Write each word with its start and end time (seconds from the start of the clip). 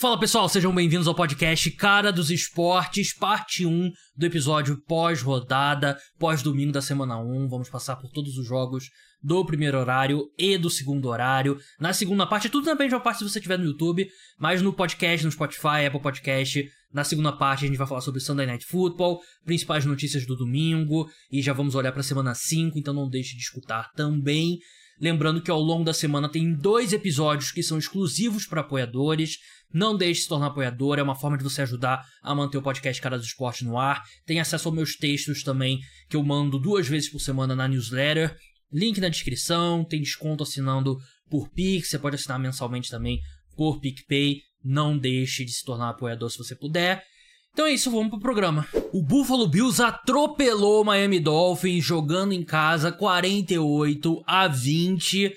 Fala 0.00 0.16
pessoal, 0.16 0.48
sejam 0.48 0.72
bem-vindos 0.72 1.08
ao 1.08 1.14
podcast 1.14 1.68
Cara 1.72 2.12
dos 2.12 2.30
Esportes, 2.30 3.12
parte 3.12 3.66
1 3.66 3.90
do 4.16 4.26
episódio 4.26 4.80
pós-rodada, 4.86 5.98
pós-domingo 6.20 6.70
da 6.70 6.80
semana 6.80 7.18
1. 7.18 7.48
Vamos 7.48 7.68
passar 7.68 7.96
por 7.96 8.08
todos 8.12 8.38
os 8.38 8.46
jogos 8.46 8.90
do 9.20 9.44
primeiro 9.44 9.76
horário 9.76 10.30
e 10.38 10.56
do 10.56 10.70
segundo 10.70 11.08
horário. 11.08 11.58
Na 11.80 11.92
segunda 11.92 12.24
parte, 12.28 12.48
tudo 12.48 12.64
também 12.64 12.88
já 12.88 13.00
parte 13.00 13.18
se 13.18 13.28
você 13.28 13.40
estiver 13.40 13.58
no 13.58 13.64
YouTube, 13.64 14.08
mas 14.38 14.62
no 14.62 14.72
podcast, 14.72 15.26
no 15.26 15.32
Spotify, 15.32 15.86
Apple 15.88 16.00
Podcast. 16.00 16.64
Na 16.92 17.02
segunda 17.02 17.32
parte, 17.32 17.64
a 17.64 17.66
gente 17.66 17.76
vai 17.76 17.86
falar 17.88 18.00
sobre 18.00 18.20
Sunday 18.20 18.46
Night 18.46 18.64
Football, 18.66 19.18
principais 19.44 19.84
notícias 19.84 20.24
do 20.24 20.36
domingo, 20.36 21.10
e 21.28 21.42
já 21.42 21.52
vamos 21.52 21.74
olhar 21.74 21.90
para 21.90 22.02
a 22.02 22.04
semana 22.04 22.36
5, 22.36 22.78
então 22.78 22.94
não 22.94 23.08
deixe 23.08 23.34
de 23.34 23.42
escutar 23.42 23.90
também. 23.96 24.60
Lembrando 25.00 25.40
que 25.40 25.50
ao 25.50 25.60
longo 25.60 25.84
da 25.84 25.94
semana 25.94 26.28
tem 26.28 26.52
dois 26.52 26.92
episódios 26.92 27.52
que 27.52 27.62
são 27.62 27.78
exclusivos 27.78 28.46
para 28.46 28.62
apoiadores. 28.62 29.38
Não 29.72 29.96
deixe 29.96 30.20
de 30.20 30.22
se 30.22 30.28
tornar 30.28 30.46
apoiador, 30.46 30.98
é 30.98 31.02
uma 31.02 31.14
forma 31.14 31.36
de 31.36 31.44
você 31.44 31.62
ajudar 31.62 32.04
a 32.22 32.34
manter 32.34 32.56
o 32.56 32.62
podcast 32.62 33.00
Cara 33.02 33.18
do 33.18 33.24
Esporte 33.24 33.64
no 33.64 33.78
ar. 33.78 34.02
Tem 34.24 34.40
acesso 34.40 34.68
aos 34.68 34.74
meus 34.74 34.96
textos 34.96 35.42
também, 35.42 35.80
que 36.08 36.16
eu 36.16 36.22
mando 36.22 36.58
duas 36.58 36.88
vezes 36.88 37.10
por 37.10 37.20
semana 37.20 37.54
na 37.54 37.68
newsletter. 37.68 38.34
Link 38.72 39.00
na 39.00 39.08
descrição, 39.08 39.84
tem 39.84 40.00
desconto 40.00 40.42
assinando 40.42 40.96
por 41.30 41.50
Pix, 41.50 41.90
você 41.90 41.98
pode 41.98 42.16
assinar 42.16 42.38
mensalmente 42.38 42.90
também 42.90 43.20
por 43.56 43.80
PicPay. 43.80 44.40
Não 44.64 44.96
deixe 44.96 45.44
de 45.44 45.52
se 45.52 45.64
tornar 45.64 45.90
apoiador 45.90 46.30
se 46.30 46.38
você 46.38 46.54
puder. 46.54 47.04
Então 47.52 47.66
é 47.66 47.72
isso, 47.72 47.90
vamos 47.90 48.10
pro 48.10 48.20
programa. 48.20 48.66
O 48.92 49.02
Buffalo 49.02 49.48
Bills 49.48 49.82
atropelou 49.82 50.82
o 50.82 50.84
Miami 50.84 51.20
Dolphins 51.20 51.84
jogando 51.84 52.32
em 52.32 52.42
casa 52.42 52.92
48 52.92 54.22
a 54.26 54.48
20. 54.48 55.34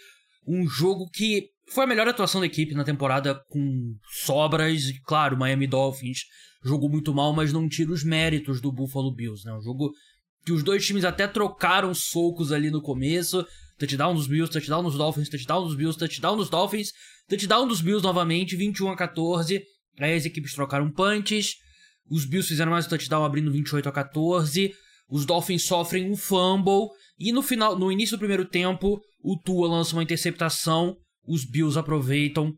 Um 0.48 0.68
jogo 0.68 1.10
que 1.10 1.50
foi 1.72 1.86
a 1.86 1.88
melhor 1.88 2.08
atuação 2.08 2.42
da 2.42 2.48
equipe 2.48 2.76
na 2.76 2.84
temporada 2.84 3.36
com 3.50 3.96
sobras. 4.24 4.92
Claro, 5.06 5.36
o 5.36 5.40
Miami 5.40 5.68
Dolphins 5.68 6.26
jogou 6.64 6.90
muito 6.90 7.14
mal, 7.14 7.34
mas 7.34 7.54
não 7.54 7.68
tira 7.68 7.92
os 7.92 8.04
méritos 8.04 8.60
do 8.60 8.72
Buffalo 8.72 9.14
Bills, 9.14 9.46
né? 9.46 9.54
Um 9.54 9.62
jogo 9.62 9.92
que 10.46 10.52
os 10.52 10.64
dois 10.64 10.86
times 10.86 11.06
até 11.06 11.28
trocaram 11.28 11.94
socos 11.94 12.52
ali 12.52 12.70
no 12.70 12.82
começo. 12.82 13.46
Touchdown 13.80 14.14
dos 14.14 14.28
Bills, 14.28 14.52
touchdown 14.52 14.84
dos 14.84 14.98
Dolphins, 14.98 15.30
touchdown 15.30 15.64
dos 15.64 15.76
Bills, 15.76 15.98
touchdown 15.98 16.38
dos 16.38 16.50
Dolphins, 16.50 16.90
touchdown 17.30 17.68
dos 17.68 17.82
Bills 17.82 18.04
novamente, 18.04 18.56
21 18.56 18.90
a 18.92 18.98
14. 18.98 19.64
Aí 20.00 20.14
as 20.14 20.26
equipes 20.26 20.54
trocaram 20.54 20.92
punches. 20.92 21.56
Os 22.10 22.26
Bills 22.26 22.50
fizeram 22.50 22.72
mais 22.72 22.86
um 22.86 22.90
touchdown 22.90 23.24
abrindo 23.24 23.52
28 23.52 23.88
a 23.88 23.92
14. 23.94 24.74
Os 25.10 25.26
Dolphins 25.26 25.66
sofrem 25.66 26.12
um 26.12 26.18
fumble 26.18 26.90
e 27.18 27.32
no 27.32 27.42
final, 27.42 27.78
no 27.78 27.92
início 27.92 28.18
do 28.18 28.20
primeiro 28.20 28.46
tempo, 28.46 29.00
o 29.22 29.38
Tua 29.38 29.70
lança 29.70 29.96
uma 29.96 30.04
interceptação, 30.04 30.98
os 31.26 31.46
Bills 31.46 31.78
aproveitam, 31.78 32.54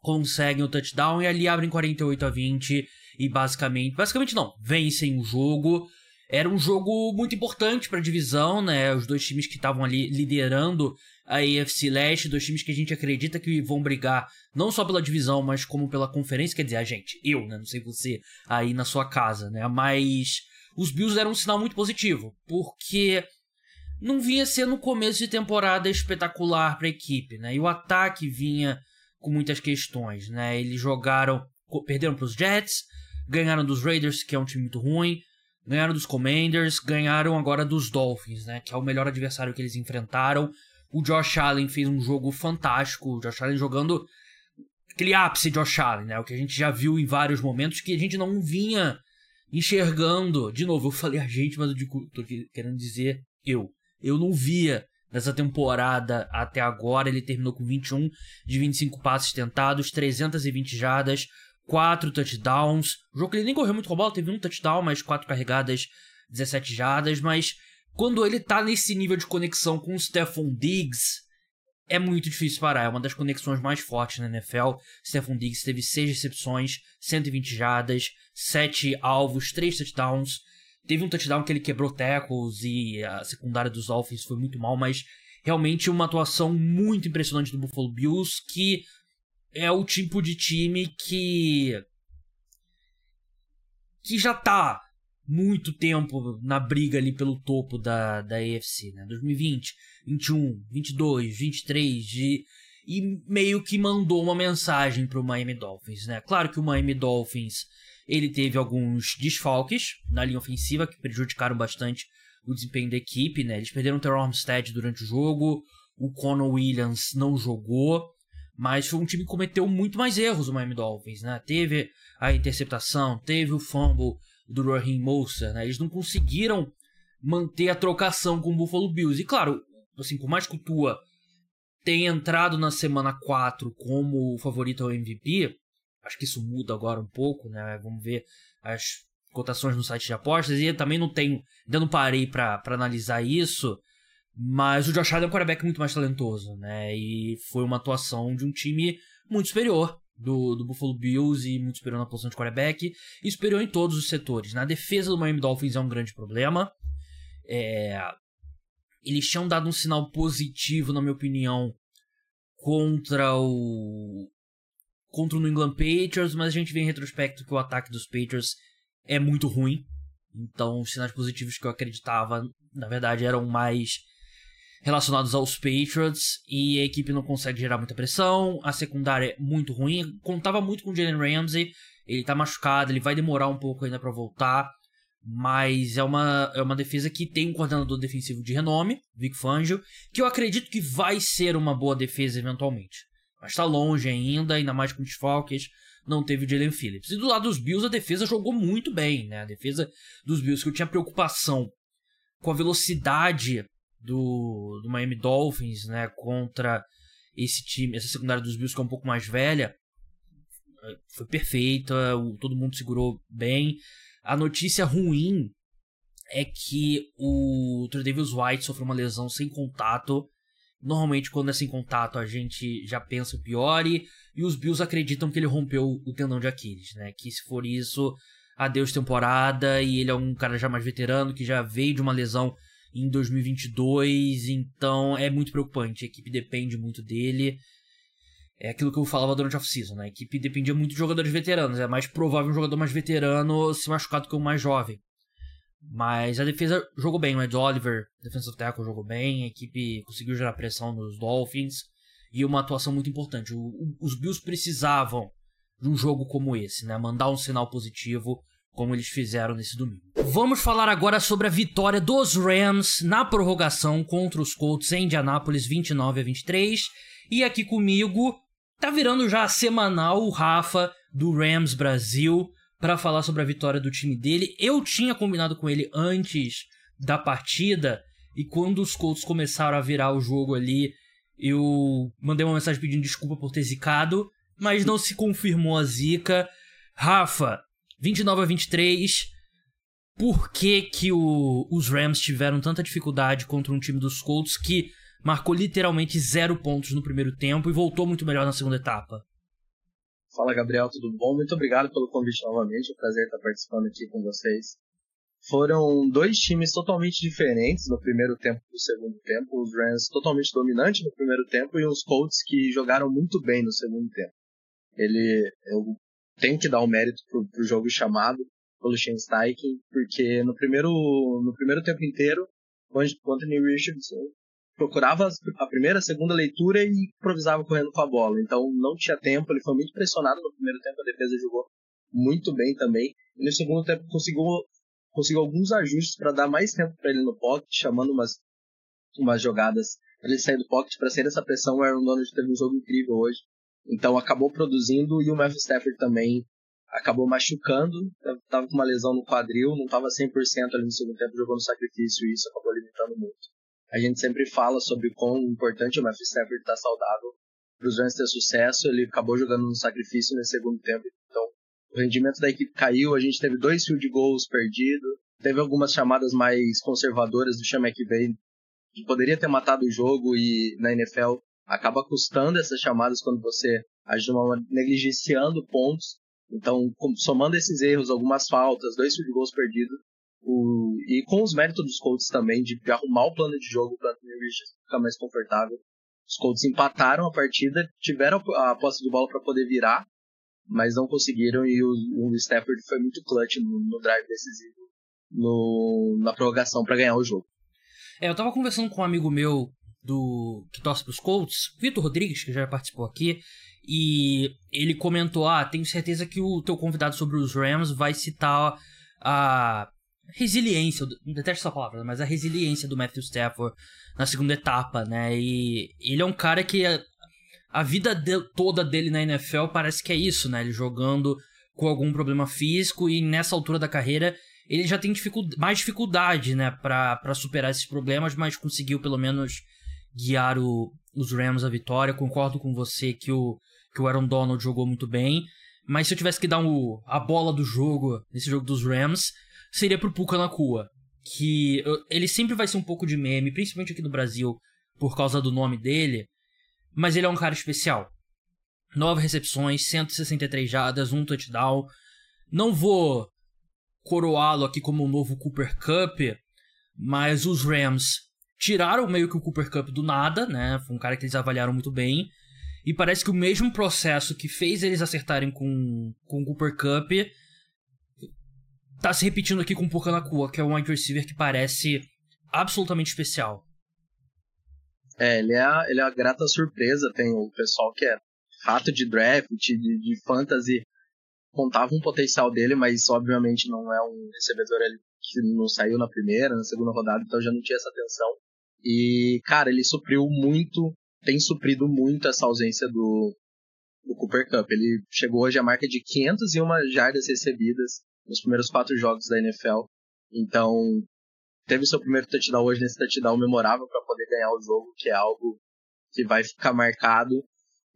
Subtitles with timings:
[0.00, 2.86] conseguem o touchdown e ali abrem 48 a 20
[3.18, 5.88] e basicamente, basicamente não, vencem o jogo.
[6.28, 8.94] Era um jogo muito importante para a divisão, né?
[8.94, 10.94] Os dois times que estavam ali liderando
[11.26, 15.02] a AFC Leste, dois times que a gente acredita que vão brigar não só pela
[15.02, 17.56] divisão, mas como pela conferência, quer dizer, a gente, eu, né?
[17.58, 19.66] Não sei você aí na sua casa, né?
[19.68, 20.40] Mas
[20.76, 23.24] os Bills deram um sinal muito positivo, porque
[24.00, 27.54] não vinha sendo um começo de temporada espetacular para a equipe, né?
[27.54, 28.78] E o ataque vinha
[29.18, 30.60] com muitas questões, né?
[30.60, 31.42] Eles jogaram,
[31.86, 32.82] perderam para os Jets,
[33.28, 35.18] ganharam dos Raiders, que é um time muito ruim,
[35.66, 38.60] ganharam dos Commanders, ganharam agora dos Dolphins, né?
[38.60, 40.50] Que é o melhor adversário que eles enfrentaram.
[40.90, 44.04] O Josh Allen fez um jogo fantástico, o Josh Allen jogando
[44.92, 46.18] aquele ápice de Josh Allen, né?
[46.18, 48.98] O que a gente já viu em vários momentos que a gente não vinha
[49.52, 50.52] enxergando.
[50.52, 52.22] De novo, eu falei a gente, mas eu digo, tô
[52.52, 53.70] querendo dizer eu.
[54.04, 57.08] Eu não via nessa temporada até agora.
[57.08, 58.10] Ele terminou com 21
[58.44, 61.26] de 25 passes tentados, 320 jardas,
[61.66, 62.96] 4 touchdowns.
[63.14, 65.26] O jogo que ele nem correu muito com a bola, teve um touchdown, mas 4
[65.26, 65.86] carregadas,
[66.28, 67.20] 17 jardas.
[67.20, 67.54] Mas
[67.94, 71.22] quando ele tá nesse nível de conexão com o Stephon Diggs,
[71.88, 72.84] é muito difícil parar.
[72.84, 74.72] É uma das conexões mais fortes na NFL.
[75.06, 80.40] Stephon Diggs teve 6 recepções, 120 jardas, 7 alvos, 3 touchdowns.
[80.86, 84.76] Teve um touchdown que ele quebrou tackles e a secundária dos Dolphins foi muito mal,
[84.76, 85.04] mas
[85.42, 88.82] realmente uma atuação muito impressionante do Buffalo Bills, que
[89.54, 91.74] é o tipo de time que
[94.02, 94.80] que já tá
[95.26, 99.06] muito tempo na briga ali pelo topo da, da AFC, né?
[99.08, 99.74] 2020,
[100.06, 102.44] 21, 22, 23 de,
[102.86, 106.20] e meio que mandou uma mensagem pro Miami Dolphins, né?
[106.20, 107.66] Claro que o Miami Dolphins
[108.06, 112.06] ele teve alguns desfalques na linha ofensiva que prejudicaram bastante
[112.46, 113.56] o desempenho da equipe, né?
[113.56, 115.62] Eles perderam o Terrell Armstead durante o jogo,
[115.96, 118.04] o Conor Williams não jogou,
[118.56, 121.40] mas foi um time que cometeu muito mais erros o Miami Dolphins, né?
[121.46, 124.14] Teve a interceptação, teve o fumble
[124.48, 125.64] do Raheem Mostert, né?
[125.64, 126.70] Eles não conseguiram
[127.22, 129.20] manter a trocação com o Buffalo Bills.
[129.20, 129.62] E claro,
[129.98, 130.98] assim, por mais que o Tua
[131.82, 135.56] tenha entrado na semana 4 como favorito ao MVP,
[136.04, 137.78] Acho que isso muda agora um pouco, né?
[137.82, 138.24] Vamos ver
[138.62, 140.58] as cotações no site de apostas.
[140.58, 141.42] E também não tenho.
[141.66, 143.78] Ainda não parei para analisar isso.
[144.36, 146.94] Mas o Josh Allen é um quarterback muito mais talentoso, né?
[146.94, 148.98] E foi uma atuação de um time
[149.30, 153.62] muito superior do, do Buffalo Bills e muito superior na posição de quarterback e superior
[153.62, 154.52] em todos os setores.
[154.52, 156.70] Na defesa do Miami Dolphins é um grande problema.
[157.48, 158.00] É...
[159.04, 161.72] Eles tinham dado um sinal positivo, na minha opinião,
[162.56, 164.28] contra o,
[165.14, 168.04] contra o New England Patriots, mas a gente vê em retrospecto que o ataque dos
[168.04, 168.56] Patriots
[169.06, 169.84] é muito ruim.
[170.34, 172.42] Então, os sinais positivos que eu acreditava,
[172.74, 173.90] na verdade, eram mais
[174.82, 179.72] relacionados aos Patriots e a equipe não consegue gerar muita pressão, a secundária é muito
[179.72, 181.70] ruim, contava muito com o Jalen Ramsey,
[182.06, 184.68] ele tá machucado, ele vai demorar um pouco ainda para voltar,
[185.24, 189.80] mas é uma, é uma defesa que tem um coordenador defensivo de renome, Vic Fangio,
[190.12, 193.13] que eu acredito que vai ser uma boa defesa eventualmente
[193.44, 195.68] mas está longe ainda, ainda mais com desfalques.
[196.06, 197.10] Não teve o Jalen Phillips.
[197.10, 199.42] E do lado dos Bills, a defesa jogou muito bem, né?
[199.42, 199.86] A defesa
[200.24, 201.70] dos Bills, que eu tinha preocupação
[202.40, 203.66] com a velocidade
[204.00, 206.08] do, do Miami Dolphins, né?
[206.16, 206.82] Contra
[207.36, 209.76] esse time, essa secundária dos Bills que é um pouco mais velha.
[211.14, 211.94] foi perfeita,
[212.40, 213.76] todo mundo segurou bem.
[214.22, 215.50] A notícia ruim
[216.30, 220.30] é que o Tredavious White sofreu uma lesão sem contato.
[220.84, 223.86] Normalmente, quando é sem contato, a gente já pensa o pior.
[223.86, 227.10] E, e os Bills acreditam que ele rompeu o tendão de Aquiles, né?
[227.16, 228.14] Que se for isso,
[228.54, 229.80] adeus temporada.
[229.80, 232.54] E ele é um cara já mais veterano, que já veio de uma lesão
[232.94, 234.48] em 2022.
[234.50, 236.04] Então é muito preocupante.
[236.04, 237.56] A equipe depende muito dele.
[238.60, 240.04] É aquilo que eu falava durante a off-season, né?
[240.04, 241.78] A equipe dependia muito de jogadores veteranos.
[241.78, 245.00] É mais provável um jogador mais veterano se machucar do que um mais jovem.
[245.90, 247.36] Mas a defesa jogou bem.
[247.36, 249.44] O Ed Oliver, defensive tackle, jogou bem.
[249.44, 251.84] A equipe conseguiu gerar pressão nos Dolphins.
[252.32, 253.54] E uma atuação muito importante.
[253.54, 255.30] O, o, os Bills precisavam
[255.80, 256.96] de um jogo como esse, né?
[256.98, 258.40] Mandar um sinal positivo
[258.72, 260.02] como eles fizeram nesse domingo.
[260.32, 265.66] Vamos falar agora sobre a vitória dos Rams na prorrogação contra os Colts em Indianápolis
[265.66, 266.82] 29 a 23.
[267.30, 268.34] E aqui comigo
[268.80, 272.48] tá virando já semanal o Rafa do Rams Brasil
[272.80, 274.54] para falar sobre a vitória do time dele.
[274.58, 276.66] Eu tinha combinado com ele antes
[276.98, 278.02] da partida
[278.36, 280.92] e quando os Colts começaram a virar o jogo ali,
[281.38, 284.28] eu mandei uma mensagem pedindo desculpa por ter zicado,
[284.58, 286.48] mas não se confirmou a zica.
[286.94, 287.60] Rafa,
[288.00, 289.26] 29 a 23.
[290.16, 294.90] Por que, que o, os Rams tiveram tanta dificuldade contra um time dos Colts que
[295.24, 299.24] marcou literalmente zero pontos no primeiro tempo e voltou muito melhor na segunda etapa?
[300.34, 301.36] Fala Gabriel, tudo bom?
[301.36, 304.76] Muito obrigado pelo convite novamente, é um prazer estar participando aqui com vocês.
[305.48, 309.62] Foram dois times totalmente diferentes no primeiro tempo e no segundo tempo.
[309.62, 313.70] Os Rams totalmente dominantes no primeiro tempo e os Colts que jogaram muito bem no
[313.70, 314.32] segundo tempo.
[314.96, 315.96] Ele, eu
[316.40, 318.38] tenho que dar o um mérito pro, pro jogo chamado
[318.80, 320.88] pelo Shane Steichen, porque no primeiro,
[321.44, 322.48] no primeiro tempo inteiro,
[322.90, 324.32] o Anthony Richardson
[324.76, 325.28] procurava
[325.58, 328.40] a primeira, a segunda leitura e improvisava correndo com a bola.
[328.40, 331.66] Então não tinha tempo, ele foi muito pressionado no primeiro tempo, a defesa jogou
[332.12, 333.14] muito bem também.
[333.36, 334.42] E no segundo tempo conseguiu,
[335.10, 338.38] conseguiu alguns ajustes para dar mais tempo para ele no pocket, chamando umas,
[339.18, 341.76] umas jogadas para ele sair do pocket, para sair dessa pressão.
[341.76, 343.40] O Aaron Donald teve um jogo incrível hoje.
[343.86, 346.46] Então acabou produzindo e o Matthew Stafford também
[346.88, 347.98] acabou machucando,
[348.44, 350.30] estava com uma lesão no quadril, não estava 100%
[350.74, 353.53] ali no segundo tempo, jogou no sacrifício e isso acabou limitando muito.
[353.94, 357.32] A gente sempre fala sobre quão importante o Matthew Stafford estar tá saudável
[357.78, 358.88] para os Rams ter sucesso.
[358.88, 361.42] Ele acabou jogando no sacrifício nesse segundo tempo, então
[361.92, 363.14] o rendimento da equipe caiu.
[363.14, 368.34] A gente teve dois field goals perdidos, teve algumas chamadas mais conservadoras do Sean McVay
[368.94, 373.80] que poderia ter matado o jogo e na NFL acaba custando essas chamadas quando você
[374.06, 376.18] age de uma negligenciando pontos.
[376.50, 380.00] Então, somando esses erros, algumas faltas, dois field goals perdidos,
[380.44, 383.96] o, e com os méritos dos Colts também, de, de arrumar o plano de jogo
[383.98, 385.78] para Anthony Richardson ficar mais confortável.
[386.26, 390.06] Os Colts empataram a partida, tiveram a posse de bola para poder virar,
[390.66, 394.84] mas não conseguiram e o, o Stafford foi muito clutch no, no drive decisivo
[395.30, 397.46] no, na prorrogação para ganhar o jogo.
[398.20, 399.70] É, eu tava conversando com um amigo meu
[400.02, 403.40] do que torce pros Colts, Vitor Rodrigues, que já participou aqui,
[403.86, 408.78] e ele comentou: Ah, tenho certeza que o teu convidado sobre os Rams vai citar
[409.20, 409.88] a
[410.28, 413.74] resiliência, não detesto essa palavra, mas a resiliência do Matthew Stafford
[414.18, 415.36] na segunda etapa, né?
[415.38, 417.00] E ele é um cara que a,
[417.70, 420.60] a vida de, toda dele na NFL parece que é isso, né?
[420.60, 421.36] Ele jogando
[421.74, 424.36] com algum problema físico e nessa altura da carreira
[424.68, 425.12] ele já tem
[425.58, 429.62] mais dificuldade, né, para superar esses problemas, mas conseguiu pelo menos
[430.16, 432.14] guiar o, os Rams à vitória.
[432.14, 433.58] Concordo com você que o,
[433.94, 435.44] que o Aaron Donald jogou muito bem,
[435.86, 439.32] mas se eu tivesse que dar um, a bola do jogo nesse jogo dos Rams,
[439.70, 440.88] seria pro Puka Nakua.
[441.24, 444.56] Que ele sempre vai ser um pouco de meme, principalmente aqui no Brasil,
[444.98, 446.26] por causa do nome dele.
[446.94, 448.08] Mas ele é um cara especial.
[448.94, 451.86] Nove recepções, 163 jardas, um touchdown.
[452.52, 453.28] Não vou
[454.02, 456.20] coroá-lo aqui como o novo Cooper Cup,
[456.96, 458.20] mas os Rams
[458.58, 460.78] tiraram meio que o Cooper Cup do nada, né?
[460.86, 462.28] Foi um cara que eles avaliaram muito bem.
[462.84, 467.10] E parece que o mesmo processo que fez eles acertarem com, com o Cooper Cup
[469.00, 472.00] tá se repetindo aqui com o Pukanakua, que é um wide receiver que parece
[472.52, 473.64] absolutamente especial.
[475.18, 477.12] É, ele é, ele é a grata surpresa.
[477.14, 478.18] Tem o pessoal que é
[478.64, 480.82] rato de draft, de, de fantasy,
[481.52, 484.78] contava um potencial dele, mas obviamente não é um recebedor
[485.20, 488.28] que não saiu na primeira, na segunda rodada, então já não tinha essa atenção.
[488.84, 490.92] E, cara, ele supriu muito,
[491.24, 493.36] tem suprido muito essa ausência do,
[494.04, 494.70] do Cooper Cup.
[494.70, 499.86] Ele chegou hoje à marca de 501 jardas recebidas, nos primeiros quatro jogos da NFL.
[500.32, 500.74] Então,
[501.66, 505.14] teve seu primeiro touchdown hoje nesse touchdown memorável para poder ganhar o jogo, que é
[505.14, 505.58] algo
[506.12, 507.44] que vai ficar marcado.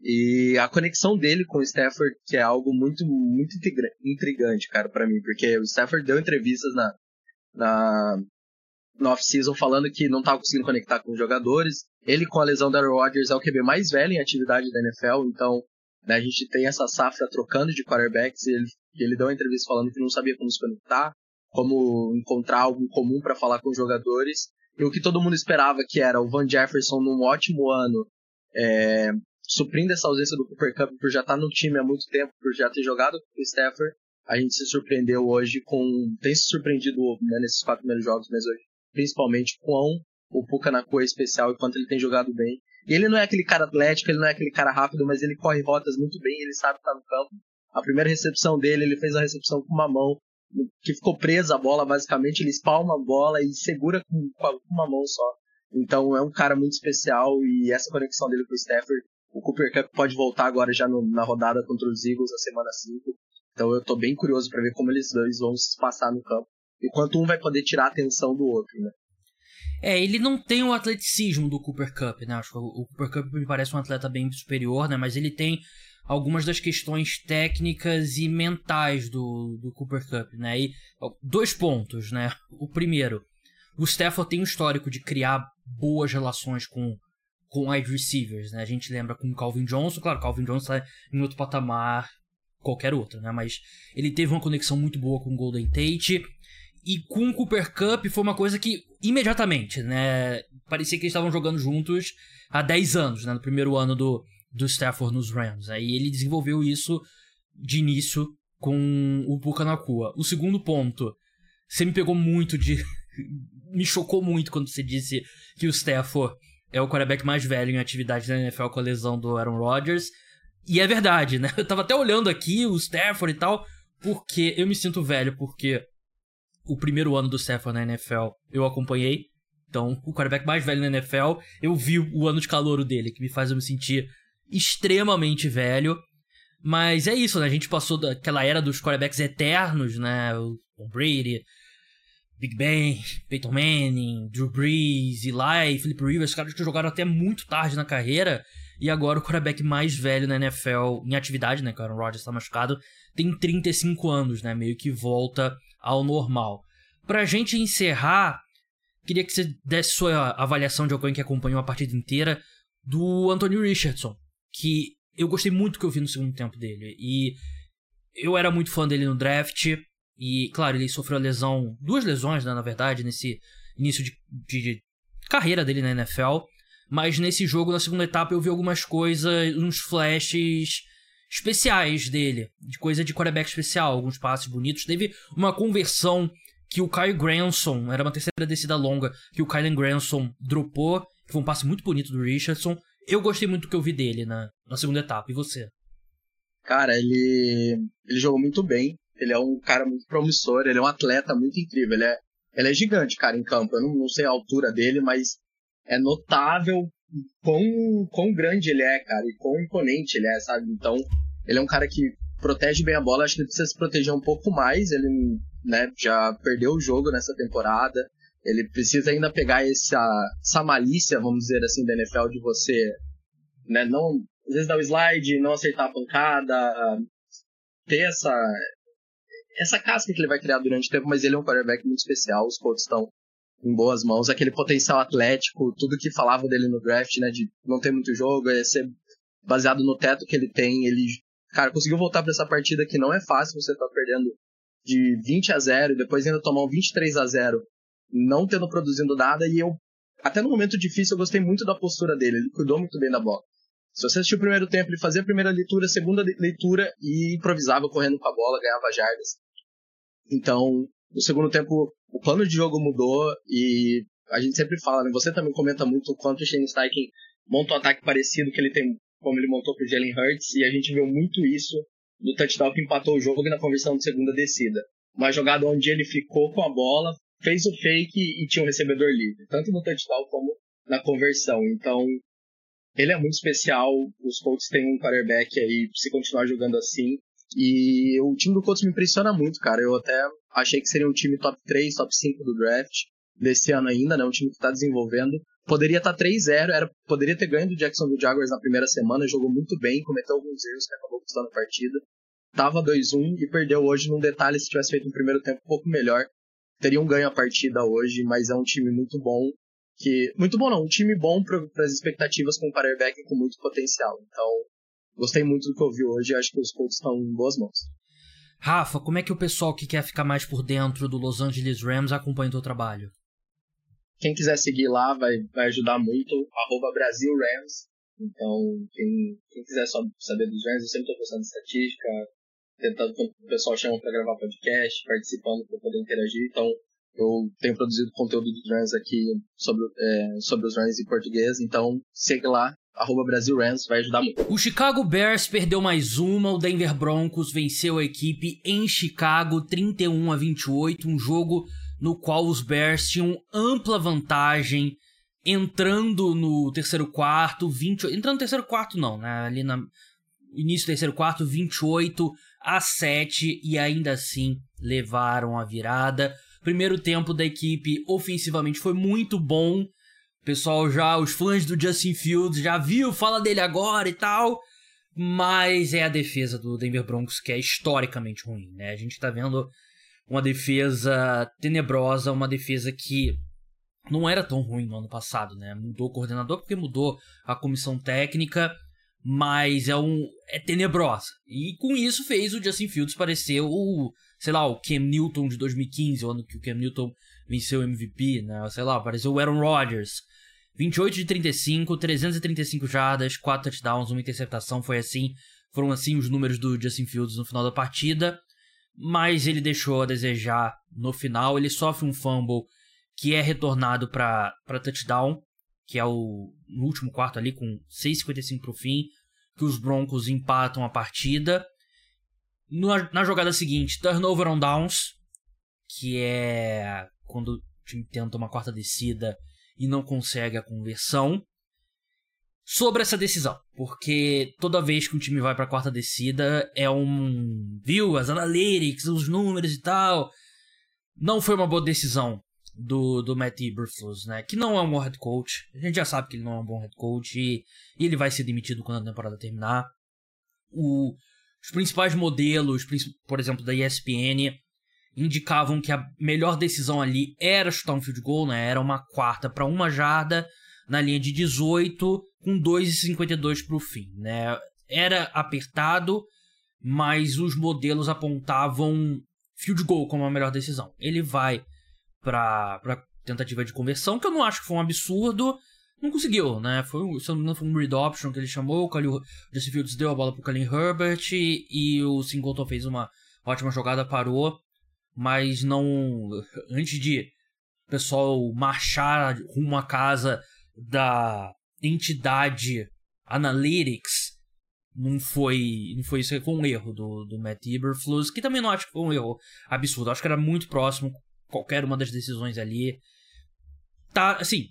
[0.00, 3.56] E a conexão dele com o Stafford, que é algo muito, muito
[4.04, 6.94] intrigante, cara, para mim, porque o Stafford deu entrevistas na,
[7.54, 8.22] na,
[8.98, 11.84] no off-season falando que não estava conseguindo conectar com os jogadores.
[12.06, 14.80] Ele, com a lesão da Aaron Rodgers, é o QB mais velho em atividade da
[14.80, 15.62] NFL, então
[16.06, 18.46] né, a gente tem essa safra trocando de quarterbacks.
[18.46, 21.12] Ele, ele deu uma entrevista falando que não sabia como se conectar,
[21.50, 24.48] como encontrar algo comum para falar com os jogadores.
[24.78, 28.06] E o que todo mundo esperava que era o Van Jefferson num ótimo ano,
[28.54, 29.10] é,
[29.42, 32.32] suprindo essa ausência do Cooper Cup por já estar tá no time há muito tempo,
[32.40, 33.92] por já ter jogado com o Stafford,
[34.28, 36.14] a gente se surpreendeu hoje com.
[36.20, 38.60] tem se surpreendido né, nesses quatro primeiros jogos, mas hoje,
[38.98, 42.60] principalmente com o Puka na cor especial e quanto ele tem jogado bem.
[42.84, 45.36] E ele não é aquele cara atlético, ele não é aquele cara rápido, mas ele
[45.36, 47.30] corre rotas muito bem, ele sabe estar no campo.
[47.72, 50.18] A primeira recepção dele, ele fez a recepção com uma mão
[50.82, 54.90] que ficou presa a bola, basicamente, ele espalma a bola e segura com, com uma
[54.90, 55.34] mão só.
[55.72, 59.02] Então é um cara muito especial e essa conexão dele com o Stafford,
[59.32, 62.72] o Cooper Cup pode voltar agora já no, na rodada contra os Eagles na semana
[62.72, 63.04] 5.
[63.52, 66.48] Então eu tô bem curioso para ver como eles dois vão se passar no campo.
[66.80, 68.90] E quanto um vai poder tirar a atenção do outro, né?
[69.80, 72.34] É, ele não tem o atleticismo do Cooper Cup, né?
[72.34, 74.96] Acho que o Cooper Cup me parece um atleta bem superior, né?
[74.96, 75.60] Mas ele tem
[76.04, 80.60] algumas das questões técnicas e mentais do, do Cooper Cup, né?
[80.60, 80.72] E
[81.22, 82.32] dois pontos, né?
[82.50, 83.22] O primeiro,
[83.76, 86.96] o Stafford tem um histórico de criar boas relações com
[87.50, 88.60] com wide receivers, né?
[88.60, 92.06] A gente lembra com o Calvin Johnson, claro, Calvin Johnson está em outro patamar
[92.60, 93.32] qualquer outro, né?
[93.32, 93.60] Mas
[93.94, 96.22] ele teve uma conexão muito boa com o Golden Tate
[96.84, 100.42] e com o Cooper Cup foi uma coisa que imediatamente, né?
[100.68, 102.12] Parecia que eles estavam jogando juntos
[102.50, 103.34] há 10 anos, né?
[103.34, 105.68] No primeiro ano do, do Stafford nos Rams.
[105.68, 107.00] Aí ele desenvolveu isso
[107.54, 108.26] de início
[108.58, 110.12] com o Puka Nakua.
[110.16, 111.14] O segundo ponto,
[111.68, 112.82] você me pegou muito de.
[113.70, 115.22] me chocou muito quando você disse
[115.58, 116.34] que o Stafford
[116.72, 120.10] é o quarterback mais velho em atividade na NFL com a lesão do Aaron Rodgers.
[120.66, 121.50] E é verdade, né?
[121.56, 123.64] Eu tava até olhando aqui o Stafford e tal,
[124.00, 125.82] porque eu me sinto velho, porque
[126.68, 129.24] o primeiro ano do Stafford na NFL eu acompanhei.
[129.68, 133.20] Então, o quarterback mais velho na NFL, eu vi o ano de calouro dele, que
[133.20, 134.08] me faz eu me sentir
[134.50, 135.98] extremamente velho.
[136.62, 137.46] Mas é isso, né?
[137.46, 140.36] A gente passou daquela era dos quarterbacks eternos, né?
[140.38, 141.42] O Brady,
[142.38, 147.76] Big Ben, Peyton Manning, Drew Brees, Eli, Philip Rivers, caras que jogaram até muito tarde
[147.76, 148.42] na carreira.
[148.80, 151.72] E agora o quarterback mais velho na NFL em atividade, né?
[151.72, 152.78] Que o Aaron Rodgers está machucado,
[153.14, 154.54] tem 35 anos, né?
[154.54, 155.56] Meio que volta
[155.88, 156.62] ao normal.
[157.06, 158.40] Pra gente encerrar,
[159.06, 162.40] queria que você desse sua avaliação de alguém que acompanhou a partida inteira
[162.84, 164.14] do Anthony Richardson,
[164.52, 166.94] que eu gostei muito que eu vi no segundo tempo dele.
[166.98, 167.34] E
[168.14, 169.66] eu era muito fã dele no draft.
[170.18, 173.40] E, claro, ele sofreu lesão, duas lesões, né, na verdade, nesse
[173.76, 174.12] início de,
[174.46, 174.82] de
[175.30, 176.40] carreira dele na NFL.
[176.90, 180.82] Mas nesse jogo, na segunda etapa, eu vi algumas coisas, uns flashes
[181.30, 184.84] especiais dele, de coisa de quarterback especial, alguns passes bonitos.
[184.84, 186.30] Teve uma conversão
[186.70, 191.32] que o Kyle Granson, era uma terceira descida longa, que o Kyle Granson dropou, que
[191.32, 192.76] foi um passe muito bonito do Richardson.
[193.06, 195.30] Eu gostei muito do que eu vi dele na, na segunda etapa.
[195.30, 195.68] E você?
[196.64, 198.98] Cara, ele, ele jogou muito bem.
[199.16, 201.94] Ele é um cara muito promissor, ele é um atleta muito incrível.
[201.94, 202.18] Ele é,
[202.54, 203.74] ele é gigante, cara, em campo.
[203.76, 205.38] Eu não, não sei a altura dele, mas
[205.86, 206.88] é notável
[207.42, 207.62] quão,
[208.10, 210.70] quão grande ele é, cara, e quão imponente ele é, sabe?
[210.70, 210.96] Então,
[211.46, 214.12] ele é um cara que protege bem a bola, acho que ele precisa se proteger
[214.12, 218.00] um pouco mais, ele né, já perdeu o jogo nessa temporada,
[218.44, 220.00] ele precisa ainda pegar essa,
[220.40, 222.92] essa malícia, vamos dizer assim, da NFL de você,
[223.66, 226.98] né, não, às vezes dar o slide, não aceitar a pancada,
[227.86, 228.32] ter essa,
[229.60, 231.98] essa casca que ele vai criar durante o tempo, mas ele é um quarterback muito
[231.98, 233.08] especial, os Colts estão
[233.62, 237.80] em boas mãos, aquele potencial atlético, tudo que falava dele no draft, né, de não
[237.80, 238.88] ter muito jogo, é ser
[239.42, 241.06] baseado no teto que ele tem, ele,
[241.50, 244.30] cara, conseguiu voltar para essa partida que não é fácil, você tá perdendo
[244.84, 247.60] de 20 a 0 e depois ainda tomar um 23 a 0
[248.10, 249.76] não tendo produzindo nada, e eu,
[250.22, 253.20] até no momento difícil, eu gostei muito da postura dele, ele cuidou muito bem da
[253.20, 253.42] bola.
[253.92, 257.36] Se você assistiu o primeiro tempo, ele fazia a primeira leitura, a segunda leitura e
[257.36, 259.36] improvisava correndo com a bola, ganhava jardas.
[260.30, 265.10] Então, no segundo tempo, o plano de jogo mudou e a gente sempre fala, né?
[265.12, 267.10] Você também comenta muito o quanto o Shane Steichen
[267.48, 270.64] monta um ataque parecido que ele tem, como ele montou com o Jalen Hurts, e
[270.64, 271.76] a gente viu muito isso
[272.20, 274.84] no touchdown que empatou o jogo e na conversão de segunda descida.
[275.16, 279.08] Uma jogada onde ele ficou com a bola, fez o fake e tinha um recebedor
[279.10, 280.54] livre, tanto no touchdown como
[280.86, 281.64] na conversão.
[281.64, 282.04] Então,
[282.96, 283.90] ele é muito especial.
[284.22, 287.18] Os Colts têm um quarterback aí, se continuar jogando assim,
[287.56, 289.80] e o time do Colts me impressiona muito, cara.
[289.80, 292.92] Eu até achei que seria um time top 3, top 5 do draft
[293.36, 294.24] desse ano ainda, né?
[294.24, 295.40] Um time que está desenvolvendo.
[295.66, 299.50] poderia estar tá 3-0, era, poderia ter ganho do Jacksonville Jaguars na primeira semana, jogou
[299.50, 301.98] muito bem, cometeu alguns erros que acabou custando a partida.
[302.54, 305.88] Tava 2-1 e perdeu hoje num detalhe, se tivesse feito um primeiro tempo um pouco
[305.88, 306.24] melhor,
[306.80, 309.50] teriam ganho a partida hoje, mas é um time muito bom,
[309.98, 313.58] que muito bom não, um time bom para as expectativas com um quarterback com muito
[313.58, 314.18] potencial.
[314.26, 314.46] Então,
[315.16, 317.78] gostei muito do que eu vi hoje acho que os Colts estão em boas mãos.
[318.60, 321.82] Rafa, como é que o pessoal que quer ficar mais por dentro do Los Angeles
[321.82, 323.10] Rams acompanha o teu trabalho?
[324.18, 326.34] Quem quiser seguir lá vai, vai ajudar muito.
[326.52, 327.88] Arroba Brasil Rams.
[328.20, 332.08] Então, quem, quem quiser saber dos Rams, eu sempre estou postando estatística,
[332.78, 336.48] tentando quando o pessoal chama para gravar podcast, participando para poder interagir.
[336.50, 336.68] Então,
[337.14, 339.24] eu tenho produzido conteúdo dos Rams aqui
[339.56, 341.60] sobre, é, sobre os Rams em português.
[341.60, 344.44] Então, segue lá, arroba Brasil Rams, vai ajudar muito.
[344.52, 350.32] O Chicago Bears perdeu mais uma, o Denver Broncos venceu a equipe em Chicago 31
[350.32, 351.64] a 28, um jogo
[352.00, 354.96] no qual os Bears tinham ampla vantagem
[355.44, 359.86] entrando no terceiro quarto, 20, entrando no terceiro quarto não, né, ali no
[360.54, 362.30] início do terceiro quarto, 28
[362.62, 366.34] a 7 e ainda assim levaram a virada.
[366.62, 369.86] Primeiro tempo da equipe ofensivamente foi muito bom.
[370.44, 374.60] Pessoal já, os fãs do Justin Fields já viu, fala dele agora e tal.
[375.14, 378.90] Mas é a defesa do Denver Broncos que é historicamente ruim, né?
[378.90, 379.68] A gente tá vendo
[380.28, 383.36] uma defesa tenebrosa, uma defesa que
[384.10, 385.74] não era tão ruim no ano passado, né?
[385.74, 388.72] Mudou o coordenador porque mudou a comissão técnica,
[389.24, 391.26] mas é um é tenebrosa.
[391.46, 395.56] E com isso fez o Justin Fields parecer o, sei lá, o Cam Newton de
[395.56, 397.10] 2015, o ano que o Cam Newton
[397.48, 398.68] venceu o MVP, né?
[398.70, 400.22] Sei lá, pareceu o Aaron Rodgers.
[400.76, 405.32] 28 de 35, 335 jardas, 4 touchdowns, uma interceptação, foi assim,
[405.72, 408.38] foram assim os números do Justin Fields no final da partida
[408.98, 411.56] mas ele deixou a desejar no final.
[411.56, 412.64] Ele sofre um fumble
[413.16, 414.52] que é retornado para
[414.82, 415.40] touchdown,
[415.86, 419.04] que é o no último quarto ali, com 6,55 para o fim,
[419.56, 421.64] que os Broncos empatam a partida.
[423.12, 425.14] Na jogada seguinte, turnover on downs,
[425.96, 429.36] que é quando o time tenta uma quarta descida
[429.78, 431.42] e não consegue a conversão
[432.64, 436.90] sobre essa decisão, porque toda vez que um time vai para a quarta descida é
[436.90, 440.30] um, viu, as analytics, os números e tal,
[441.16, 442.42] não foi uma boa decisão
[442.74, 444.42] do, do Matt Eberflus, né?
[444.42, 445.64] Que não é um bom head coach.
[445.74, 447.64] A gente já sabe que ele não é um bom head coach e,
[447.98, 449.86] e ele vai ser demitido quando a temporada terminar.
[450.70, 451.16] O,
[451.62, 452.86] os principais modelos,
[453.26, 454.54] por exemplo, da ESPN,
[455.24, 458.68] indicavam que a melhor decisão ali era chutar um field goal, né?
[458.68, 460.46] Era uma quarta para uma jarda
[460.88, 464.06] na linha de 18 com 2,52 para o fim.
[464.16, 464.58] Né?
[464.88, 466.24] Era apertado,
[466.82, 469.20] mas os modelos apontavam
[469.56, 470.92] field goal como a melhor decisão.
[470.98, 471.62] Ele vai
[472.22, 472.80] para
[473.24, 475.56] tentativa de conversão, que eu não acho que foi um absurdo.
[476.00, 476.82] Não conseguiu, né?
[476.84, 478.88] Foi, se não foi um read option que ele chamou.
[478.88, 482.86] O, o Justin Fields deu a bola pro Kalin Herbert e, e o Singleton fez
[482.86, 483.10] uma
[483.44, 484.58] ótima jogada, parou.
[485.20, 486.30] Mas não.
[486.70, 487.28] Antes de
[487.88, 490.40] o pessoal marchar rumo à casa
[490.76, 491.50] da
[491.82, 492.86] entidade
[493.26, 494.38] Analytics
[494.94, 498.70] não foi não foi isso foi um erro do, do Matt Eberflus que também não
[498.70, 499.36] acho que foi um erro
[499.68, 501.10] absurdo acho que era muito próximo
[501.48, 502.98] qualquer uma das decisões ali
[504.12, 504.66] tá assim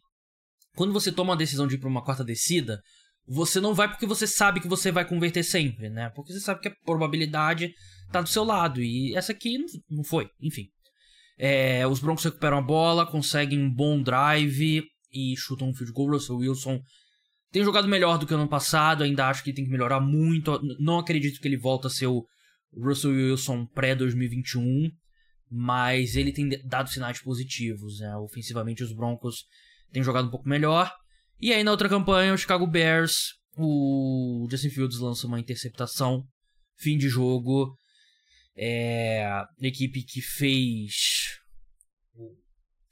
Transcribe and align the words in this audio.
quando 0.75 0.93
você 0.93 1.11
toma 1.11 1.31
uma 1.31 1.37
decisão 1.37 1.65
de 1.65 1.75
ir 1.75 1.79
para 1.79 1.89
uma 1.89 2.03
quarta 2.03 2.23
descida 2.23 2.81
você 3.27 3.59
não 3.59 3.73
vai 3.73 3.89
porque 3.89 4.05
você 4.05 4.27
sabe 4.27 4.59
que 4.59 4.67
você 4.67 4.91
vai 4.91 5.07
converter 5.07 5.43
sempre 5.43 5.89
né 5.89 6.09
porque 6.15 6.33
você 6.33 6.39
sabe 6.39 6.61
que 6.61 6.67
a 6.67 6.75
probabilidade 6.85 7.73
tá 8.11 8.21
do 8.21 8.29
seu 8.29 8.43
lado 8.43 8.81
e 8.81 9.15
essa 9.15 9.31
aqui 9.31 9.57
não 9.89 10.03
foi 10.03 10.29
enfim 10.41 10.69
é, 11.37 11.85
os 11.85 11.99
Broncos 11.99 12.23
recuperam 12.23 12.57
a 12.57 12.61
bola 12.61 13.05
conseguem 13.05 13.59
um 13.59 13.69
bom 13.69 14.01
drive 14.01 14.83
e 15.11 15.35
chutam 15.37 15.69
um 15.69 15.73
field 15.73 15.93
goal. 15.93 16.11
Russell 16.11 16.37
Wilson 16.37 16.81
tem 17.51 17.63
jogado 17.63 17.87
melhor 17.87 18.17
do 18.17 18.27
que 18.27 18.33
ano 18.33 18.47
passado, 18.47 19.03
ainda 19.03 19.27
acho 19.27 19.43
que 19.43 19.53
tem 19.53 19.65
que 19.65 19.71
melhorar 19.71 19.99
muito. 19.99 20.59
Não 20.79 20.99
acredito 20.99 21.39
que 21.39 21.47
ele 21.47 21.57
volta 21.57 21.87
a 21.87 21.91
ser 21.91 22.07
o 22.07 22.25
Russell 22.75 23.11
Wilson 23.11 23.65
pré-2021, 23.67 24.91
mas 25.49 26.15
ele 26.15 26.31
tem 26.31 26.49
dado 26.65 26.89
sinais 26.89 27.21
positivos. 27.21 27.99
Né? 27.99 28.15
Ofensivamente, 28.17 28.83
os 28.83 28.93
Broncos 28.93 29.45
têm 29.91 30.03
jogado 30.03 30.27
um 30.27 30.31
pouco 30.31 30.47
melhor. 30.47 30.93
E 31.39 31.53
aí, 31.53 31.63
na 31.63 31.71
outra 31.71 31.87
campanha, 31.87 32.33
o 32.33 32.37
Chicago 32.37 32.67
Bears, 32.67 33.35
o 33.57 34.47
Justin 34.49 34.69
Fields 34.69 34.99
lança 34.99 35.27
uma 35.27 35.39
interceptação, 35.39 36.23
fim 36.77 36.97
de 36.97 37.07
jogo. 37.07 37.77
É 38.57 39.43
equipe 39.61 40.01
que 40.03 40.19
fez 40.19 41.37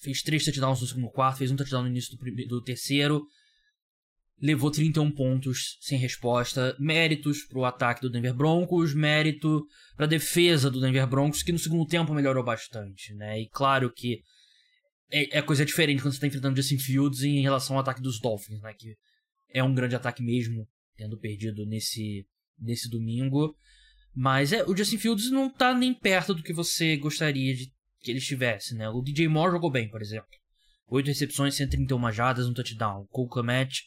fez 0.06 0.22
três 0.22 0.46
touchdowns 0.46 0.82
no 0.82 0.88
segundo 0.88 1.10
quarto, 1.10 1.40
fez 1.40 1.50
um 1.50 1.56
touchdown 1.56 1.82
no 1.82 1.90
início 1.90 2.12
do, 2.12 2.20
primeiro, 2.20 2.50
do 2.50 2.62
terceiro, 2.62 3.26
levou 4.40 4.70
31 4.70 5.12
pontos 5.12 5.78
sem 5.82 5.98
resposta. 5.98 6.76
Méritos 6.80 7.44
para 7.44 7.60
o 7.60 7.66
ataque 7.66 8.02
do 8.02 8.10
Denver 8.10 8.34
Broncos, 8.34 8.94
mérito 8.94 9.66
para 9.96 10.06
a 10.06 10.10
defesa 10.10 10.70
do 10.70 10.80
Denver 10.80 11.08
Broncos, 11.08 11.42
que 11.42 11.52
no 11.52 11.60
segundo 11.60 11.88
tempo 11.88 12.14
melhorou 12.14 12.44
bastante. 12.44 13.14
Né? 13.16 13.42
E 13.42 13.50
claro 13.50 13.92
que 13.92 14.22
é, 15.12 15.40
é 15.40 15.42
coisa 15.42 15.66
diferente 15.66 16.02
quando 16.02 16.14
você 16.14 16.18
está 16.18 16.28
enfrentando 16.28 16.56
Justin 16.56 16.78
Fields 16.78 17.22
em 17.24 17.42
relação 17.42 17.76
ao 17.76 17.82
ataque 17.82 18.02
dos 18.02 18.20
Dolphins, 18.20 18.62
né? 18.62 18.74
que 18.78 18.96
é 19.50 19.64
um 19.64 19.74
grande 19.74 19.96
ataque 19.96 20.22
mesmo, 20.22 20.68
tendo 20.96 21.18
perdido 21.18 21.66
nesse, 21.66 22.28
nesse 22.60 22.90
domingo. 22.90 23.56
Mas 24.16 24.54
é, 24.54 24.64
o 24.64 24.76
Justin 24.76 24.98
Fields 24.98 25.30
não 25.30 25.48
está 25.48 25.74
nem 25.74 25.94
perto 25.94 26.34
do 26.34 26.42
que 26.42 26.54
você 26.54 26.96
gostaria 26.96 27.54
de 27.54 27.70
que 28.00 28.12
ele 28.12 28.20
estivesse, 28.20 28.74
né? 28.76 28.88
O 28.90 29.02
DJ 29.02 29.28
Moore 29.28 29.52
jogou 29.52 29.70
bem, 29.70 29.90
por 29.90 30.02
exemplo. 30.02 30.30
8 30.88 31.08
recepções, 31.08 31.56
131 31.56 32.12
jardas, 32.12 32.48
um 32.48 32.54
touchdown. 32.54 33.06
Cole 33.10 33.28
Komet 33.28 33.82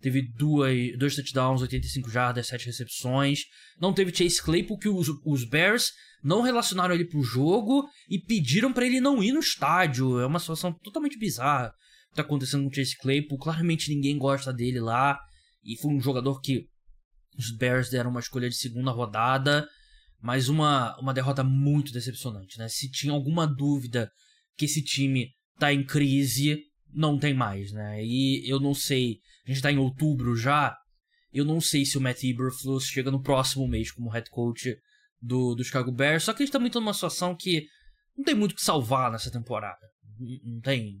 teve 0.00 0.22
duas, 0.22 0.72
dois 0.98 1.16
touchdowns, 1.16 1.62
85 1.62 2.10
jardas, 2.10 2.46
7 2.46 2.66
recepções. 2.66 3.40
Não 3.80 3.92
teve 3.92 4.14
Chase 4.14 4.42
Claypool, 4.42 4.78
que 4.78 4.88
os, 4.88 5.08
os 5.24 5.48
Bears 5.48 5.90
não 6.22 6.42
relacionaram 6.42 6.94
ele 6.94 7.06
pro 7.06 7.22
jogo 7.22 7.88
e 8.08 8.18
pediram 8.18 8.72
para 8.72 8.86
ele 8.86 9.00
não 9.00 9.22
ir 9.22 9.32
no 9.32 9.40
estádio. 9.40 10.20
É 10.20 10.26
uma 10.26 10.38
situação 10.38 10.72
totalmente 10.72 11.18
bizarra. 11.18 11.72
tá 12.14 12.22
acontecendo 12.22 12.62
com 12.62 12.70
o 12.70 12.74
Chase 12.74 12.96
Claypool. 12.98 13.38
Claramente 13.38 13.92
ninguém 13.92 14.18
gosta 14.18 14.52
dele 14.52 14.78
lá. 14.78 15.18
E 15.64 15.76
foi 15.78 15.90
um 15.90 16.00
jogador 16.00 16.40
que 16.40 16.68
os 17.36 17.50
Bears 17.56 17.90
deram 17.90 18.10
uma 18.10 18.20
escolha 18.20 18.48
de 18.48 18.56
segunda 18.56 18.90
rodada. 18.90 19.68
Mas 20.20 20.48
uma, 20.48 20.98
uma 20.98 21.12
derrota 21.12 21.44
muito 21.44 21.92
decepcionante, 21.92 22.58
né? 22.58 22.66
Se 22.66 22.90
tinha 22.90 23.12
alguma 23.12 23.46
dúvida 23.46 24.10
que 24.56 24.64
esse 24.64 24.82
time 24.82 25.28
tá 25.58 25.70
em 25.70 25.84
crise, 25.84 26.62
não 26.90 27.18
tem 27.18 27.34
mais, 27.34 27.72
né? 27.72 28.02
E 28.02 28.48
eu 28.48 28.58
não 28.58 28.72
sei, 28.72 29.18
a 29.46 29.50
gente 29.50 29.60
tá 29.60 29.70
em 29.70 29.76
outubro 29.76 30.34
já, 30.34 30.74
eu 31.30 31.44
não 31.44 31.60
sei 31.60 31.84
se 31.84 31.98
o 31.98 32.00
Matt 32.00 32.22
Eberflus 32.24 32.86
chega 32.86 33.10
no 33.10 33.20
próximo 33.20 33.68
mês 33.68 33.90
como 33.90 34.08
head 34.08 34.30
coach 34.30 34.74
do, 35.20 35.54
do 35.54 35.64
Chicago 35.64 35.92
Bears, 35.92 36.22
só 36.22 36.32
que 36.32 36.42
a 36.42 36.46
gente 36.46 36.52
tá 36.52 36.58
muito 36.58 36.80
numa 36.80 36.94
situação 36.94 37.36
que 37.36 37.66
não 38.16 38.24
tem 38.24 38.34
muito 38.34 38.52
o 38.52 38.54
que 38.54 38.62
salvar 38.62 39.10
nessa 39.10 39.30
temporada. 39.30 39.86
Não, 40.18 40.54
não 40.54 40.60
tem. 40.60 40.98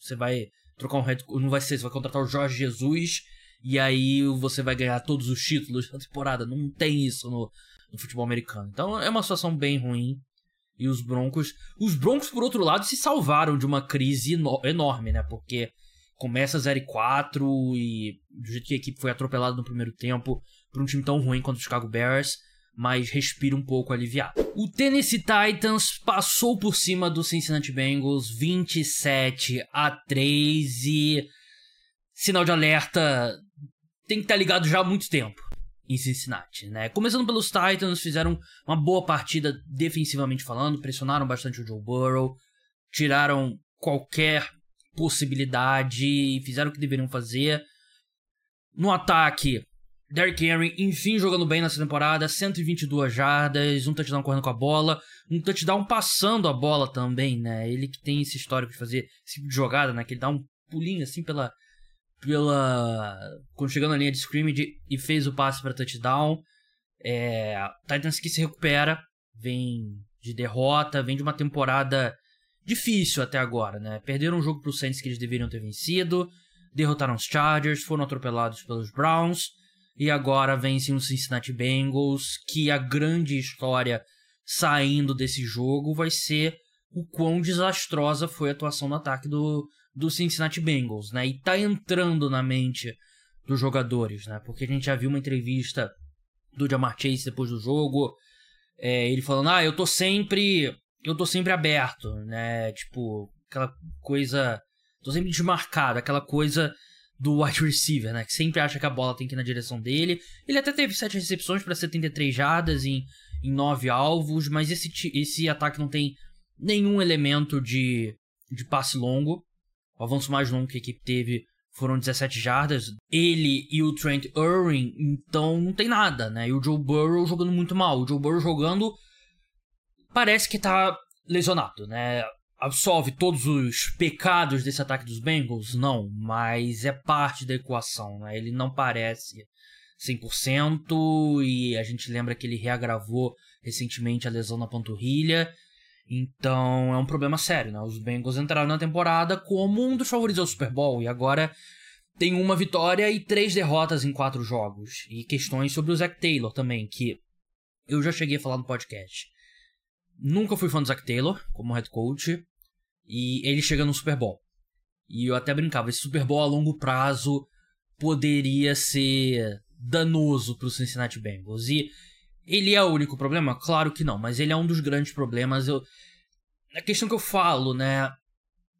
Você 0.00 0.16
vai 0.16 0.46
trocar 0.76 0.98
um 0.98 1.02
head 1.02 1.22
não 1.28 1.50
vai 1.50 1.60
ser, 1.60 1.76
você 1.76 1.82
vai 1.82 1.92
contratar 1.92 2.20
o 2.20 2.26
Jorge 2.26 2.56
Jesus 2.56 3.22
e 3.64 3.78
aí 3.78 4.22
você 4.26 4.62
vai 4.62 4.76
ganhar 4.76 5.00
todos 5.00 5.30
os 5.30 5.40
títulos 5.40 5.90
da 5.90 5.98
temporada. 5.98 6.44
Não 6.44 6.70
tem 6.70 7.06
isso 7.06 7.30
no, 7.30 7.50
no 7.90 7.98
futebol 7.98 8.22
americano. 8.22 8.68
Então 8.70 9.00
é 9.00 9.08
uma 9.08 9.22
situação 9.22 9.56
bem 9.56 9.78
ruim. 9.78 10.18
E 10.78 10.86
os 10.86 11.00
Broncos. 11.00 11.54
Os 11.80 11.94
Broncos, 11.94 12.28
por 12.28 12.42
outro 12.42 12.62
lado, 12.62 12.84
se 12.84 12.96
salvaram 12.96 13.56
de 13.56 13.64
uma 13.64 13.80
crise 13.80 14.34
enorme, 14.64 15.12
né? 15.12 15.22
Porque 15.22 15.70
começa 16.16 16.58
0-4 16.58 17.74
e 17.74 18.18
do 18.30 18.52
jeito 18.52 18.66
que 18.66 18.74
a 18.74 18.76
equipe 18.76 19.00
foi 19.00 19.10
atropelada 19.10 19.56
no 19.56 19.64
primeiro 19.64 19.94
tempo 19.94 20.42
por 20.70 20.82
um 20.82 20.84
time 20.84 21.02
tão 21.02 21.18
ruim 21.18 21.40
quanto 21.40 21.56
o 21.56 21.62
Chicago 21.62 21.88
Bears, 21.88 22.36
mas 22.76 23.08
respira 23.10 23.56
um 23.56 23.64
pouco 23.64 23.92
aliviado. 23.92 24.34
O 24.54 24.68
Tennessee 24.68 25.20
Titans 25.20 25.98
passou 26.04 26.58
por 26.58 26.76
cima 26.76 27.08
do 27.08 27.24
Cincinnati 27.24 27.72
Bengals 27.72 28.28
27 28.36 29.64
a 29.72 29.90
3 29.90 30.84
e 30.84 31.28
sinal 32.12 32.44
de 32.44 32.52
alerta 32.52 33.36
tem 34.06 34.18
que 34.18 34.24
estar 34.24 34.36
ligado 34.36 34.68
já 34.68 34.80
há 34.80 34.84
muito 34.84 35.08
tempo 35.08 35.40
em 35.88 35.96
Cincinnati, 35.96 36.68
né? 36.68 36.88
Começando 36.88 37.26
pelos 37.26 37.46
Titans, 37.46 38.00
fizeram 38.00 38.38
uma 38.66 38.76
boa 38.76 39.04
partida 39.04 39.54
defensivamente 39.66 40.42
falando, 40.42 40.80
pressionaram 40.80 41.26
bastante 41.26 41.60
o 41.60 41.66
Joe 41.66 41.82
Burrow, 41.82 42.36
tiraram 42.90 43.58
qualquer 43.78 44.48
possibilidade 44.96 46.06
e 46.06 46.40
fizeram 46.44 46.70
o 46.70 46.72
que 46.72 46.80
deveriam 46.80 47.08
fazer. 47.08 47.62
No 48.74 48.90
ataque, 48.90 49.62
Derrick 50.10 50.44
Henry, 50.44 50.74
enfim, 50.78 51.18
jogando 51.18 51.44
bem 51.44 51.60
nessa 51.60 51.80
temporada, 51.80 52.28
122 52.28 53.12
jardas, 53.12 53.86
um 53.86 53.94
touchdown 53.94 54.22
correndo 54.22 54.42
com 54.42 54.50
a 54.50 54.54
bola, 54.54 55.00
um 55.30 55.40
touchdown 55.40 55.84
passando 55.84 56.48
a 56.48 56.52
bola 56.52 56.90
também, 56.90 57.40
né? 57.40 57.70
Ele 57.70 57.88
que 57.88 58.00
tem 58.00 58.22
esse 58.22 58.36
histórico 58.36 58.72
de 58.72 58.78
fazer 58.78 59.06
esse 59.26 59.34
tipo 59.34 59.48
de 59.48 59.54
jogada, 59.54 59.92
né? 59.92 60.04
Que 60.04 60.14
ele 60.14 60.20
dá 60.20 60.30
um 60.30 60.42
pulinho 60.70 61.02
assim 61.02 61.22
pela, 61.22 61.52
pela 62.24 63.18
chegou 63.68 63.88
na 63.88 63.96
linha 63.96 64.12
de 64.12 64.18
scrimmage 64.18 64.74
e 64.88 64.98
fez 64.98 65.26
o 65.26 65.34
passe 65.34 65.62
para 65.62 65.74
touchdown. 65.74 66.40
É, 67.04 67.56
Titans 67.86 68.18
que 68.18 68.28
se 68.28 68.40
recupera, 68.40 68.98
vem 69.40 69.84
de 70.22 70.34
derrota, 70.34 71.02
vem 71.02 71.16
de 71.16 71.22
uma 71.22 71.32
temporada 71.32 72.14
difícil 72.64 73.22
até 73.22 73.38
agora, 73.38 73.78
né? 73.78 74.00
Perderam 74.04 74.38
um 74.38 74.42
jogo 74.42 74.60
para 74.60 74.70
os 74.70 74.78
Saints 74.78 75.00
que 75.00 75.08
eles 75.08 75.18
deveriam 75.18 75.48
ter 75.48 75.60
vencido, 75.60 76.28
derrotaram 76.74 77.14
os 77.14 77.24
Chargers, 77.24 77.82
foram 77.82 78.04
atropelados 78.04 78.62
pelos 78.62 78.90
Browns 78.90 79.50
e 79.96 80.10
agora 80.10 80.56
vencem 80.56 80.94
os 80.94 81.06
Cincinnati 81.06 81.52
Bengals, 81.52 82.38
que 82.48 82.70
a 82.70 82.78
grande 82.78 83.38
história 83.38 84.02
saindo 84.44 85.14
desse 85.14 85.44
jogo 85.44 85.94
vai 85.94 86.10
ser 86.10 86.56
o 86.90 87.04
quão 87.04 87.40
desastrosa 87.40 88.28
foi 88.28 88.48
a 88.48 88.52
atuação 88.52 88.88
no 88.88 88.94
ataque 88.94 89.28
do, 89.28 89.68
do 89.94 90.10
Cincinnati 90.10 90.60
Bengals, 90.60 91.12
né? 91.12 91.26
E 91.26 91.40
tá 91.40 91.58
entrando 91.58 92.28
na 92.28 92.42
mente 92.42 92.94
dos 93.46 93.60
jogadores, 93.60 94.26
né? 94.26 94.40
Porque 94.44 94.64
a 94.64 94.66
gente 94.66 94.86
já 94.86 94.96
viu 94.96 95.08
uma 95.08 95.18
entrevista 95.18 95.90
do 96.56 96.68
Jamar 96.68 96.96
Chase 96.98 97.24
depois 97.24 97.50
do 97.50 97.60
jogo, 97.60 98.14
é, 98.78 99.10
ele 99.10 99.22
falando, 99.22 99.50
ah, 99.50 99.64
eu 99.64 99.74
tô 99.74 99.86
sempre, 99.86 100.74
eu 101.04 101.16
tô 101.16 101.26
sempre 101.26 101.52
aberto, 101.52 102.12
né? 102.26 102.72
Tipo, 102.72 103.30
aquela 103.48 103.72
coisa, 104.00 104.60
tô 105.02 105.12
sempre 105.12 105.30
desmarcado, 105.30 105.98
aquela 105.98 106.20
coisa 106.20 106.72
do 107.18 107.42
wide 107.42 107.60
receiver, 107.60 108.12
né? 108.12 108.24
Que 108.24 108.32
sempre 108.32 108.60
acha 108.60 108.78
que 108.78 108.86
a 108.86 108.90
bola 108.90 109.16
tem 109.16 109.26
que 109.26 109.34
ir 109.34 109.36
na 109.36 109.42
direção 109.42 109.80
dele. 109.80 110.20
Ele 110.46 110.58
até 110.58 110.72
teve 110.72 110.94
sete 110.94 111.14
recepções 111.14 111.62
para 111.62 111.74
73 111.74 112.34
jardas 112.34 112.84
em, 112.84 113.04
em 113.42 113.52
nove 113.52 113.88
alvos, 113.88 114.48
mas 114.48 114.70
esse, 114.70 114.90
esse 115.14 115.48
ataque 115.48 115.78
não 115.78 115.88
tem 115.88 116.14
nenhum 116.58 117.00
elemento 117.00 117.60
de, 117.60 118.16
de 118.50 118.64
passe 118.64 118.96
longo. 118.96 119.44
O 120.04 120.06
avanço 120.06 120.30
mais 120.30 120.50
longo 120.50 120.66
que 120.66 120.76
a 120.76 120.80
equipe 120.80 121.00
teve 121.02 121.46
foram 121.72 121.98
17 121.98 122.38
jardas. 122.38 122.90
Ele 123.10 123.66
e 123.70 123.82
o 123.82 123.94
Trent 123.94 124.26
Irwin, 124.36 124.92
então 124.98 125.58
não 125.58 125.72
tem 125.72 125.88
nada, 125.88 126.28
né? 126.28 126.48
E 126.48 126.52
o 126.52 126.62
Joe 126.62 126.78
Burrow 126.78 127.26
jogando 127.26 127.50
muito 127.50 127.74
mal. 127.74 127.98
O 127.98 128.06
Joe 128.06 128.20
Burrow 128.20 128.38
jogando 128.38 128.92
parece 130.12 130.46
que 130.46 130.58
tá 130.58 130.94
lesionado, 131.26 131.86
né? 131.86 132.22
Absolve 132.58 133.12
todos 133.12 133.46
os 133.46 133.94
pecados 133.96 134.62
desse 134.62 134.82
ataque 134.82 135.06
dos 135.06 135.20
Bengals? 135.20 135.74
Não, 135.74 136.10
mas 136.12 136.84
é 136.84 136.92
parte 136.92 137.46
da 137.46 137.54
equação, 137.54 138.18
né? 138.18 138.36
Ele 138.36 138.52
não 138.52 138.74
parece 138.74 139.42
100% 140.06 141.42
e 141.42 141.78
a 141.78 141.82
gente 141.82 142.12
lembra 142.12 142.34
que 142.34 142.46
ele 142.46 142.56
reagravou 142.56 143.34
recentemente 143.62 144.28
a 144.28 144.30
lesão 144.30 144.58
na 144.58 144.68
panturrilha 144.68 145.50
então 146.08 146.92
é 146.92 146.98
um 146.98 147.06
problema 147.06 147.38
sério, 147.38 147.72
né? 147.72 147.80
Os 147.80 147.98
Bengals 147.98 148.36
entraram 148.36 148.68
na 148.68 148.78
temporada 148.78 149.36
como 149.36 149.86
um 149.86 149.96
dos 149.96 150.08
favoritos 150.08 150.38
ao 150.38 150.46
Super 150.46 150.70
Bowl 150.70 151.02
e 151.02 151.08
agora 151.08 151.54
tem 152.18 152.34
uma 152.34 152.54
vitória 152.54 153.10
e 153.10 153.20
três 153.20 153.54
derrotas 153.54 154.04
em 154.04 154.12
quatro 154.12 154.42
jogos. 154.42 155.06
E 155.08 155.24
questões 155.24 155.72
sobre 155.72 155.92
o 155.92 155.96
Zach 155.96 156.20
Taylor 156.20 156.52
também, 156.52 156.86
que 156.86 157.20
eu 157.86 158.02
já 158.02 158.12
cheguei 158.12 158.36
a 158.36 158.40
falar 158.40 158.58
no 158.58 158.66
podcast. 158.66 159.28
Nunca 160.18 160.56
fui 160.56 160.68
fã 160.68 160.80
do 160.80 160.88
Zach 160.88 161.04
Taylor 161.04 161.42
como 161.52 161.74
head 161.74 161.88
coach 161.90 162.44
e 163.06 163.46
ele 163.48 163.62
chega 163.62 163.84
no 163.84 163.94
Super 163.94 164.16
Bowl. 164.16 164.40
E 165.08 165.26
eu 165.26 165.34
até 165.34 165.52
brincava, 165.52 165.90
esse 165.90 165.98
Super 165.98 166.24
Bowl 166.24 166.40
a 166.40 166.46
longo 166.46 166.78
prazo 166.78 167.46
poderia 167.98 168.74
ser 168.74 169.60
danoso 169.78 170.56
para 170.56 170.66
o 170.66 170.70
Cincinnati 170.70 171.18
Bengals. 171.18 171.68
E 171.68 171.90
ele 172.46 172.74
é 172.74 172.82
o 172.82 172.92
único 172.92 173.16
problema? 173.16 173.58
Claro 173.58 173.90
que 173.90 174.04
não, 174.04 174.18
mas 174.18 174.38
ele 174.38 174.52
é 174.52 174.56
um 174.56 174.66
dos 174.66 174.80
grandes 174.80 175.12
problemas. 175.12 175.68
Eu... 175.68 175.82
A 176.74 176.82
questão 176.82 177.08
que 177.08 177.14
eu 177.14 177.18
falo, 177.18 177.72
né? 177.72 178.10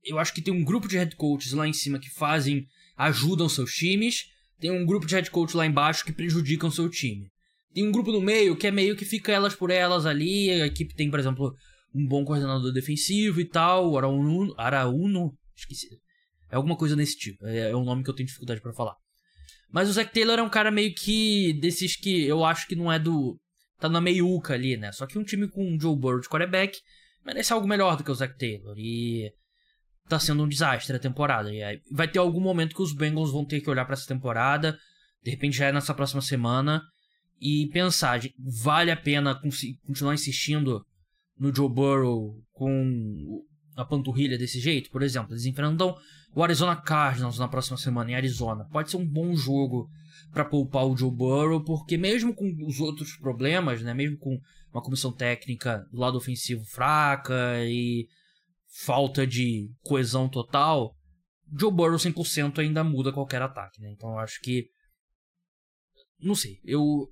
Eu 0.05 0.19
acho 0.19 0.35
que 0.35 0.43
tem 0.43 0.53
um 0.53 0.65
grupo 0.65 0.87
de 0.87 0.97
head 0.97 1.17
coaches 1.17 1.53
lá 1.53 1.67
em 1.67 1.73
cima 1.73 1.99
que 1.99 2.11
fazem, 2.11 2.67
ajudam 2.97 3.49
seus 3.49 3.73
times. 3.73 4.27
Tem 4.61 4.71
um 4.71 4.85
grupo 4.85 5.07
de 5.07 5.15
head 5.15 5.31
coach 5.31 5.57
lá 5.57 5.65
embaixo 5.67 6.05
que 6.05 6.13
prejudicam 6.13 6.71
seu 6.71 6.89
time. 6.91 7.31
Tem 7.73 7.87
um 7.87 7.93
grupo 7.93 8.13
no 8.13 8.21
meio 8.21 8.57
que 8.57 8.67
é 8.67 8.71
meio 8.71 8.97
que 8.97 9.05
fica 9.05 9.33
elas 9.33 9.55
por 9.55 9.71
elas 9.71 10.07
ali. 10.07 10.51
A 10.51 10.67
equipe 10.67 10.95
tem, 10.95 11.11
por 11.11 11.19
exemplo, 11.19 11.55
um 11.95 12.07
bom 12.07 12.25
coordenador 12.25 12.73
defensivo 12.73 13.41
e 13.41 13.45
tal. 13.45 13.91
O 13.91 13.99
Arauno 13.99 15.37
esqueci. 15.57 15.89
É 16.51 16.57
alguma 16.57 16.77
coisa 16.77 16.95
nesse 16.95 17.17
tipo. 17.17 17.45
É, 17.47 17.71
é 17.71 17.77
um 17.77 17.85
nome 17.85 18.05
que 18.05 18.11
eu 18.11 18.15
tenho 18.15 18.27
dificuldade 18.27 18.61
para 18.61 18.73
falar. 18.73 18.95
Mas 19.73 19.89
o 19.89 19.93
Zac 19.93 20.13
Taylor 20.13 20.39
é 20.39 20.43
um 20.43 20.51
cara 20.51 20.71
meio 20.71 20.95
que 20.95 21.53
desses 21.55 21.97
que 21.97 22.23
eu 22.23 22.45
acho 22.45 22.69
que 22.69 22.77
não 22.77 22.93
é 22.93 22.99
do 22.99 23.37
tá 23.79 23.89
na 23.89 24.01
meiuca 24.01 24.55
ali, 24.55 24.77
né? 24.77 24.93
Só 24.93 25.07
que 25.07 25.19
um 25.19 25.25
time 25.25 25.49
com 25.49 25.75
o 25.75 25.81
Joe 25.81 25.97
Burrow 25.97 26.21
de 26.21 26.29
quarterback 26.29 26.79
merece 27.25 27.53
algo 27.53 27.67
melhor 27.67 27.97
do 27.97 28.05
que 28.05 28.11
o 28.11 28.15
Zach 28.15 28.37
Taylor. 28.37 28.75
E 28.79 29.33
tá 30.09 30.19
sendo 30.19 30.43
um 30.43 30.49
desastre 30.49 30.97
a 30.97 31.01
temporada. 31.01 31.53
E 31.53 31.61
vai 31.91 32.09
ter 32.09 32.19
algum 32.19 32.41
momento 32.41 32.75
que 32.75 32.83
os 32.83 32.95
Bengals 32.95 33.33
vão 33.33 33.45
ter 33.45 33.61
que 33.61 33.71
olhar 33.71 33.85
para 33.85 33.95
essa 33.95 34.07
temporada, 34.07 34.77
de 35.23 35.31
repente 35.31 35.57
já 35.57 35.67
é 35.67 35.73
nessa 35.73 35.95
próxima 35.95 36.21
semana, 36.21 36.83
e 37.41 37.69
pensar, 37.73 38.21
vale 38.63 38.91
a 38.91 38.97
pena 38.97 39.39
continuar 39.87 40.15
insistindo 40.15 40.85
no 41.39 41.55
Joe 41.55 41.69
Burrow 41.69 42.41
com 42.53 43.43
a 43.77 43.85
panturrilha 43.85 44.39
desse 44.39 44.61
jeito? 44.61 44.91
Por 44.91 45.03
exemplo, 45.03 45.33
eles 45.33 45.47
enfrentam 45.47 45.97
o 46.35 46.43
Arizona 46.43 46.77
Cardinals 46.77 47.39
na 47.39 47.49
próxima 47.49 47.77
semana 47.77 48.11
em 48.11 48.15
Arizona. 48.15 48.67
Pode 48.71 48.91
ser 48.91 48.97
um 48.97 49.07
bom 49.07 49.35
jogo 49.35 49.89
para 50.35 50.45
poupar 50.45 50.85
o 50.85 50.97
Joe 50.97 51.11
Burrow, 51.11 51.65
porque 51.65 51.97
mesmo 51.97 52.35
com 52.35 52.53
os 52.67 52.81
outros 52.81 53.17
problemas, 53.17 53.81
né, 53.83 53.95
mesmo 53.95 54.19
com 54.19 54.39
uma 54.73 54.83
comissão 54.83 55.13
técnica 55.13 55.87
do 55.93 56.01
lado 56.01 56.19
ofensivo 56.19 56.65
fraca 56.65 57.65
e 57.65 58.09
falta 58.85 59.25
de 59.25 59.71
coesão 59.83 60.29
total, 60.29 60.97
Joe 61.57 61.71
Burrow 61.71 61.97
100% 61.97 62.59
ainda 62.59 62.83
muda 62.83 63.13
qualquer 63.13 63.41
ataque, 63.41 63.81
né? 63.81 63.93
Então 63.93 64.11
eu 64.11 64.19
acho 64.19 64.41
que 64.41 64.69
não 66.19 66.35
sei, 66.35 66.61
eu 66.65 67.09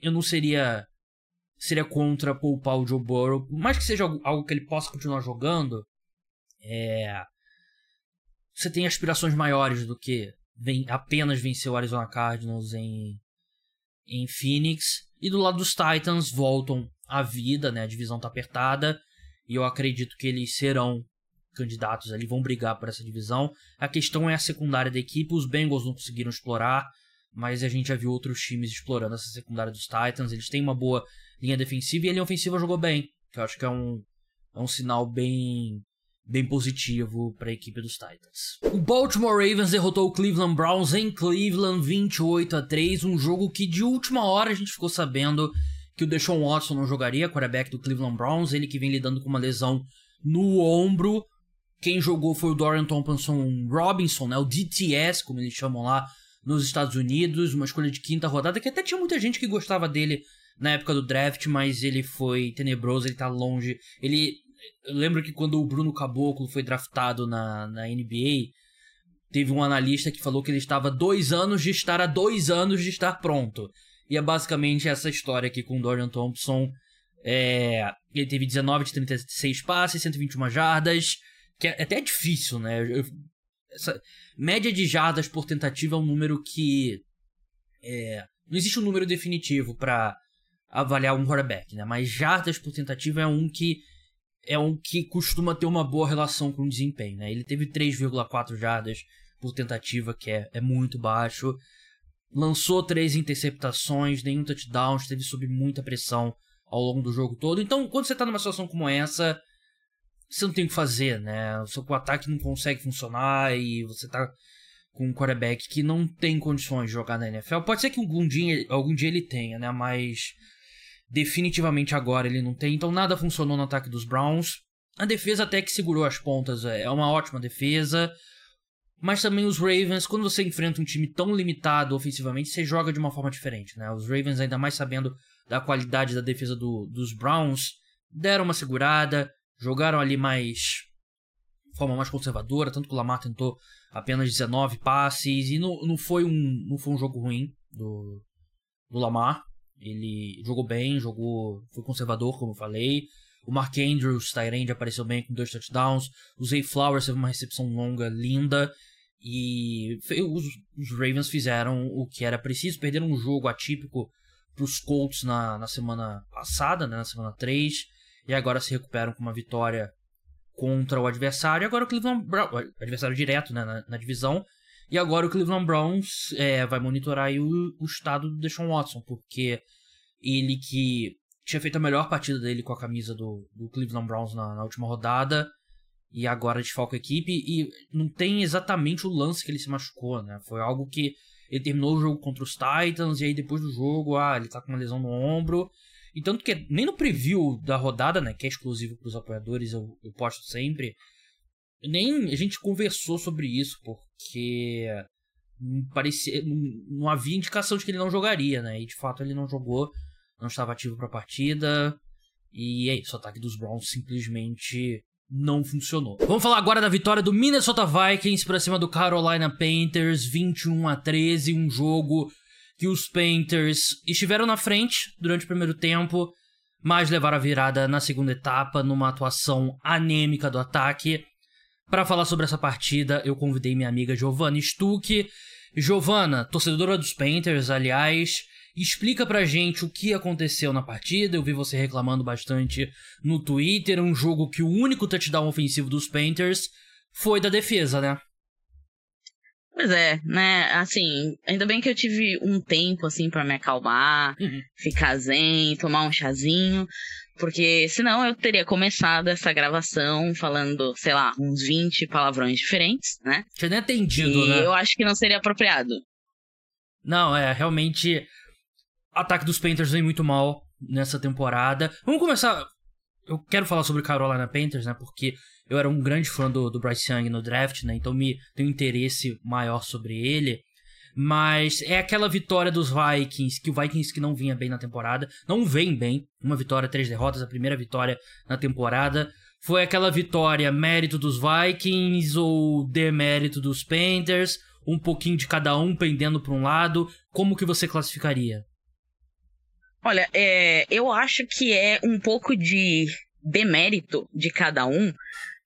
eu 0.00 0.12
não 0.12 0.22
seria 0.22 0.86
seria 1.56 1.84
contra 1.84 2.34
poupar 2.34 2.78
o 2.78 2.86
Joe 2.86 3.02
Burrow, 3.02 3.48
mais 3.50 3.76
que 3.76 3.84
seja 3.84 4.04
algo 4.22 4.44
que 4.44 4.54
ele 4.54 4.66
possa 4.66 4.92
continuar 4.92 5.20
jogando, 5.20 5.84
é 6.62 7.24
você 8.54 8.70
tem 8.70 8.86
aspirações 8.86 9.34
maiores 9.34 9.84
do 9.84 9.98
que 9.98 10.32
vem, 10.56 10.84
apenas 10.88 11.40
vencer 11.40 11.70
o 11.70 11.76
Arizona 11.76 12.06
Cardinals 12.06 12.72
em, 12.72 13.18
em 14.06 14.26
Phoenix. 14.26 15.02
E 15.20 15.30
do 15.30 15.38
lado 15.38 15.58
dos 15.58 15.74
Titans 15.74 16.30
voltam 16.30 16.88
à 17.08 17.22
vida, 17.22 17.72
né? 17.72 17.82
A 17.82 17.86
divisão 17.86 18.20
tá 18.20 18.28
apertada. 18.28 18.98
E 19.48 19.54
eu 19.54 19.64
acredito 19.64 20.16
que 20.18 20.26
eles 20.26 20.56
serão 20.56 21.04
candidatos 21.54 22.12
ali, 22.12 22.26
vão 22.26 22.42
brigar 22.42 22.78
por 22.78 22.88
essa 22.88 23.04
divisão. 23.04 23.50
A 23.78 23.88
questão 23.88 24.28
é 24.28 24.34
a 24.34 24.38
secundária 24.38 24.90
da 24.90 24.98
equipe. 24.98 25.34
Os 25.34 25.48
Bengals 25.48 25.84
não 25.84 25.92
conseguiram 25.92 26.30
explorar, 26.30 26.86
mas 27.32 27.62
a 27.62 27.68
gente 27.68 27.88
já 27.88 27.94
viu 27.94 28.10
outros 28.10 28.40
times 28.40 28.70
explorando 28.70 29.14
essa 29.14 29.28
secundária 29.30 29.72
dos 29.72 29.82
Titans. 29.82 30.32
Eles 30.32 30.48
têm 30.48 30.60
uma 30.60 30.74
boa 30.74 31.04
linha 31.40 31.56
defensiva 31.56 32.06
e 32.06 32.08
a 32.08 32.12
linha 32.12 32.22
ofensiva 32.22 32.58
jogou 32.58 32.78
bem, 32.78 33.08
que 33.32 33.38
eu 33.38 33.44
acho 33.44 33.58
que 33.58 33.64
é 33.64 33.68
um, 33.68 34.02
é 34.54 34.60
um 34.60 34.66
sinal 34.66 35.06
bem 35.10 35.82
bem 36.26 36.46
positivo 36.46 37.34
para 37.38 37.50
a 37.50 37.52
equipe 37.52 37.80
dos 37.80 37.92
Titans. 37.92 38.58
O 38.72 38.80
Baltimore 38.80 39.36
Ravens 39.36 39.70
derrotou 39.70 40.08
o 40.08 40.12
Cleveland 40.12 40.54
Browns 40.54 40.94
em 40.94 41.10
Cleveland 41.10 41.84
28 41.86 42.56
a 42.56 42.62
3, 42.62 43.04
um 43.04 43.18
jogo 43.18 43.50
que 43.50 43.66
de 43.66 43.82
última 43.82 44.24
hora 44.24 44.50
a 44.50 44.54
gente 44.54 44.72
ficou 44.72 44.88
sabendo 44.88 45.52
que 45.96 46.04
o 46.04 46.06
Deshaun 46.06 46.48
Watson 46.48 46.74
não 46.74 46.86
jogaria, 46.86 47.28
quarterback 47.28 47.70
do 47.70 47.78
Cleveland 47.78 48.16
Browns, 48.16 48.52
ele 48.52 48.66
que 48.66 48.78
vem 48.78 48.90
lidando 48.90 49.20
com 49.22 49.28
uma 49.28 49.38
lesão 49.38 49.84
no 50.24 50.58
ombro. 50.58 51.24
Quem 51.80 52.00
jogou 52.00 52.34
foi 52.34 52.50
o 52.50 52.54
Dorian 52.54 52.84
Thompson 52.84 53.68
Robinson, 53.68 54.28
né, 54.28 54.38
o 54.38 54.44
DTS, 54.44 55.22
como 55.22 55.40
eles 55.40 55.52
chamam 55.52 55.82
lá 55.82 56.06
nos 56.44 56.64
Estados 56.64 56.96
Unidos, 56.96 57.54
uma 57.54 57.64
escolha 57.64 57.90
de 57.90 58.00
quinta 58.00 58.26
rodada, 58.26 58.60
que 58.60 58.68
até 58.68 58.82
tinha 58.82 58.98
muita 58.98 59.18
gente 59.20 59.38
que 59.38 59.46
gostava 59.46 59.88
dele 59.88 60.22
na 60.58 60.70
época 60.70 60.94
do 60.94 61.06
draft, 61.06 61.46
mas 61.46 61.82
ele 61.82 62.02
foi 62.02 62.52
tenebroso, 62.52 63.06
ele 63.06 63.14
tá 63.14 63.28
longe. 63.28 63.78
Ele 64.00 64.36
eu 64.86 64.94
lembro 64.94 65.22
que 65.22 65.32
quando 65.32 65.60
o 65.60 65.66
Bruno 65.66 65.92
Caboclo 65.92 66.48
foi 66.48 66.62
draftado 66.62 67.26
na, 67.26 67.66
na 67.68 67.86
NBA, 67.86 68.50
teve 69.30 69.50
um 69.52 69.62
analista 69.62 70.10
que 70.10 70.22
falou 70.22 70.42
que 70.42 70.50
ele 70.50 70.58
estava 70.58 70.90
dois 70.90 71.32
anos 71.32 71.62
de 71.62 71.70
estar 71.70 72.00
a 72.00 72.06
dois 72.06 72.50
anos 72.50 72.82
de 72.82 72.90
estar 72.90 73.14
pronto. 73.14 73.70
E 74.08 74.16
é 74.16 74.22
basicamente 74.22 74.88
essa 74.88 75.08
história 75.08 75.48
aqui 75.48 75.62
com 75.62 75.78
o 75.78 75.82
Dorian 75.82 76.08
Thompson. 76.08 76.70
É, 77.24 77.90
ele 78.14 78.26
teve 78.26 78.46
19 78.46 78.84
de 78.84 78.92
36 78.92 79.62
passes, 79.62 80.02
121 80.02 80.50
jardas, 80.50 81.16
que 81.58 81.68
é 81.68 81.82
até 81.82 82.00
difícil, 82.00 82.58
né? 82.58 82.82
Eu, 82.82 83.04
essa 83.72 84.00
média 84.36 84.72
de 84.72 84.86
jardas 84.86 85.26
por 85.26 85.44
tentativa 85.46 85.96
é 85.96 85.98
um 85.98 86.06
número 86.06 86.40
que 86.42 87.00
é, 87.82 88.24
não 88.48 88.56
existe 88.56 88.78
um 88.78 88.82
número 88.82 89.06
definitivo 89.06 89.76
para 89.76 90.16
avaliar 90.70 91.16
um 91.16 91.24
quarterback, 91.24 91.74
né? 91.74 91.84
Mas 91.84 92.08
jardas 92.08 92.58
por 92.58 92.72
tentativa 92.72 93.22
é 93.22 93.26
um 93.26 93.48
que 93.48 93.78
é 94.46 94.58
um 94.58 94.76
que 94.76 95.04
costuma 95.04 95.54
ter 95.54 95.66
uma 95.66 95.84
boa 95.84 96.08
relação 96.08 96.52
com 96.52 96.62
o 96.62 96.68
desempenho, 96.68 97.18
né? 97.18 97.30
Ele 97.30 97.44
teve 97.44 97.66
3,4 97.66 98.56
jardas 98.56 99.04
por 99.40 99.52
tentativa, 99.52 100.14
que 100.14 100.30
é, 100.30 100.48
é 100.52 100.60
muito 100.60 100.98
baixo. 100.98 101.54
Lançou 102.32 102.82
três 102.82 103.14
interceptações, 103.14 104.22
nenhum 104.22 104.44
touchdown, 104.44 104.96
esteve 104.96 105.22
sob 105.22 105.46
muita 105.46 105.82
pressão 105.82 106.34
ao 106.66 106.80
longo 106.80 107.02
do 107.02 107.12
jogo 107.12 107.36
todo. 107.36 107.60
Então, 107.60 107.88
quando 107.88 108.06
você 108.06 108.14
tá 108.14 108.26
numa 108.26 108.38
situação 108.38 108.66
como 108.66 108.88
essa, 108.88 109.40
você 110.28 110.46
não 110.46 110.52
tem 110.52 110.64
o 110.64 110.68
que 110.68 110.74
fazer, 110.74 111.20
né? 111.20 111.60
O 111.60 111.66
seu 111.66 111.84
ataque 111.94 112.30
não 112.30 112.38
consegue 112.38 112.82
funcionar 112.82 113.56
e 113.56 113.84
você 113.84 114.08
tá 114.08 114.28
com 114.92 115.08
um 115.08 115.12
quarterback 115.12 115.68
que 115.68 115.82
não 115.82 116.06
tem 116.06 116.38
condições 116.38 116.86
de 116.86 116.92
jogar 116.92 117.18
na 117.18 117.28
NFL. 117.28 117.60
Pode 117.60 117.80
ser 117.80 117.90
que 117.90 118.00
algum 118.00 118.26
dia, 118.26 118.64
algum 118.68 118.94
dia 118.94 119.08
ele 119.08 119.22
tenha, 119.22 119.58
né? 119.58 119.70
Mas 119.70 120.34
definitivamente 121.14 121.94
agora 121.94 122.26
ele 122.26 122.42
não 122.42 122.52
tem. 122.52 122.74
Então 122.74 122.90
nada 122.90 123.16
funcionou 123.16 123.56
no 123.56 123.62
ataque 123.62 123.88
dos 123.88 124.04
Browns. 124.04 124.62
A 124.98 125.06
defesa 125.06 125.44
até 125.44 125.62
que 125.62 125.70
segurou 125.70 126.04
as 126.04 126.18
pontas, 126.18 126.64
é, 126.64 126.82
é 126.82 126.90
uma 126.90 127.08
ótima 127.08 127.40
defesa. 127.40 128.12
Mas 129.00 129.22
também 129.22 129.44
os 129.44 129.58
Ravens, 129.58 130.06
quando 130.06 130.22
você 130.22 130.42
enfrenta 130.42 130.80
um 130.80 130.84
time 130.84 131.06
tão 131.12 131.34
limitado 131.34 131.94
ofensivamente, 131.94 132.48
você 132.48 132.64
joga 132.64 132.92
de 132.92 132.98
uma 132.98 133.10
forma 133.10 133.30
diferente, 133.30 133.78
né? 133.78 133.90
Os 133.92 134.04
Ravens, 134.04 134.40
ainda 134.40 134.58
mais 134.58 134.74
sabendo 134.74 135.14
da 135.48 135.60
qualidade 135.60 136.14
da 136.14 136.20
defesa 136.20 136.56
do, 136.56 136.88
dos 136.90 137.12
Browns, 137.14 137.74
deram 138.10 138.44
uma 138.44 138.54
segurada, 138.54 139.30
jogaram 139.58 140.00
ali 140.00 140.16
mais. 140.16 140.58
de 141.70 141.76
forma 141.76 141.96
mais 141.96 142.08
conservadora, 142.08 142.72
tanto 142.72 142.88
que 142.88 142.94
o 142.94 142.96
Lamar 142.96 143.20
tentou 143.20 143.56
apenas 143.92 144.30
19 144.30 144.78
passes, 144.78 145.50
e 145.50 145.58
não, 145.58 145.76
não, 145.86 145.96
foi, 145.96 146.24
um, 146.24 146.64
não 146.68 146.78
foi 146.78 146.94
um 146.94 146.98
jogo 146.98 147.20
ruim 147.20 147.52
do, 147.70 148.22
do 148.90 148.98
Lamar. 148.98 149.42
Ele 149.90 150.42
jogou 150.44 150.66
bem, 150.66 150.98
jogou, 150.98 151.62
foi 151.72 151.82
conservador, 151.82 152.38
como 152.38 152.52
eu 152.52 152.56
falei. 152.56 153.04
O 153.46 153.52
Mark 153.52 153.76
Andrews, 153.78 154.32
Tyrande, 154.32 154.72
apareceu 154.72 155.04
bem 155.04 155.22
com 155.22 155.34
dois 155.34 155.50
touchdowns. 155.50 156.08
O 156.38 156.44
Zay 156.46 156.62
Flowers 156.62 157.06
teve 157.06 157.18
uma 157.18 157.28
recepção 157.28 157.66
longa, 157.66 158.08
linda. 158.08 158.72
E 159.20 159.98
os, 160.10 160.44
os 160.76 160.90
Ravens 160.92 161.28
fizeram 161.28 161.86
o 161.86 162.06
que 162.06 162.24
era 162.24 162.38
preciso. 162.38 162.80
Perderam 162.80 163.10
um 163.10 163.16
jogo 163.16 163.48
atípico 163.48 164.10
para 164.54 164.64
os 164.64 164.78
Colts 164.78 165.24
na, 165.24 165.58
na 165.58 165.66
semana 165.66 166.22
passada, 166.32 166.86
né, 166.86 166.96
na 166.96 167.04
semana 167.04 167.32
3. 167.32 167.74
E 168.26 168.34
agora 168.34 168.60
se 168.60 168.70
recuperam 168.70 169.12
com 169.12 169.22
uma 169.22 169.32
vitória 169.32 169.90
contra 170.54 171.00
o 171.00 171.06
adversário. 171.06 171.66
Agora 171.66 171.84
o 171.84 171.86
Cleveland 171.86 172.24
Browns, 172.26 172.70
adversário 172.80 173.16
direto 173.16 173.52
né, 173.52 173.64
na, 173.64 173.84
na 173.88 173.96
divisão. 173.96 174.44
E 174.90 174.98
agora 174.98 175.26
o 175.26 175.30
Cleveland 175.30 175.66
Browns 175.66 176.32
é, 176.36 176.66
vai 176.66 176.78
monitorar 176.78 177.30
o, 177.32 177.74
o, 177.80 177.84
estado 177.84 178.28
do 178.28 178.38
Deshaun 178.38 178.68
Watson, 178.68 179.00
porque 179.06 179.60
ele 180.24 180.56
que 180.56 181.16
tinha 181.44 181.60
feito 181.60 181.76
a 181.76 181.80
melhor 181.80 182.08
partida 182.08 182.40
dele 182.40 182.62
com 182.62 182.72
a 182.72 182.80
camisa 182.80 183.14
do, 183.14 183.46
do 183.54 183.68
Cleveland 183.68 184.06
Browns 184.06 184.34
na, 184.34 184.54
na, 184.54 184.62
última 184.62 184.86
rodada, 184.86 185.48
e 186.10 186.26
agora 186.26 186.62
desfalca 186.62 186.96
a 186.96 186.98
equipe, 186.98 187.32
e 187.32 187.68
não 187.92 188.08
tem 188.08 188.42
exatamente 188.42 189.06
o 189.06 189.10
lance 189.10 189.44
que 189.44 189.50
ele 189.50 189.58
se 189.58 189.68
machucou, 189.68 190.22
né? 190.22 190.38
Foi 190.46 190.60
algo 190.60 190.86
que 190.86 191.12
ele 191.50 191.62
terminou 191.62 191.96
o 191.96 192.00
jogo 192.00 192.18
contra 192.20 192.42
os 192.42 192.52
Titans, 192.52 193.20
e 193.20 193.24
aí 193.24 193.34
depois 193.34 193.60
do 193.60 193.72
jogo, 193.72 194.16
ah, 194.16 194.36
ele 194.36 194.48
tá 194.48 194.60
com 194.60 194.72
uma 194.72 194.78
lesão 194.78 194.98
no 194.98 195.08
ombro. 195.08 195.68
E 196.14 196.22
tanto 196.22 196.44
que 196.44 196.66
nem 196.70 196.86
no 196.86 196.96
preview 196.96 197.60
da 197.64 197.76
rodada, 197.76 198.20
né, 198.20 198.32
que 198.32 198.46
é 198.46 198.48
exclusivo 198.48 198.96
para 198.96 199.08
os 199.08 199.16
apoiadores, 199.16 199.72
eu, 199.72 199.98
eu 200.02 200.12
posto 200.12 200.44
sempre, 200.44 200.94
nem 201.82 202.32
a 202.32 202.36
gente 202.36 202.60
conversou 202.60 203.18
sobre 203.18 203.48
isso, 203.48 203.78
porque 203.84 204.86
parecia, 205.92 206.42
não, 206.88 207.08
havia 207.08 207.36
indicação 207.36 207.76
de 207.76 207.84
que 207.84 207.90
ele 207.90 207.98
não 207.98 208.10
jogaria, 208.10 208.62
né? 208.62 208.80
E 208.80 208.86
de 208.86 208.94
fato 208.94 209.22
ele 209.22 209.34
não 209.34 209.48
jogou, 209.48 209.90
não 210.40 210.48
estava 210.48 210.72
ativo 210.72 210.96
para 210.96 211.06
a 211.06 211.10
partida. 211.10 211.96
E 212.52 212.88
é 212.88 212.94
isso, 212.94 213.16
o 213.16 213.18
ataque 213.18 213.40
dos 213.40 213.58
Browns 213.58 213.88
simplesmente 213.88 215.02
não 215.30 215.64
funcionou. 215.64 216.16
Vamos 216.20 216.42
falar 216.42 216.58
agora 216.58 216.80
da 216.80 216.88
vitória 216.88 217.22
do 217.22 217.32
Minnesota 217.32 217.84
Vikings 217.84 218.44
para 218.44 218.60
cima 218.60 218.78
do 218.78 218.88
Carolina 218.88 219.50
Panthers, 219.50 220.24
21 220.24 220.86
a 220.86 220.96
13, 220.96 221.54
um 221.54 221.68
jogo 221.68 222.30
que 222.78 222.86
os 222.86 223.08
Panthers 223.08 224.02
estiveram 224.06 224.46
na 224.46 224.56
frente 224.56 225.14
durante 225.18 225.44
o 225.44 225.48
primeiro 225.48 225.74
tempo, 225.74 226.32
mas 226.82 227.10
levaram 227.10 227.36
a 227.36 227.40
virada 227.40 227.88
na 227.88 228.00
segunda 228.00 228.32
etapa 228.32 228.82
numa 228.82 229.08
atuação 229.08 229.76
anêmica 229.82 230.50
do 230.50 230.58
ataque. 230.58 231.24
Para 231.90 232.04
falar 232.04 232.24
sobre 232.24 232.44
essa 232.44 232.58
partida, 232.58 233.22
eu 233.24 233.36
convidei 233.36 233.74
minha 233.74 233.88
amiga 233.88 234.16
Giovanna 234.16 234.60
Stuck. 234.60 235.28
Giovanna, 235.76 236.44
torcedora 236.44 236.96
dos 236.96 237.12
Panthers, 237.12 237.68
aliás, 237.68 238.44
explica 238.76 239.24
pra 239.24 239.44
gente 239.44 239.84
o 239.84 239.90
que 239.90 240.12
aconteceu 240.12 240.72
na 240.72 240.82
partida. 240.82 241.36
Eu 241.36 241.42
vi 241.42 241.52
você 241.52 241.76
reclamando 241.76 242.24
bastante 242.24 242.90
no 243.22 243.42
Twitter, 243.42 244.00
um 244.00 244.14
jogo 244.14 244.48
que 244.48 244.62
o 244.62 244.68
único 244.68 245.06
touchdown 245.06 245.46
ofensivo 245.46 245.88
dos 245.88 246.08
Panthers 246.08 246.68
foi 247.12 247.40
da 247.40 247.48
defesa, 247.48 248.00
né? 248.00 248.18
Pois 249.72 249.90
é, 249.90 250.20
né? 250.24 250.70
Assim, 250.72 251.36
ainda 251.46 251.66
bem 251.66 251.80
que 251.80 251.88
eu 251.88 251.94
tive 251.94 252.38
um 252.40 252.60
tempo 252.60 253.06
assim 253.06 253.28
para 253.28 253.42
me 253.42 253.54
acalmar, 253.54 254.36
uhum. 254.40 254.60
ficar 254.76 255.16
zen, 255.16 255.76
tomar 255.76 256.02
um 256.02 256.12
chazinho. 256.12 256.86
Porque 257.36 257.88
senão 257.88 258.24
eu 258.24 258.34
teria 258.36 258.64
começado 258.64 259.26
essa 259.26 259.52
gravação 259.52 260.32
falando, 260.36 260.94
sei 260.96 261.12
lá, 261.12 261.32
uns 261.40 261.62
20 261.66 262.06
palavrões 262.06 262.58
diferentes, 262.58 263.18
né? 263.24 263.44
Tinha 263.56 263.68
nem 263.68 263.78
atendido, 263.80 264.46
e 264.46 264.48
né? 264.48 264.64
eu 264.64 264.72
acho 264.72 264.94
que 264.94 265.04
não 265.04 265.16
seria 265.16 265.38
apropriado. 265.38 265.92
Não, 267.04 267.36
é, 267.36 267.52
realmente. 267.52 268.26
Ataque 269.14 269.44
dos 269.44 269.58
Panthers 269.58 269.90
vem 269.90 270.02
muito 270.02 270.24
mal 270.24 270.62
nessa 270.80 271.18
temporada. 271.18 271.90
Vamos 272.04 272.20
começar. 272.20 272.66
Eu 273.26 273.38
quero 273.38 273.64
falar 273.64 273.84
sobre 273.84 274.02
Carolina 274.02 274.46
Panthers, 274.46 274.86
né? 274.86 274.94
Porque 274.94 275.34
eu 275.68 275.78
era 275.78 275.88
um 275.88 276.00
grande 276.00 276.28
fã 276.28 276.50
do, 276.50 276.68
do 276.68 276.80
Bryce 276.80 277.12
Young 277.12 277.30
no 277.30 277.42
draft, 277.42 277.82
né? 277.84 277.94
Então 277.94 278.12
me 278.12 278.36
tenho 278.54 278.68
um 278.68 278.72
interesse 278.72 279.38
maior 279.44 279.82
sobre 279.82 280.14
ele. 280.14 280.60
Mas 281.16 281.80
é 281.82 281.98
aquela 281.98 282.28
vitória 282.28 282.72
dos 282.72 282.90
Vikings, 282.90 283.62
que 283.62 283.70
o 283.70 283.72
Vikings 283.72 284.12
que 284.12 284.20
não 284.20 284.34
vinha 284.34 284.54
bem 284.56 284.68
na 284.68 284.78
temporada, 284.78 285.28
não 285.48 285.64
vem 285.64 285.96
bem. 285.96 286.26
Uma 286.42 286.56
vitória, 286.56 286.88
três 286.88 287.08
derrotas, 287.08 287.40
a 287.40 287.46
primeira 287.46 287.76
vitória 287.76 288.18
na 288.48 288.56
temporada. 288.56 289.30
Foi 289.62 289.82
aquela 289.82 290.10
vitória 290.10 290.70
mérito 290.72 291.16
dos 291.16 291.38
Vikings 291.40 292.36
ou 292.36 292.86
demérito 292.90 293.60
dos 293.60 293.84
Panthers? 293.84 294.58
Um 294.86 294.98
pouquinho 294.98 295.36
de 295.36 295.46
cada 295.46 295.78
um 295.78 295.96
pendendo 295.96 296.42
para 296.42 296.52
um 296.52 296.62
lado. 296.62 297.08
Como 297.30 297.56
que 297.56 297.64
você 297.64 297.88
classificaria? 297.88 298.64
Olha, 300.04 300.28
é, 300.34 300.86
eu 300.90 301.10
acho 301.10 301.46
que 301.46 301.72
é 301.72 301.98
um 302.04 302.20
pouco 302.20 302.54
de 302.54 303.06
demérito 303.42 304.28
de 304.34 304.50
cada 304.50 304.86
um, 304.86 305.12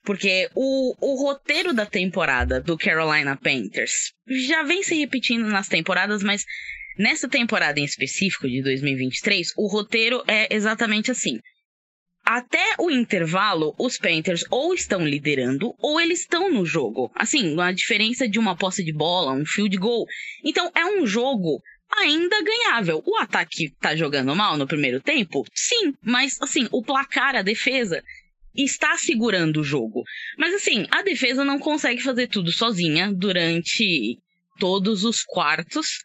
porque 0.05 0.49
o, 0.55 0.95
o 1.01 1.23
roteiro 1.23 1.75
da 1.75 1.85
temporada 1.85 2.61
do 2.61 2.79
Carolina 2.79 3.37
Panthers 3.37 4.13
já 4.27 4.63
vem 4.63 4.83
se 4.83 4.95
repetindo 4.95 5.49
nas 5.49 5.69
temporadas, 5.69 6.23
mas 6.23 6.45
nessa 6.97 7.29
temporada 7.29 7.81
em 7.81 7.85
específico 7.85 8.49
de 8.49 8.63
2023, 8.63 9.53
o 9.57 9.67
roteiro 9.67 10.23
é 10.27 10.55
exatamente 10.55 11.11
assim. 11.11 11.41
até 12.25 12.75
o 12.79 12.91
intervalo, 12.91 13.75
os 13.79 13.99
Panthers 13.99 14.45
ou 14.51 14.75
estão 14.75 15.05
liderando 15.07 15.75
ou 15.79 16.01
eles 16.01 16.21
estão 16.21 16.53
no 16.53 16.65
jogo. 16.65 17.11
Assim, 17.15 17.59
a 17.61 17.73
diferença 17.73 18.29
de 18.29 18.39
uma 18.39 18.57
posse 18.57 18.85
de 18.85 18.93
bola, 18.93 19.33
um 19.33 19.47
field 19.47 19.77
goal. 19.79 20.07
Então 20.45 20.71
é 20.77 20.85
um 20.85 21.07
jogo 21.07 21.61
ainda 21.91 22.43
ganhável. 22.43 23.03
O 23.07 23.17
ataque 23.17 23.71
tá 23.81 23.97
jogando 23.97 24.35
mal 24.35 24.57
no 24.57 24.67
primeiro 24.67 25.01
tempo? 25.01 25.45
Sim, 25.55 25.95
mas 26.03 26.41
assim, 26.41 26.69
o 26.71 26.83
placar, 26.83 27.37
a 27.37 27.43
defesa 27.43 28.03
está 28.55 28.97
segurando 28.97 29.61
o 29.61 29.65
jogo. 29.65 30.03
Mas 30.37 30.55
assim, 30.55 30.87
a 30.91 31.03
defesa 31.03 31.45
não 31.45 31.59
consegue 31.59 32.03
fazer 32.03 32.29
tudo 32.29 32.53
sozinha 32.53 33.13
durante 33.13 34.19
todos 34.59 35.05
os 35.05 35.23
quartos. 35.23 36.03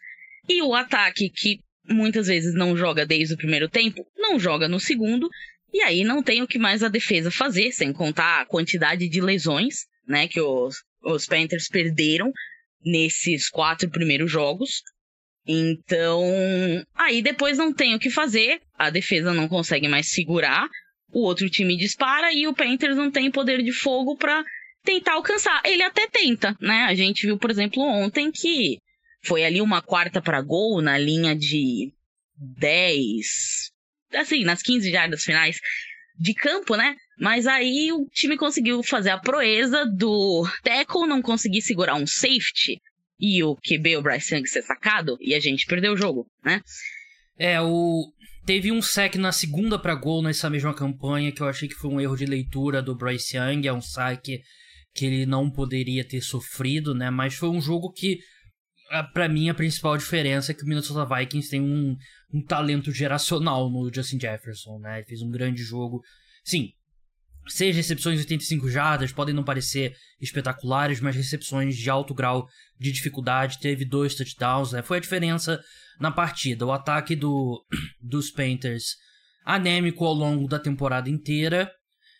E 0.48 0.62
o 0.62 0.74
ataque, 0.74 1.30
que 1.30 1.60
muitas 1.88 2.26
vezes 2.26 2.54
não 2.54 2.76
joga 2.76 3.04
desde 3.04 3.34
o 3.34 3.38
primeiro 3.38 3.68
tempo, 3.68 4.06
não 4.16 4.38
joga 4.38 4.68
no 4.68 4.80
segundo. 4.80 5.28
E 5.72 5.82
aí 5.82 6.04
não 6.04 6.22
tem 6.22 6.42
o 6.42 6.46
que 6.46 6.58
mais 6.58 6.82
a 6.82 6.88
defesa 6.88 7.30
fazer, 7.30 7.72
sem 7.72 7.92
contar 7.92 8.40
a 8.40 8.46
quantidade 8.46 9.08
de 9.08 9.20
lesões, 9.20 9.86
né, 10.06 10.28
que 10.28 10.40
os, 10.40 10.76
os 11.02 11.26
Panthers 11.26 11.68
perderam 11.68 12.32
nesses 12.84 13.48
quatro 13.48 13.90
primeiros 13.90 14.30
jogos. 14.30 14.82
Então, 15.46 16.22
aí 16.94 17.20
depois 17.20 17.58
não 17.58 17.72
tem 17.72 17.94
o 17.94 17.98
que 17.98 18.10
fazer, 18.10 18.60
a 18.78 18.88
defesa 18.88 19.34
não 19.34 19.46
consegue 19.46 19.88
mais 19.88 20.08
segurar, 20.08 20.68
o 21.12 21.20
outro 21.20 21.48
time 21.50 21.76
dispara 21.76 22.32
e 22.32 22.46
o 22.46 22.54
Panthers 22.54 22.96
não 22.96 23.10
tem 23.10 23.30
poder 23.30 23.62
de 23.62 23.72
fogo 23.72 24.16
para 24.16 24.42
tentar 24.82 25.14
alcançar. 25.14 25.60
Ele 25.64 25.82
até 25.82 26.06
tenta, 26.08 26.56
né? 26.60 26.84
A 26.84 26.94
gente 26.94 27.26
viu, 27.26 27.38
por 27.38 27.50
exemplo, 27.50 27.82
ontem 27.82 28.30
que 28.32 28.78
foi 29.22 29.44
ali 29.44 29.60
uma 29.60 29.80
quarta 29.80 30.20
para 30.20 30.42
gol 30.42 30.80
na 30.82 30.98
linha 30.98 31.36
de 31.36 31.92
10, 32.36 33.70
assim, 34.14 34.44
nas 34.44 34.62
15 34.62 34.90
jardas 34.90 35.22
finais 35.22 35.58
de 36.18 36.34
campo, 36.34 36.76
né? 36.76 36.96
Mas 37.18 37.46
aí 37.46 37.92
o 37.92 38.06
time 38.12 38.36
conseguiu 38.36 38.82
fazer 38.82 39.10
a 39.10 39.18
proeza 39.18 39.84
do 39.86 40.46
tackle 40.62 41.06
não 41.06 41.22
conseguir 41.22 41.62
segurar 41.62 41.94
um 41.94 42.06
safety 42.06 42.80
e 43.18 43.42
o 43.42 43.56
QB, 43.56 43.96
o 43.96 44.02
Bryce 44.02 44.34
Young, 44.34 44.46
ser 44.46 44.62
sacado 44.62 45.16
e 45.20 45.34
a 45.34 45.40
gente 45.40 45.66
perdeu 45.66 45.92
o 45.92 45.96
jogo, 45.96 46.26
né? 46.44 46.60
É, 47.38 47.60
o. 47.60 48.12
Teve 48.46 48.70
um 48.70 48.82
sec 48.82 49.14
na 49.14 49.32
segunda 49.32 49.78
para 49.78 49.94
gol 49.94 50.22
nessa 50.22 50.50
mesma 50.50 50.74
campanha 50.74 51.32
que 51.32 51.40
eu 51.40 51.48
achei 51.48 51.66
que 51.66 51.74
foi 51.74 51.90
um 51.90 52.00
erro 52.00 52.14
de 52.14 52.26
leitura 52.26 52.82
do 52.82 52.94
Bryce 52.94 53.38
Young. 53.38 53.66
É 53.66 53.72
um 53.72 53.80
saque 53.80 54.42
que 54.94 55.06
ele 55.06 55.24
não 55.24 55.50
poderia 55.50 56.06
ter 56.06 56.20
sofrido, 56.20 56.94
né? 56.94 57.08
Mas 57.10 57.34
foi 57.34 57.48
um 57.48 57.60
jogo 57.60 57.90
que, 57.90 58.18
para 59.14 59.30
mim, 59.30 59.48
a 59.48 59.54
principal 59.54 59.96
diferença 59.96 60.52
é 60.52 60.54
que 60.54 60.62
o 60.62 60.66
Minnesota 60.66 61.06
Vikings 61.06 61.48
tem 61.48 61.60
um, 61.60 61.96
um 62.34 62.44
talento 62.44 62.92
geracional 62.92 63.70
no 63.70 63.90
Justin 63.92 64.20
Jefferson, 64.20 64.78
né? 64.78 64.98
Ele 64.98 65.06
fez 65.06 65.22
um 65.22 65.30
grande 65.30 65.62
jogo. 65.62 66.02
Sim, 66.44 66.68
Seis 67.46 67.76
recepções 67.76 68.18
de 68.18 68.24
85 68.24 68.70
jardas 68.70 69.12
podem 69.12 69.34
não 69.34 69.44
parecer 69.44 69.94
espetaculares, 70.20 71.00
mas 71.00 71.14
recepções 71.14 71.76
de 71.76 71.90
alto 71.90 72.14
grau 72.14 72.48
de 72.78 72.90
dificuldade. 72.90 73.58
Teve 73.60 73.84
dois 73.84 74.14
touchdowns, 74.14 74.72
né? 74.72 74.82
Foi 74.82 74.96
a 74.96 75.00
diferença 75.00 75.62
na 76.00 76.10
partida. 76.10 76.64
O 76.64 76.72
ataque 76.72 77.14
do, 77.14 77.64
dos 78.00 78.30
Panthers 78.30 78.96
anêmico 79.44 80.04
ao 80.04 80.14
longo 80.14 80.48
da 80.48 80.58
temporada 80.58 81.10
inteira. 81.10 81.70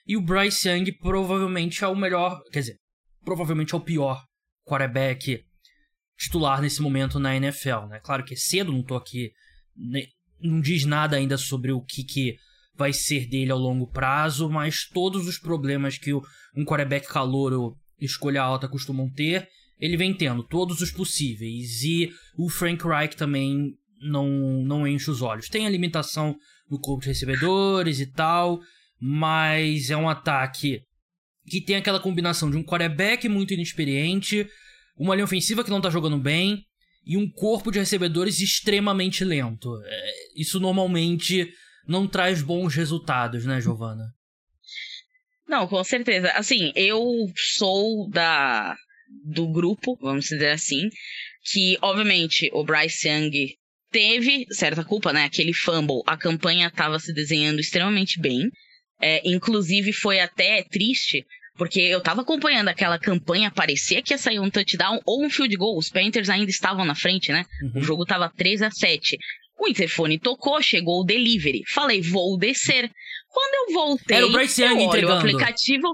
E 0.06 0.16
o 0.16 0.22
Bryce 0.22 0.68
Young 0.68 0.92
provavelmente 0.98 1.82
é 1.82 1.88
o 1.88 1.96
melhor, 1.96 2.38
quer 2.52 2.60
dizer, 2.60 2.76
provavelmente 3.24 3.74
é 3.74 3.76
o 3.78 3.80
pior 3.80 4.22
quarterback 4.66 5.42
titular 6.16 6.60
nesse 6.60 6.82
momento 6.82 7.18
na 7.18 7.34
NFL, 7.34 7.86
né? 7.88 8.00
Claro 8.00 8.24
que 8.24 8.34
é 8.34 8.36
cedo, 8.36 8.70
não 8.70 8.82
tô 8.82 8.96
aqui, 8.96 9.32
não 10.40 10.60
diz 10.60 10.84
nada 10.84 11.16
ainda 11.16 11.38
sobre 11.38 11.72
o 11.72 11.80
que 11.80 12.04
que 12.04 12.36
vai 12.76 12.92
ser 12.92 13.26
dele 13.26 13.52
ao 13.52 13.58
longo 13.58 13.86
prazo, 13.86 14.48
mas 14.48 14.88
todos 14.88 15.26
os 15.26 15.38
problemas 15.38 15.98
que 15.98 16.12
um 16.12 16.64
quarterback 16.64 17.06
calouro 17.06 17.76
escolha 18.00 18.42
alta 18.42 18.68
costumam 18.68 19.08
ter, 19.10 19.48
ele 19.78 19.96
vem 19.96 20.14
tendo, 20.14 20.42
todos 20.42 20.80
os 20.80 20.90
possíveis. 20.90 21.82
E 21.82 22.10
o 22.36 22.48
Frank 22.48 22.86
Reich 22.86 23.16
também 23.16 23.74
não, 24.00 24.28
não 24.64 24.86
enche 24.86 25.10
os 25.10 25.22
olhos. 25.22 25.48
Tem 25.48 25.66
a 25.66 25.70
limitação 25.70 26.36
no 26.70 26.78
corpo 26.78 27.02
de 27.02 27.08
recebedores 27.08 28.00
e 28.00 28.06
tal, 28.06 28.60
mas 29.00 29.90
é 29.90 29.96
um 29.96 30.08
ataque 30.08 30.80
que 31.46 31.60
tem 31.60 31.76
aquela 31.76 32.00
combinação 32.00 32.50
de 32.50 32.56
um 32.56 32.64
quarterback 32.64 33.28
muito 33.28 33.52
inexperiente, 33.52 34.46
uma 34.96 35.14
linha 35.14 35.24
ofensiva 35.24 35.62
que 35.62 35.70
não 35.70 35.80
tá 35.80 35.90
jogando 35.90 36.18
bem 36.18 36.64
e 37.06 37.16
um 37.16 37.30
corpo 37.30 37.70
de 37.70 37.78
recebedores 37.78 38.40
extremamente 38.40 39.24
lento. 39.24 39.78
É, 39.84 40.10
isso 40.36 40.58
normalmente 40.58 41.52
não 41.86 42.06
traz 42.06 42.42
bons 42.42 42.74
resultados, 42.74 43.44
né, 43.44 43.60
Giovana? 43.60 44.14
Não, 45.46 45.66
com 45.66 45.82
certeza. 45.84 46.30
Assim, 46.32 46.72
eu 46.74 47.30
sou 47.36 48.08
da 48.10 48.74
do 49.24 49.46
grupo, 49.46 49.96
vamos 50.00 50.24
dizer 50.26 50.50
assim, 50.50 50.88
que 51.44 51.78
obviamente 51.82 52.50
o 52.52 52.64
Bryce 52.64 53.08
Young 53.08 53.30
teve 53.90 54.46
certa 54.50 54.82
culpa, 54.82 55.12
né? 55.12 55.24
Aquele 55.24 55.52
fumble, 55.52 56.02
a 56.06 56.16
campanha 56.16 56.66
estava 56.66 56.98
se 56.98 57.12
desenhando 57.12 57.60
extremamente 57.60 58.20
bem. 58.20 58.50
É, 59.00 59.20
inclusive 59.24 59.92
foi 59.92 60.20
até 60.20 60.62
triste, 60.64 61.24
porque 61.56 61.80
eu 61.80 62.00
tava 62.00 62.22
acompanhando 62.22 62.68
aquela 62.68 62.98
campanha, 62.98 63.50
parecia 63.50 64.02
que 64.02 64.12
ia 64.12 64.18
sair 64.18 64.40
um 64.40 64.50
touchdown 64.50 64.98
ou 65.04 65.24
um 65.24 65.30
field 65.30 65.54
goal. 65.56 65.78
Os 65.78 65.90
Panthers 65.90 66.28
ainda 66.28 66.50
estavam 66.50 66.84
na 66.84 66.94
frente, 66.94 67.30
né? 67.30 67.44
Uhum. 67.62 67.80
O 67.80 67.84
jogo 67.84 68.04
tava 68.04 68.32
3 68.34 68.62
a 68.62 68.70
7 68.70 69.16
o 69.58 69.68
interfone 69.68 70.18
tocou, 70.18 70.60
chegou 70.62 71.00
o 71.00 71.04
delivery. 71.04 71.62
Falei, 71.68 72.00
vou 72.02 72.36
descer. 72.38 72.90
Quando 73.28 73.68
eu 73.68 73.74
voltei, 73.74 74.16
Era 74.16 74.26
o 74.26 74.32
Bryce 74.32 74.62
Young 74.62 74.82
eu 74.82 74.88
olho 74.88 75.08
o 75.08 75.12
aplicativo. 75.12 75.86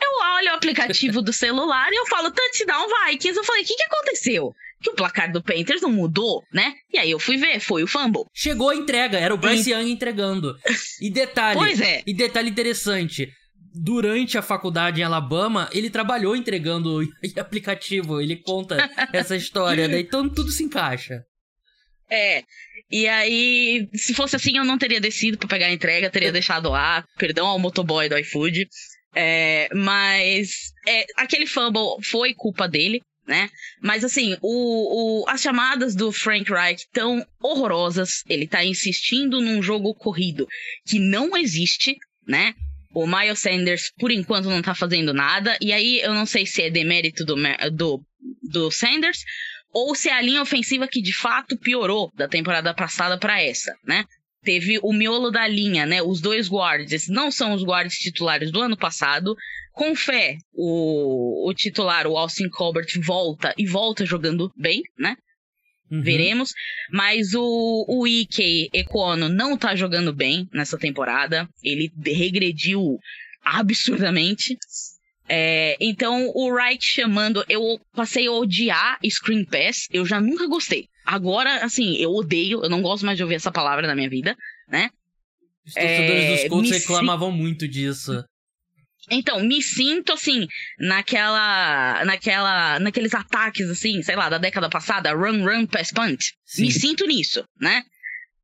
Eu 0.00 0.10
olho 0.36 0.52
o 0.52 0.54
aplicativo 0.54 1.20
do 1.20 1.32
celular 1.32 1.90
e 1.90 1.96
eu 1.96 2.06
falo, 2.06 2.30
touchdown 2.30 2.86
Vikings. 3.06 3.36
Eu 3.36 3.44
falei, 3.44 3.62
o 3.62 3.66
que, 3.66 3.74
que 3.74 3.82
aconteceu? 3.82 4.52
Que 4.80 4.90
o 4.90 4.94
placar 4.94 5.32
do 5.32 5.42
Panthers 5.42 5.82
não 5.82 5.90
mudou, 5.90 6.42
né? 6.52 6.72
E 6.92 6.98
aí 6.98 7.10
eu 7.10 7.18
fui 7.18 7.36
ver, 7.36 7.58
foi 7.58 7.82
o 7.82 7.88
fumble. 7.88 8.22
Chegou 8.32 8.70
a 8.70 8.76
entrega, 8.76 9.18
era 9.18 9.34
o 9.34 9.38
Bryce 9.38 9.70
e... 9.70 9.72
Young 9.72 9.90
entregando. 9.90 10.56
E 11.00 11.10
detalhe, 11.10 11.58
pois 11.58 11.80
é. 11.80 12.02
e 12.06 12.14
detalhe 12.14 12.48
interessante, 12.48 13.28
durante 13.74 14.38
a 14.38 14.42
faculdade 14.42 15.00
em 15.00 15.04
Alabama, 15.04 15.68
ele 15.72 15.90
trabalhou 15.90 16.36
entregando 16.36 17.00
aplicativo, 17.36 18.20
ele 18.20 18.36
conta 18.36 18.88
essa 19.12 19.34
história, 19.34 19.88
né? 19.88 19.98
Então 19.98 20.28
tudo 20.28 20.52
se 20.52 20.62
encaixa. 20.62 21.24
É. 22.10 22.42
E 22.90 23.06
aí, 23.06 23.88
se 23.94 24.14
fosse 24.14 24.36
assim, 24.36 24.56
eu 24.56 24.64
não 24.64 24.78
teria 24.78 25.00
descido 25.00 25.36
para 25.36 25.48
pegar 25.48 25.66
a 25.66 25.72
entrega, 25.72 26.10
teria 26.10 26.32
deixado 26.32 26.70
lá. 26.70 27.04
Perdão 27.18 27.46
ao 27.46 27.58
motoboy 27.58 28.08
do 28.08 28.18
iFood. 28.18 28.66
É, 29.14 29.68
mas 29.74 30.72
é, 30.86 31.04
aquele 31.16 31.46
fumble 31.46 32.02
foi 32.04 32.34
culpa 32.34 32.68
dele, 32.68 33.02
né? 33.26 33.50
Mas 33.82 34.04
assim, 34.04 34.36
o, 34.40 35.22
o, 35.22 35.28
as 35.28 35.42
chamadas 35.42 35.94
do 35.94 36.10
Frank 36.12 36.50
Reich 36.50 36.86
tão 36.92 37.24
horrorosas. 37.42 38.22
Ele 38.28 38.46
tá 38.46 38.64
insistindo 38.64 39.40
num 39.40 39.62
jogo 39.62 39.94
corrido 39.94 40.46
que 40.86 40.98
não 40.98 41.36
existe, 41.36 41.96
né? 42.26 42.54
O 42.94 43.06
Miles 43.06 43.38
Sanders, 43.38 43.92
por 43.98 44.10
enquanto, 44.10 44.48
não 44.48 44.62
tá 44.62 44.74
fazendo 44.74 45.12
nada. 45.12 45.58
E 45.60 45.72
aí, 45.72 46.00
eu 46.00 46.14
não 46.14 46.24
sei 46.24 46.46
se 46.46 46.62
é 46.62 46.70
demérito 46.70 47.22
do, 47.24 47.36
do, 47.70 48.02
do 48.50 48.70
Sanders 48.70 49.22
ou 49.72 49.94
se 49.94 50.08
é 50.08 50.12
a 50.12 50.22
linha 50.22 50.42
ofensiva 50.42 50.88
que 50.88 51.02
de 51.02 51.12
fato 51.12 51.56
piorou 51.56 52.10
da 52.14 52.28
temporada 52.28 52.74
passada 52.74 53.18
para 53.18 53.42
essa, 53.42 53.74
né? 53.84 54.04
Teve 54.42 54.78
o 54.82 54.92
miolo 54.92 55.30
da 55.30 55.46
linha, 55.46 55.84
né? 55.84 56.00
Os 56.02 56.20
dois 56.20 56.48
guards 56.48 57.08
não 57.08 57.30
são 57.30 57.52
os 57.52 57.62
guards 57.62 57.98
titulares 57.98 58.50
do 58.50 58.60
ano 58.60 58.76
passado. 58.76 59.34
Com 59.72 59.94
fé, 59.94 60.38
o, 60.52 61.48
o 61.48 61.54
titular, 61.54 62.06
o 62.06 62.16
Austin 62.16 62.48
Colbert, 62.48 62.88
volta 63.04 63.54
e 63.58 63.66
volta 63.66 64.06
jogando 64.06 64.50
bem, 64.56 64.82
né? 64.98 65.16
Uhum. 65.90 66.02
Veremos. 66.02 66.52
Mas 66.90 67.34
o, 67.34 67.84
o 67.88 68.06
Ike 68.06 68.70
Econo 68.72 69.28
não 69.28 69.56
tá 69.56 69.74
jogando 69.74 70.14
bem 70.14 70.48
nessa 70.52 70.78
temporada. 70.78 71.48
Ele 71.62 71.90
regrediu 72.04 72.98
absurdamente. 73.42 74.56
É, 75.28 75.76
então, 75.78 76.30
o 76.34 76.50
Wright 76.50 76.84
chamando, 76.84 77.44
eu 77.48 77.78
passei 77.92 78.26
a 78.26 78.32
odiar 78.32 78.98
Screen 79.08 79.44
Pass, 79.44 79.86
eu 79.92 80.06
já 80.06 80.20
nunca 80.20 80.46
gostei. 80.46 80.88
Agora, 81.04 81.64
assim, 81.64 81.96
eu 81.96 82.10
odeio, 82.10 82.62
eu 82.62 82.70
não 82.70 82.80
gosto 82.80 83.04
mais 83.04 83.16
de 83.16 83.22
ouvir 83.22 83.34
essa 83.34 83.52
palavra 83.52 83.86
na 83.86 83.94
minha 83.94 84.08
vida, 84.08 84.36
né? 84.68 84.90
Os 85.66 85.74
torcedores 85.74 86.24
é, 86.24 86.36
dos 86.36 86.48
Colts 86.48 86.70
reclamavam 86.70 87.30
si... 87.30 87.38
muito 87.38 87.68
disso. 87.68 88.24
Então, 89.10 89.40
me 89.40 89.62
sinto 89.62 90.12
assim, 90.12 90.46
naquela. 90.78 92.04
naquela. 92.04 92.78
naqueles 92.78 93.14
ataques, 93.14 93.68
assim, 93.70 94.02
sei 94.02 94.16
lá, 94.16 94.28
da 94.28 94.38
década 94.38 94.68
passada, 94.68 95.12
run, 95.12 95.44
run, 95.44 95.66
pass, 95.66 95.92
punt. 95.92 96.32
Sim. 96.44 96.62
Me 96.62 96.72
sinto 96.72 97.06
nisso, 97.06 97.44
né? 97.60 97.84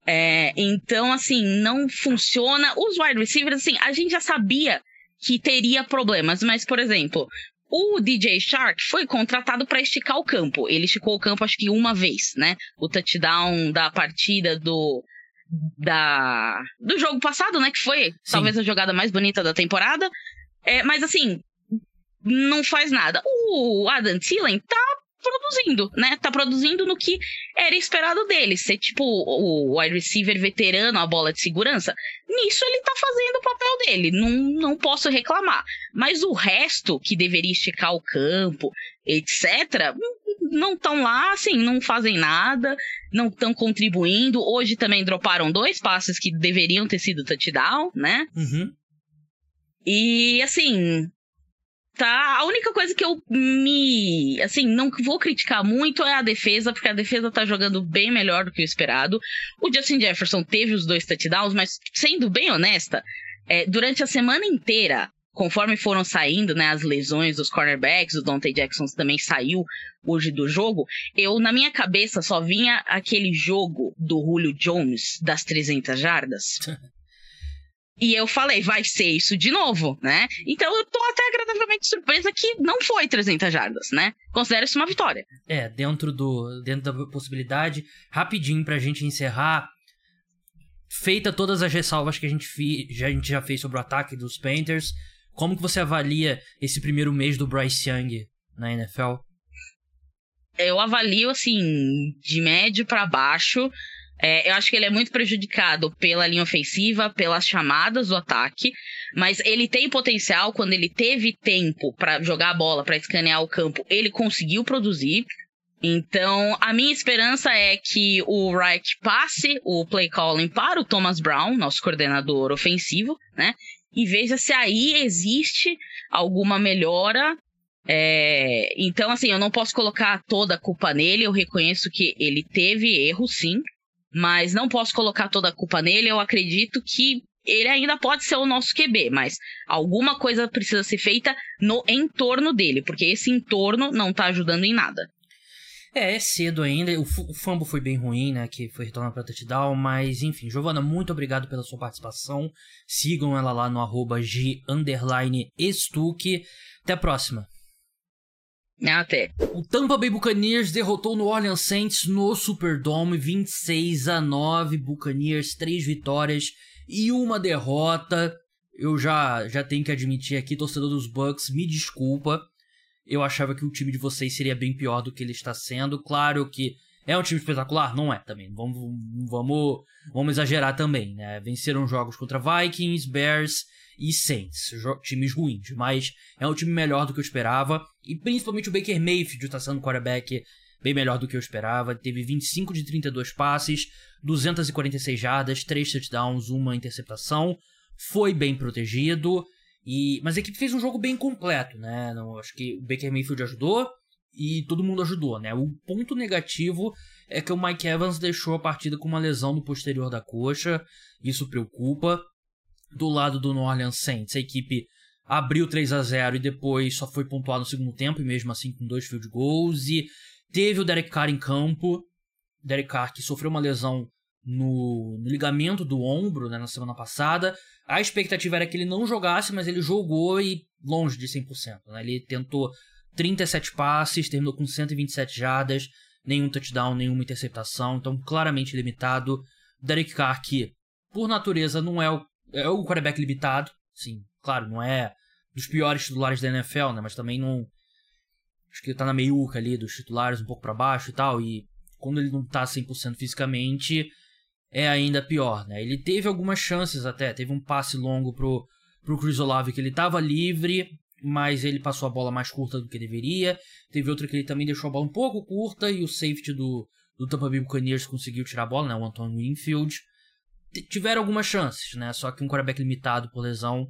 É, 0.07 0.53
então, 0.57 1.13
assim, 1.13 1.43
não 1.61 1.89
funciona. 1.89 2.73
Os 2.77 2.99
wide 2.99 3.19
receivers, 3.19 3.57
assim, 3.57 3.77
a 3.81 3.93
gente 3.93 4.11
já 4.11 4.21
sabia 4.21 4.83
que 5.25 5.39
teria 5.39 5.83
problemas. 5.83 6.43
Mas, 6.43 6.65
por 6.65 6.79
exemplo, 6.79 7.27
o 7.71 8.01
DJ 8.01 8.39
Shark 8.41 8.83
foi 8.83 9.07
contratado 9.07 9.67
para 9.67 9.81
esticar 9.81 10.19
o 10.19 10.25
campo. 10.25 10.69
Ele 10.69 10.85
esticou 10.85 11.15
o 11.15 11.21
campo 11.21 11.45
acho 11.45 11.57
que 11.57 11.71
uma 11.71 11.95
vez, 11.95 12.35
né? 12.37 12.57
O 12.79 12.89
touchdown 12.89 13.73
da 13.73 13.91
partida 13.91 14.59
do 14.59 15.03
da 15.79 16.63
do 16.79 16.99
jogo 16.99 17.19
passado, 17.21 17.61
né? 17.61 17.71
Que 17.71 17.79
foi 17.79 18.11
Sim. 18.23 18.33
talvez 18.33 18.59
a 18.59 18.63
jogada 18.63 18.93
mais 18.93 19.11
bonita 19.11 19.43
da 19.43 19.55
temporada. 19.55 20.11
É, 20.65 20.83
mas 20.83 21.03
assim, 21.03 21.41
não 22.23 22.63
faz 22.63 22.91
nada. 22.91 23.23
O 23.25 23.89
Adam 23.89 24.19
Thielen 24.19 24.59
tá 24.61 24.97
produzindo, 25.25 25.91
né? 25.97 26.17
Tá 26.21 26.31
produzindo 26.31 26.87
no 26.87 26.97
que 26.97 27.19
era 27.57 27.75
esperado 27.75 28.27
dele. 28.27 28.57
Ser 28.57 28.79
tipo 28.79 29.05
o 29.05 29.79
wide 29.79 29.95
receiver 29.95 30.39
veterano, 30.41 30.99
a 30.99 31.07
bola 31.07 31.33
de 31.33 31.41
segurança. 31.41 31.95
Nisso 32.29 32.65
ele 32.65 32.83
tá 32.83 32.93
fazendo 32.99 33.37
o 33.37 33.43
papel 33.43 33.79
dele. 33.87 34.11
Não, 34.11 34.31
não 34.31 34.77
posso 34.77 35.09
reclamar. 35.09 35.65
Mas 35.93 36.23
o 36.23 36.33
resto, 36.33 37.01
que 37.01 37.17
deveria 37.17 37.53
esticar 37.53 37.95
o 37.95 38.03
campo, 38.03 38.71
etc., 39.05 39.95
não 40.51 40.75
estão 40.75 41.03
lá, 41.03 41.33
assim, 41.33 41.57
não 41.57 41.81
fazem 41.81 42.17
nada, 42.17 42.77
não 43.13 43.29
estão 43.29 43.53
contribuindo. 43.53 44.41
Hoje 44.41 44.77
também 44.77 45.05
droparam 45.05 45.51
dois 45.51 45.81
passes 45.81 46.19
que 46.19 46.31
deveriam 46.37 46.87
ter 46.87 46.99
sido 46.99 47.25
touchdown, 47.25 47.91
né? 47.95 48.27
Uhum. 48.37 48.73
E 49.87 50.41
assim, 50.43 51.11
tá? 51.97 52.39
A 52.39 52.45
única 52.45 52.73
coisa 52.73 52.95
que 52.95 53.05
eu 53.05 53.23
me, 53.29 54.41
assim, 54.43 54.67
não 54.67 54.91
vou 55.05 55.19
criticar 55.19 55.65
muito 55.65 56.03
é 56.03 56.15
a 56.15 56.23
defesa, 56.23 56.73
porque 56.73 56.89
a 56.89 56.93
defesa 56.95 57.31
tá 57.31 57.45
jogando 57.45 57.83
bem 57.83 58.11
melhor 58.11 58.45
do 58.45 58.53
que 58.53 58.63
o 58.63 58.65
esperado. 58.65 59.19
O 59.61 59.73
Justin 59.73 60.01
Jefferson 60.01 60.43
teve 60.43 60.73
os 60.73 60.87
dois 60.87 61.07
touchdowns, 61.07 61.55
mas 61.55 61.79
sendo 61.93 62.29
bem 62.29 62.51
honesta, 62.51 63.03
é, 63.49 63.67
durante 63.67 64.03
a 64.03 64.07
semana 64.07 64.45
inteira, 64.45 65.11
conforme 65.33 65.77
foram 65.77 66.05
saindo, 66.05 66.55
né, 66.55 66.69
as 66.69 66.83
lesões 66.83 67.37
dos 67.37 67.51
cornerbacks, 67.51 68.15
o 68.15 68.23
Dante 68.23 68.53
Jackson 68.53 68.87
também 68.97 69.19
saiu 69.19 69.65
hoje 70.05 70.31
do 70.31 70.49
jogo, 70.49 70.87
eu, 71.17 71.39
na 71.39 71.53
minha 71.53 71.71
cabeça, 71.71 72.23
só 72.23 72.41
vinha 72.41 72.83
aquele 72.87 73.33
jogo 73.33 73.95
do 73.99 74.23
Julio 74.25 74.53
Jones 74.55 75.19
das 75.23 75.45
300 75.45 75.99
jardas. 75.99 76.59
E 78.01 78.13
eu 78.15 78.27
falei, 78.27 78.61
vai 78.61 78.83
ser 78.83 79.09
isso 79.09 79.37
de 79.37 79.53
novo, 79.53 79.97
né? 80.03 80.27
Então 80.47 80.77
eu 80.77 80.85
tô 80.85 80.99
até 81.05 81.23
agradavelmente 81.29 81.87
surpresa 81.87 82.33
que 82.33 82.57
não 82.59 82.81
foi 82.83 83.07
300 83.07 83.53
jardas, 83.53 83.89
né? 83.93 84.13
Considero 84.33 84.65
isso 84.65 84.79
uma 84.79 84.87
vitória. 84.87 85.25
É, 85.47 85.69
dentro 85.69 86.13
do 86.13 86.63
dentro 86.65 86.93
da 86.93 87.07
possibilidade, 87.07 87.85
rapidinho 88.11 88.65
pra 88.65 88.81
gente 88.81 89.05
encerrar, 89.05 89.69
feita 90.91 91.33
todas 91.33 91.63
as 91.63 91.73
ressalvas 91.73 92.19
que 92.19 92.27
a 92.27 92.29
gente, 92.29 92.47
fi, 92.47 92.87
já, 92.91 93.07
a 93.07 93.11
gente 93.11 93.29
já 93.29 93.41
fez 93.41 93.61
sobre 93.61 93.77
o 93.77 93.81
ataque 93.81 94.17
dos 94.17 94.39
Panthers, 94.39 94.93
como 95.33 95.57
que 95.57 95.63
você 95.63 95.81
avalia 95.81 96.41
esse 96.61 96.81
primeiro 96.81 97.13
mês 97.13 97.37
do 97.37 97.47
Bryce 97.47 97.91
Young 97.91 98.27
na 98.57 98.73
NFL? 98.73 99.17
Eu 100.57 100.79
avalio 100.79 101.31
assim, 101.31 102.13
de 102.21 102.41
médio 102.41 102.87
para 102.87 103.07
baixo. 103.07 103.69
É, 104.21 104.49
eu 104.49 104.55
acho 104.55 104.71
que 104.71 104.77
ele 104.77 104.85
é 104.85 104.91
muito 104.91 105.11
prejudicado 105.11 105.91
pela 105.97 106.27
linha 106.27 106.43
ofensiva, 106.43 107.11
pelas 107.11 107.47
chamadas 107.47 108.09
do 108.09 108.17
ataque, 108.17 108.73
mas 109.15 109.41
ele 109.41 109.69
tem 109.69 109.89
potencial. 109.89 110.53
Quando 110.53 110.73
ele 110.73 110.89
teve 110.89 111.37
tempo 111.43 111.93
para 111.95 112.23
jogar 112.23 112.51
a 112.51 112.55
bola, 112.55 112.85
para 112.85 112.97
escanear 112.97 113.43
o 113.43 113.49
campo, 113.49 113.85
ele 113.89 114.11
conseguiu 114.11 114.65
produzir. 114.65 115.25
Então, 115.83 116.57
a 116.61 116.73
minha 116.73 116.93
esperança 116.93 117.51
é 117.51 117.77
que 117.77 118.23
o 118.27 118.57
Reich 118.57 118.97
passe 119.03 119.61
o 119.65 119.85
play 119.85 120.09
calling 120.09 120.49
para 120.49 120.81
o 120.81 120.85
Thomas 120.85 121.21
Brown, 121.21 121.57
nosso 121.57 121.83
coordenador 121.83 122.53
ofensivo, 122.53 123.19
né? 123.37 123.55
E 123.95 124.07
veja 124.07 124.39
se 124.39 124.53
aí 124.53 124.95
existe 125.05 125.77
alguma 126.11 126.59
melhora. 126.59 127.37
É... 127.87 128.73
Então, 128.79 129.11
assim, 129.11 129.31
eu 129.31 129.39
não 129.39 129.51
posso 129.51 129.75
colocar 129.75 130.23
toda 130.27 130.55
a 130.55 130.59
culpa 130.59 130.95
nele. 130.95 131.25
Eu 131.25 131.33
reconheço 131.33 131.91
que 131.93 132.15
ele 132.19 132.43
teve 132.43 133.07
erro, 133.07 133.29
sim 133.29 133.61
mas 134.15 134.55
não 134.55 134.69
posso 134.69 134.93
colocar 134.93 135.29
toda 135.29 135.49
a 135.49 135.55
culpa 135.55 135.83
nele. 135.83 136.09
Eu 136.09 136.21
acredito 136.21 136.83
que 136.85 137.23
ele 137.45 137.69
ainda 137.69 137.99
pode 137.99 138.25
ser 138.25 138.37
o 138.37 138.47
nosso 138.47 138.75
QB, 138.75 139.11
mas 139.11 139.37
alguma 139.67 140.19
coisa 140.19 140.49
precisa 140.49 140.83
ser 140.83 140.99
feita 140.99 141.37
no 141.61 141.83
entorno 141.89 142.53
dele, 142.53 142.83
porque 142.83 143.05
esse 143.05 143.31
entorno 143.31 143.91
não 143.91 144.13
tá 144.13 144.27
ajudando 144.27 144.65
em 144.65 144.73
nada. 144.73 145.03
É, 145.95 146.15
é 146.15 146.19
cedo 146.19 146.63
ainda. 146.63 146.91
O, 146.99 147.03
o 147.03 147.35
fumble 147.35 147.67
foi 147.67 147.81
bem 147.81 147.97
ruim, 147.97 148.33
né? 148.33 148.49
Que 148.49 148.69
foi 148.71 148.87
retornado 148.87 149.15
para 149.15 149.25
touchdown. 149.25 149.77
Mas, 149.77 150.23
enfim, 150.23 150.51
Giovana, 150.51 150.81
muito 150.81 151.13
obrigado 151.13 151.49
pela 151.49 151.63
sua 151.63 151.79
participação. 151.79 152.51
Sigam 152.87 153.39
ela 153.39 153.53
lá 153.53 153.71
no 153.71 153.81
arroba 153.81 154.21
G 154.21 154.61
Até 156.83 156.93
a 156.95 156.97
próxima. 156.97 157.47
Até. 158.83 159.33
O 159.53 159.63
Tampa 159.63 159.97
Bay 159.97 160.11
Buccaneers 160.11 160.73
derrotou 160.73 161.13
o 161.13 161.17
New 161.17 161.27
Orleans 161.27 161.61
Saints 161.61 162.07
no 162.07 162.35
Superdome 162.35 163.17
26 163.17 164.09
a 164.09 164.21
9. 164.21 164.77
Buccaneers, 164.79 165.55
três 165.55 165.87
vitórias 165.87 166.53
e 166.89 167.13
uma 167.13 167.39
derrota. 167.39 168.35
Eu 168.77 168.99
já, 168.99 169.47
já 169.49 169.63
tenho 169.63 169.85
que 169.85 169.93
admitir 169.93 170.37
aqui, 170.37 170.57
torcedor 170.57 170.91
dos 170.91 171.07
Bucks, 171.07 171.51
me 171.51 171.67
desculpa. 171.67 172.43
Eu 173.07 173.23
achava 173.23 173.55
que 173.55 173.65
o 173.65 173.71
time 173.71 173.93
de 173.93 173.99
vocês 173.99 174.37
seria 174.37 174.57
bem 174.57 174.77
pior 174.77 175.01
do 175.01 175.13
que 175.13 175.23
ele 175.23 175.33
está 175.33 175.55
sendo. 175.55 176.03
Claro 176.03 176.49
que 176.51 176.75
é 177.07 177.17
um 177.17 177.23
time 177.23 177.39
espetacular? 177.39 177.95
Não 177.95 178.13
é 178.13 178.19
também. 178.19 178.53
Vamos, 178.53 178.77
vamos, 179.29 179.83
vamos 180.13 180.33
exagerar 180.33 180.75
também, 180.75 181.15
né? 181.15 181.41
Venceram 181.41 181.87
jogos 181.87 182.17
contra 182.17 182.39
Vikings, 182.39 183.11
Bears 183.11 183.65
e 183.99 184.13
Saints, 184.13 184.71
times 185.03 185.33
ruins, 185.35 185.71
mas 185.77 186.13
é 186.39 186.47
um 186.47 186.55
time 186.55 186.73
melhor 186.73 187.07
do 187.07 187.13
que 187.13 187.21
eu 187.21 187.25
esperava. 187.25 187.85
E 188.05 188.17
principalmente 188.17 188.69
o 188.69 188.73
Baker 188.73 188.99
Mayfield 188.99 189.45
está 189.47 189.61
sendo 189.61 189.81
quarterback 189.81 190.43
bem 190.83 190.95
melhor 190.95 191.19
do 191.19 191.29
que 191.29 191.37
eu 191.37 191.41
esperava. 191.41 191.95
Teve 191.95 192.23
25 192.23 192.73
de 192.73 192.85
32 192.85 193.33
passes, 193.33 193.87
246 194.23 195.19
jardas, 195.19 195.65
3 195.65 195.93
touchdowns, 195.93 196.49
uma 196.49 196.75
interceptação. 196.75 197.57
Foi 198.11 198.35
bem 198.35 198.57
protegido. 198.57 199.45
E, 199.87 200.21
mas 200.25 200.37
a 200.37 200.41
equipe 200.41 200.57
fez 200.57 200.73
um 200.73 200.81
jogo 200.81 200.99
bem 200.99 201.17
completo, 201.17 201.79
né? 201.79 202.13
Não, 202.15 202.39
acho 202.39 202.55
que 202.55 202.77
o 202.77 202.83
Baker 202.83 203.13
Mayfield 203.13 203.43
ajudou 203.43 203.89
e 204.37 204.65
todo 204.67 204.85
mundo 204.85 205.03
ajudou, 205.03 205.39
né? 205.39 205.55
O 205.55 205.71
ponto 205.87 206.15
negativo 206.15 206.93
é 207.29 207.41
que 207.41 207.53
o 207.53 207.61
Mike 207.61 207.87
Evans 207.87 208.19
deixou 208.19 208.55
a 208.55 208.59
partida 208.59 208.99
com 208.99 209.09
uma 209.09 209.19
lesão 209.19 209.55
no 209.55 209.63
posterior 209.63 210.11
da 210.11 210.21
coxa. 210.21 210.85
Isso 211.23 211.49
preocupa 211.49 212.21
do 212.93 213.09
lado 213.09 213.41
do 213.41 213.53
New 213.53 213.63
Orleans 213.63 213.99
Saints. 213.99 214.37
A 214.37 214.41
equipe 214.41 214.87
abriu 215.25 215.69
3 215.69 215.93
a 215.93 216.03
0 216.03 216.37
e 216.37 216.41
depois 216.41 216.97
só 216.97 217.11
foi 217.11 217.27
pontuar 217.27 217.59
no 217.59 217.65
segundo 217.65 217.93
tempo, 217.93 218.21
e 218.21 218.25
mesmo 218.25 218.53
assim 218.53 218.73
com 218.73 218.87
dois 218.87 219.07
field 219.07 219.29
goals. 219.29 219.87
E 219.89 220.07
teve 220.53 220.81
o 220.81 220.85
Derek 220.85 221.11
Carr 221.11 221.29
em 221.29 221.39
campo. 221.39 222.05
Derek 222.63 222.89
Carr 222.89 223.13
que 223.13 223.23
sofreu 223.23 223.51
uma 223.51 223.61
lesão 223.61 224.09
no, 224.45 225.19
no 225.21 225.29
ligamento 225.29 225.85
do 225.85 226.01
ombro 226.01 226.49
né, 226.49 226.59
na 226.59 226.67
semana 226.67 226.95
passada. 226.95 227.57
A 227.87 228.01
expectativa 228.01 228.57
era 228.57 228.67
que 228.67 228.77
ele 228.77 228.85
não 228.85 229.07
jogasse, 229.07 229.53
mas 229.53 229.67
ele 229.67 229.81
jogou 229.81 230.41
e 230.41 230.63
longe 230.83 231.19
de 231.19 231.27
100%. 231.27 231.47
Né? 231.89 232.03
Ele 232.03 232.21
tentou 232.21 232.71
37 233.17 233.73
passes, 233.75 234.29
terminou 234.29 234.55
com 234.55 234.67
127 234.67 235.39
jardas, 235.39 235.89
nenhum 236.25 236.49
touchdown, 236.49 236.95
nenhuma 236.95 237.23
interceptação, 237.23 237.97
então 237.97 238.21
claramente 238.21 238.77
limitado. 238.77 239.43
Derek 239.81 240.15
Carr, 240.15 240.41
que 240.43 240.73
por 241.13 241.29
natureza 241.29 241.83
não 241.83 242.01
é 242.01 242.11
o 242.11 242.25
é 242.55 242.69
o 242.69 242.85
quarterback 242.85 243.21
limitado, 243.21 243.71
sim, 243.93 244.23
claro, 244.41 244.69
não 244.69 244.81
é 244.81 245.13
dos 245.55 245.67
piores 245.67 246.07
titulares 246.07 246.41
da 246.41 246.49
NFL, 246.49 246.93
né? 246.95 247.01
Mas 247.01 247.15
também 247.15 247.39
não. 247.39 247.67
Acho 248.71 248.83
que 248.83 248.95
tá 248.95 249.05
na 249.05 249.15
meiuca 249.15 249.59
ali 249.59 249.77
dos 249.77 249.95
titulares, 249.95 250.41
um 250.41 250.47
pouco 250.47 250.63
para 250.63 250.75
baixo 250.75 251.11
e 251.11 251.13
tal. 251.13 251.41
E 251.41 251.65
quando 251.99 252.21
ele 252.21 252.31
não 252.31 252.45
tá 252.45 252.65
100% 252.65 253.17
fisicamente, 253.17 254.09
é 254.71 254.89
ainda 254.89 255.23
pior, 255.23 255.67
né? 255.67 255.81
Ele 255.81 255.97
teve 255.99 256.27
algumas 256.27 256.59
chances 256.59 257.07
até. 257.07 257.33
Teve 257.33 257.53
um 257.53 257.61
passe 257.61 257.97
longo 257.97 258.33
pro, 258.33 258.67
pro 259.05 259.19
Chris 259.19 259.39
Olave 259.39 259.73
que 259.73 259.81
ele 259.81 259.93
tava 259.93 260.21
livre, 260.21 260.89
mas 261.27 261.65
ele 261.65 261.81
passou 261.81 262.07
a 262.07 262.11
bola 262.11 262.31
mais 262.31 262.51
curta 262.51 262.79
do 262.79 262.87
que 262.87 262.99
deveria. 262.99 263.59
Teve 263.91 264.11
outra 264.11 264.29
que 264.29 264.37
ele 264.37 264.45
também 264.45 264.67
deixou 264.67 264.89
a 264.89 264.93
bola 264.93 265.07
um 265.07 265.13
pouco 265.13 265.43
curta 265.43 265.91
e 265.91 266.05
o 266.05 266.09
safety 266.09 266.53
do, 266.53 266.87
do 267.17 267.27
Tampa 267.27 267.49
Bay 267.49 267.61
Buccaneers 267.61 268.07
conseguiu 268.07 268.45
tirar 268.45 268.65
a 268.65 268.67
bola, 268.67 268.89
né? 268.89 268.95
O 268.95 269.07
Antonio 269.07 269.39
Winfield 269.39 269.99
tiveram 270.91 271.23
algumas 271.23 271.47
chances, 271.47 271.95
né? 271.95 272.13
Só 272.13 272.31
que 272.31 272.45
um 272.45 272.47
quarterback 272.47 272.79
limitado 272.79 273.31
por 273.31 273.41
lesão 273.41 273.89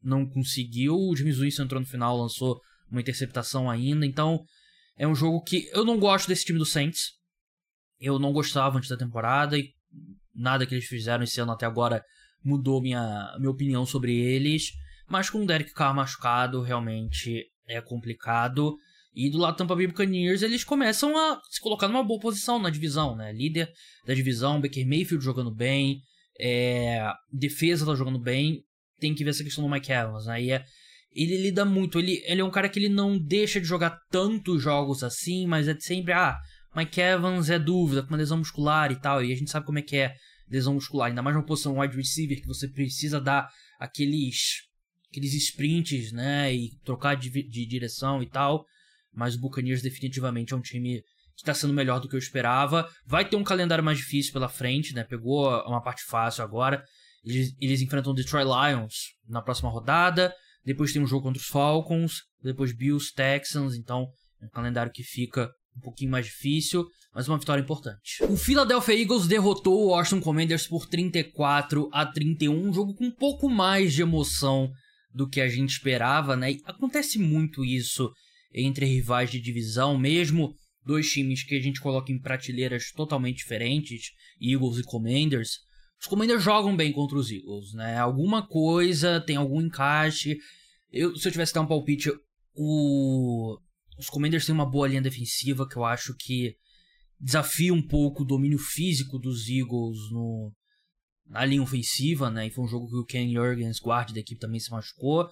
não 0.00 0.24
conseguiu. 0.24 0.94
O 0.94 1.16
James 1.16 1.38
Winston 1.38 1.64
entrou 1.64 1.80
no 1.80 1.86
final, 1.86 2.16
lançou 2.16 2.60
uma 2.88 3.00
interceptação 3.00 3.68
ainda. 3.68 4.06
Então, 4.06 4.44
é 4.96 5.06
um 5.06 5.16
jogo 5.16 5.42
que 5.42 5.68
eu 5.72 5.84
não 5.84 5.98
gosto 5.98 6.28
desse 6.28 6.44
time 6.44 6.60
do 6.60 6.66
Saints. 6.66 7.14
Eu 7.98 8.20
não 8.20 8.32
gostava 8.32 8.78
antes 8.78 8.88
da 8.88 8.96
temporada 8.96 9.58
e 9.58 9.72
nada 10.32 10.64
que 10.64 10.76
eles 10.76 10.86
fizeram 10.86 11.24
esse 11.24 11.40
ano 11.40 11.50
até 11.50 11.66
agora 11.66 12.04
mudou 12.44 12.80
minha, 12.80 13.34
minha 13.40 13.50
opinião 13.50 13.84
sobre 13.84 14.14
eles. 14.14 14.70
Mas 15.08 15.30
com 15.30 15.42
o 15.42 15.46
Derek 15.46 15.72
Carr 15.72 15.94
machucado, 15.94 16.60
realmente 16.62 17.46
é 17.66 17.80
complicado. 17.80 18.76
E 19.14 19.30
do 19.30 19.38
lado 19.38 19.54
do 19.54 19.58
Tampa 19.58 19.74
Bay 19.74 19.86
Buccaneers, 19.86 20.42
eles 20.42 20.62
começam 20.62 21.16
a 21.16 21.40
se 21.50 21.60
colocar 21.60 21.88
numa 21.88 22.04
boa 22.04 22.20
posição 22.20 22.58
na 22.58 22.70
divisão, 22.70 23.16
né? 23.16 23.32
Líder 23.32 23.68
da 24.06 24.14
divisão, 24.14 24.60
Baker 24.60 24.86
Mayfield 24.86 25.24
jogando 25.24 25.52
bem, 25.52 26.00
é, 26.38 27.10
defesa 27.32 27.84
tá 27.84 27.94
jogando 27.94 28.18
bem. 28.18 28.62
Tem 29.00 29.14
que 29.14 29.24
ver 29.24 29.30
essa 29.30 29.44
questão 29.44 29.64
do 29.64 29.70
Mike 29.70 29.90
Evans, 29.90 30.26
né? 30.26 30.42
E 30.42 30.50
é, 30.50 30.64
ele 31.12 31.36
lida 31.36 31.64
muito. 31.64 31.98
Ele, 31.98 32.22
ele 32.26 32.40
é 32.40 32.44
um 32.44 32.50
cara 32.50 32.68
que 32.68 32.78
ele 32.78 32.88
não 32.88 33.18
deixa 33.18 33.60
de 33.60 33.66
jogar 33.66 33.98
tantos 34.10 34.62
jogos 34.62 35.02
assim, 35.02 35.46
mas 35.46 35.66
é 35.68 35.76
sempre, 35.78 36.12
ah, 36.12 36.38
Mike 36.76 37.00
Evans 37.00 37.50
é 37.50 37.58
dúvida, 37.58 38.02
com 38.02 38.08
uma 38.10 38.18
lesão 38.18 38.38
muscular 38.38 38.92
e 38.92 38.96
tal. 38.96 39.24
E 39.24 39.32
a 39.32 39.36
gente 39.36 39.50
sabe 39.50 39.66
como 39.66 39.78
é 39.78 39.82
que 39.82 39.96
é 39.96 40.14
lesão 40.48 40.74
muscular, 40.74 41.08
ainda 41.08 41.22
mais 41.22 41.36
uma 41.36 41.44
posição 41.44 41.78
wide 41.78 41.96
receiver 41.96 42.40
que 42.40 42.46
você 42.46 42.68
precisa 42.68 43.20
dar 43.20 43.48
aqueles 43.78 44.67
aqueles 45.10 45.34
sprints, 45.34 46.12
né, 46.12 46.54
e 46.54 46.70
trocar 46.84 47.16
de, 47.16 47.30
de 47.30 47.66
direção 47.66 48.22
e 48.22 48.26
tal. 48.26 48.64
Mas 49.12 49.34
o 49.34 49.40
Buccaneers 49.40 49.82
definitivamente 49.82 50.52
é 50.52 50.56
um 50.56 50.60
time 50.60 51.02
que 51.34 51.42
está 51.42 51.54
sendo 51.54 51.72
melhor 51.72 52.00
do 52.00 52.08
que 52.08 52.14
eu 52.14 52.18
esperava. 52.18 52.88
Vai 53.06 53.28
ter 53.28 53.36
um 53.36 53.44
calendário 53.44 53.82
mais 53.82 53.98
difícil 53.98 54.32
pela 54.32 54.48
frente, 54.48 54.94
né? 54.94 55.04
Pegou 55.04 55.48
uma 55.66 55.82
parte 55.82 56.02
fácil 56.04 56.44
agora. 56.44 56.82
Eles, 57.24 57.54
eles 57.60 57.80
enfrentam 57.80 58.12
o 58.12 58.14
Detroit 58.14 58.44
Lions 58.44 59.14
na 59.26 59.40
próxima 59.40 59.70
rodada. 59.70 60.34
Depois 60.64 60.92
tem 60.92 61.02
um 61.02 61.06
jogo 61.06 61.22
contra 61.24 61.40
os 61.40 61.48
Falcons. 61.48 62.22
Depois 62.42 62.72
Bills, 62.72 63.12
Texans. 63.14 63.74
Então, 63.74 64.08
é 64.42 64.46
um 64.46 64.50
calendário 64.50 64.92
que 64.92 65.02
fica 65.02 65.50
um 65.76 65.80
pouquinho 65.80 66.10
mais 66.10 66.26
difícil, 66.26 66.86
mas 67.14 67.28
uma 67.28 67.38
vitória 67.38 67.62
importante. 67.62 68.22
O 68.24 68.36
Philadelphia 68.36 69.00
Eagles 69.00 69.26
derrotou 69.26 69.80
o 69.80 69.88
Washington 69.88 70.20
Commanders 70.20 70.66
por 70.66 70.86
34 70.86 71.88
a 71.92 72.04
31, 72.04 72.68
um 72.68 72.72
jogo 72.72 72.94
com 72.94 73.04
um 73.04 73.14
pouco 73.14 73.48
mais 73.48 73.92
de 73.92 74.02
emoção 74.02 74.70
do 75.12 75.28
que 75.28 75.40
a 75.40 75.48
gente 75.48 75.70
esperava, 75.70 76.36
né? 76.36 76.52
E 76.52 76.60
acontece 76.64 77.18
muito 77.18 77.64
isso 77.64 78.10
entre 78.52 78.86
rivais 78.86 79.30
de 79.30 79.40
divisão, 79.40 79.98
mesmo 79.98 80.54
dois 80.84 81.10
times 81.10 81.42
que 81.42 81.54
a 81.54 81.60
gente 81.60 81.80
coloca 81.80 82.10
em 82.12 82.20
prateleiras 82.20 82.90
totalmente 82.92 83.38
diferentes, 83.38 84.12
Eagles 84.40 84.78
e 84.78 84.84
Commanders. 84.84 85.58
Os 86.00 86.06
Commanders 86.06 86.42
jogam 86.42 86.76
bem 86.76 86.92
contra 86.92 87.18
os 87.18 87.30
Eagles, 87.30 87.74
né? 87.74 87.98
Alguma 87.98 88.46
coisa, 88.46 89.20
tem 89.20 89.36
algum 89.36 89.60
encaixe. 89.60 90.38
Eu, 90.90 91.16
se 91.16 91.28
eu 91.28 91.32
tivesse 91.32 91.52
que 91.52 91.58
dar 91.58 91.62
um 91.62 91.68
palpite, 91.68 92.10
o 92.54 93.58
os 93.98 94.08
Commanders 94.08 94.46
têm 94.46 94.54
uma 94.54 94.70
boa 94.70 94.86
linha 94.86 95.02
defensiva 95.02 95.68
que 95.68 95.76
eu 95.76 95.84
acho 95.84 96.14
que 96.14 96.54
desafia 97.20 97.74
um 97.74 97.82
pouco 97.82 98.22
o 98.22 98.26
domínio 98.26 98.58
físico 98.58 99.18
dos 99.18 99.48
Eagles 99.48 99.98
no, 100.12 100.52
na 101.28 101.44
linha 101.44 101.62
ofensiva, 101.62 102.30
né? 102.30 102.46
E 102.46 102.50
foi 102.50 102.64
um 102.64 102.68
jogo 102.68 102.88
que 102.88 102.96
o 102.96 103.04
Ken 103.04 103.30
Jurgens, 103.32 103.78
guarda 103.78 104.12
da 104.12 104.20
equipe, 104.20 104.40
também 104.40 104.60
se 104.60 104.70
machucou. 104.70 105.28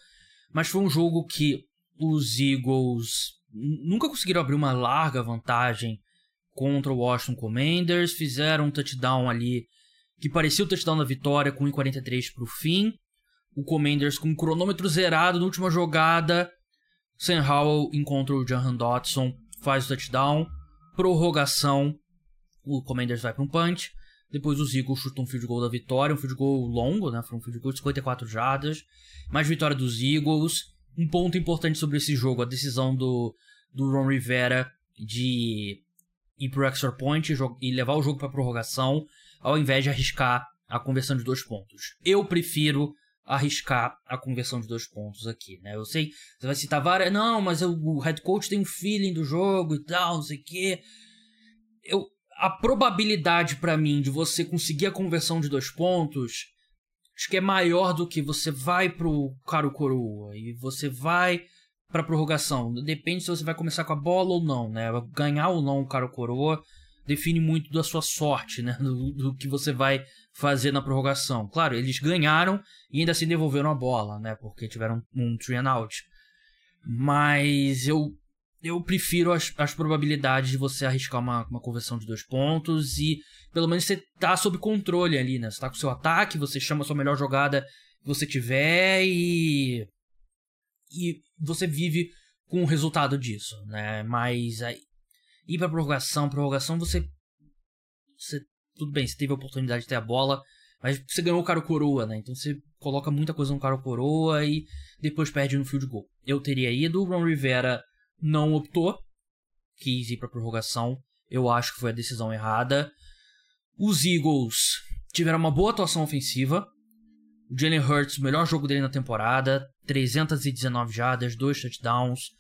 Mas 0.52 0.68
foi 0.68 0.80
um 0.82 0.90
jogo 0.90 1.24
que 1.26 1.64
os 1.98 2.38
Eagles 2.38 3.34
nunca 3.52 4.08
conseguiram 4.08 4.40
abrir 4.40 4.54
uma 4.54 4.72
larga 4.72 5.22
vantagem 5.22 5.98
contra 6.52 6.92
o 6.92 6.98
Washington 6.98 7.40
Commanders. 7.40 8.12
Fizeram 8.12 8.66
um 8.66 8.70
touchdown 8.70 9.28
ali 9.28 9.66
que 10.20 10.28
parecia 10.28 10.64
o 10.64 10.68
touchdown 10.68 10.98
da 10.98 11.04
vitória 11.04 11.52
com 11.52 11.64
1,43 11.64 12.32
para 12.34 12.44
o 12.44 12.46
fim. 12.46 12.92
O 13.54 13.64
Commanders 13.64 14.18
com 14.18 14.30
o 14.30 14.36
cronômetro 14.36 14.88
zerado 14.88 15.38
na 15.38 15.44
última 15.44 15.70
jogada 15.70 16.50
Sam 17.18 17.42
Howell 17.42 17.90
encontra 17.94 18.34
o 18.34 18.46
Jahan 18.46 18.74
Dotson, 18.74 19.32
faz 19.62 19.86
o 19.86 19.88
touchdown. 19.88 20.46
Prorrogação, 20.94 21.94
o 22.62 22.82
Commanders 22.82 23.22
vai 23.22 23.32
para 23.32 23.42
um 23.42 23.48
punch. 23.48 23.90
Depois 24.30 24.58
os 24.60 24.74
Eagles 24.74 25.00
chutam 25.00 25.24
um 25.24 25.26
field 25.26 25.46
goal 25.46 25.60
da 25.60 25.68
vitória, 25.68 26.14
um 26.14 26.18
field 26.18 26.34
goal 26.34 26.66
longo, 26.66 27.10
né? 27.10 27.22
Foi 27.22 27.38
um 27.38 27.40
field 27.40 27.60
goal 27.60 27.72
de 27.72 27.78
54 27.78 28.26
jardas. 28.26 28.84
Mais 29.30 29.46
vitória 29.46 29.76
dos 29.76 30.00
Eagles. 30.00 30.74
Um 30.98 31.08
ponto 31.08 31.36
importante 31.36 31.78
sobre 31.78 31.98
esse 31.98 32.16
jogo, 32.16 32.42
a 32.42 32.46
decisão 32.46 32.94
do, 32.94 33.34
do 33.72 33.90
Ron 33.90 34.08
Rivera 34.08 34.70
de 34.98 35.82
ir 36.38 36.50
pro 36.50 36.64
extra 36.64 36.90
point 36.92 37.34
e 37.60 37.72
levar 37.72 37.94
o 37.94 38.02
jogo 38.02 38.18
para 38.18 38.30
prorrogação, 38.30 39.04
ao 39.40 39.58
invés 39.58 39.84
de 39.84 39.90
arriscar 39.90 40.46
a 40.68 40.80
conversão 40.80 41.16
de 41.16 41.24
dois 41.24 41.44
pontos. 41.44 41.96
Eu 42.04 42.24
prefiro 42.24 42.94
arriscar 43.24 43.96
a 44.06 44.16
conversão 44.16 44.60
de 44.60 44.68
dois 44.68 44.86
pontos 44.86 45.26
aqui, 45.26 45.58
né? 45.60 45.74
Eu 45.74 45.84
sei, 45.84 46.10
você 46.38 46.46
vai 46.46 46.54
citar 46.54 46.82
várias, 46.82 47.12
não, 47.12 47.40
mas 47.40 47.60
o 47.60 47.98
head 47.98 48.22
coach 48.22 48.48
tem 48.48 48.60
um 48.60 48.64
feeling 48.64 49.12
do 49.12 49.24
jogo 49.24 49.74
e 49.74 49.82
tal, 49.82 50.16
não 50.16 50.22
sei 50.22 50.38
o 50.38 50.44
quê. 50.44 50.80
Eu, 51.82 52.04
a 52.38 52.50
probabilidade 52.50 53.56
para 53.56 53.76
mim 53.76 54.00
de 54.00 54.10
você 54.10 54.44
conseguir 54.44 54.86
a 54.86 54.92
conversão 54.92 55.40
de 55.40 55.48
dois 55.48 55.70
pontos 55.70 56.46
acho 57.16 57.30
que 57.30 57.38
é 57.38 57.40
maior 57.40 57.94
do 57.94 58.06
que 58.06 58.20
você 58.20 58.50
vai 58.50 58.90
pro 58.90 59.34
caro 59.46 59.72
coroa 59.72 60.36
e 60.36 60.52
você 60.60 60.88
vai 60.88 61.42
pra 61.88 62.02
prorrogação. 62.02 62.72
Depende 62.74 63.22
se 63.22 63.30
você 63.30 63.42
vai 63.42 63.54
começar 63.54 63.84
com 63.84 63.92
a 63.92 63.96
bola 63.96 64.30
ou 64.30 64.44
não, 64.44 64.68
né? 64.68 64.88
Ganhar 65.12 65.48
ou 65.48 65.62
não 65.62 65.80
o 65.80 65.88
caro 65.88 66.10
coroa 66.10 66.62
define 67.06 67.40
muito 67.40 67.70
da 67.70 67.82
sua 67.82 68.02
sorte, 68.02 68.62
né? 68.62 68.76
Do, 68.80 69.12
do, 69.12 69.34
que 69.36 69.48
você 69.48 69.72
vai 69.72 70.04
fazer 70.34 70.72
na 70.72 70.82
prorrogação. 70.82 71.48
Claro, 71.48 71.74
eles 71.74 71.98
ganharam 72.00 72.60
e 72.90 73.00
ainda 73.00 73.12
assim 73.12 73.26
devolveram 73.26 73.70
a 73.70 73.74
bola, 73.74 74.18
né? 74.18 74.36
Porque 74.36 74.68
tiveram 74.68 75.00
um 75.14 75.36
three 75.38 75.56
and 75.56 75.70
out. 75.70 75.94
Mas 76.84 77.86
eu 77.86 78.10
eu 78.62 78.82
prefiro 78.82 79.32
as, 79.32 79.52
as 79.56 79.74
probabilidades 79.74 80.50
de 80.50 80.56
você 80.56 80.86
arriscar 80.86 81.20
uma, 81.20 81.46
uma 81.48 81.60
conversão 81.60 81.98
de 81.98 82.06
dois 82.06 82.24
pontos 82.24 82.98
e 82.98 83.18
pelo 83.52 83.68
menos 83.68 83.84
você 83.84 84.02
tá 84.18 84.36
sob 84.36 84.58
controle 84.58 85.18
ali, 85.18 85.38
né? 85.38 85.50
Você 85.50 85.60
tá 85.60 85.68
com 85.68 85.76
seu 85.76 85.90
ataque, 85.90 86.38
você 86.38 86.58
chama 86.58 86.82
a 86.82 86.86
sua 86.86 86.96
melhor 86.96 87.16
jogada 87.16 87.62
que 88.00 88.06
você 88.06 88.26
tiver 88.26 89.04
e. 89.04 89.86
E 90.92 91.20
você 91.40 91.66
vive 91.66 92.08
com 92.46 92.62
o 92.62 92.66
resultado 92.66 93.18
disso, 93.18 93.56
né? 93.66 94.02
Mas 94.04 94.62
aí, 94.62 94.78
ir 95.48 95.58
pra 95.58 95.68
prorrogação, 95.68 96.28
prorrogação 96.28 96.78
você. 96.78 97.04
Você. 98.16 98.40
Tudo 98.76 98.92
bem, 98.92 99.06
você 99.06 99.16
teve 99.16 99.32
a 99.32 99.36
oportunidade 99.36 99.82
de 99.82 99.88
ter 99.88 99.94
a 99.94 100.00
bola, 100.00 100.42
mas 100.82 101.02
você 101.08 101.22
ganhou 101.22 101.40
o 101.40 101.44
cara 101.44 101.62
coroa, 101.62 102.06
né? 102.06 102.18
Então 102.18 102.34
você 102.34 102.54
coloca 102.78 103.10
muita 103.10 103.32
coisa 103.32 103.54
no 103.54 103.60
cara 103.60 103.78
coroa 103.78 104.44
e 104.44 104.64
depois 105.00 105.30
perde 105.30 105.56
no 105.56 105.64
field 105.64 105.86
goal. 105.86 106.06
Eu 106.26 106.40
teria 106.40 106.70
ido, 106.70 107.02
o 107.02 107.04
Ron 107.04 107.24
Rivera 107.24 107.82
não 108.20 108.52
optou, 108.54 108.98
quis 109.76 110.10
ir 110.10 110.16
pra 110.16 110.28
prorrogação. 110.28 110.98
Eu 111.28 111.48
acho 111.48 111.74
que 111.74 111.80
foi 111.80 111.90
a 111.90 111.94
decisão 111.94 112.32
errada. 112.32 112.90
Os 113.78 114.04
Eagles 114.04 114.80
tiveram 115.12 115.38
uma 115.38 115.50
boa 115.50 115.70
atuação 115.70 116.02
ofensiva. 116.02 116.66
O 117.50 117.58
Jalen 117.58 117.80
Hurts, 117.80 118.18
melhor 118.18 118.46
jogo 118.46 118.66
dele 118.66 118.80
na 118.80 118.88
temporada, 118.88 119.66
319 119.86 120.92
jardas, 120.92 121.36
dois 121.36 121.60
touchdowns, 121.60 122.30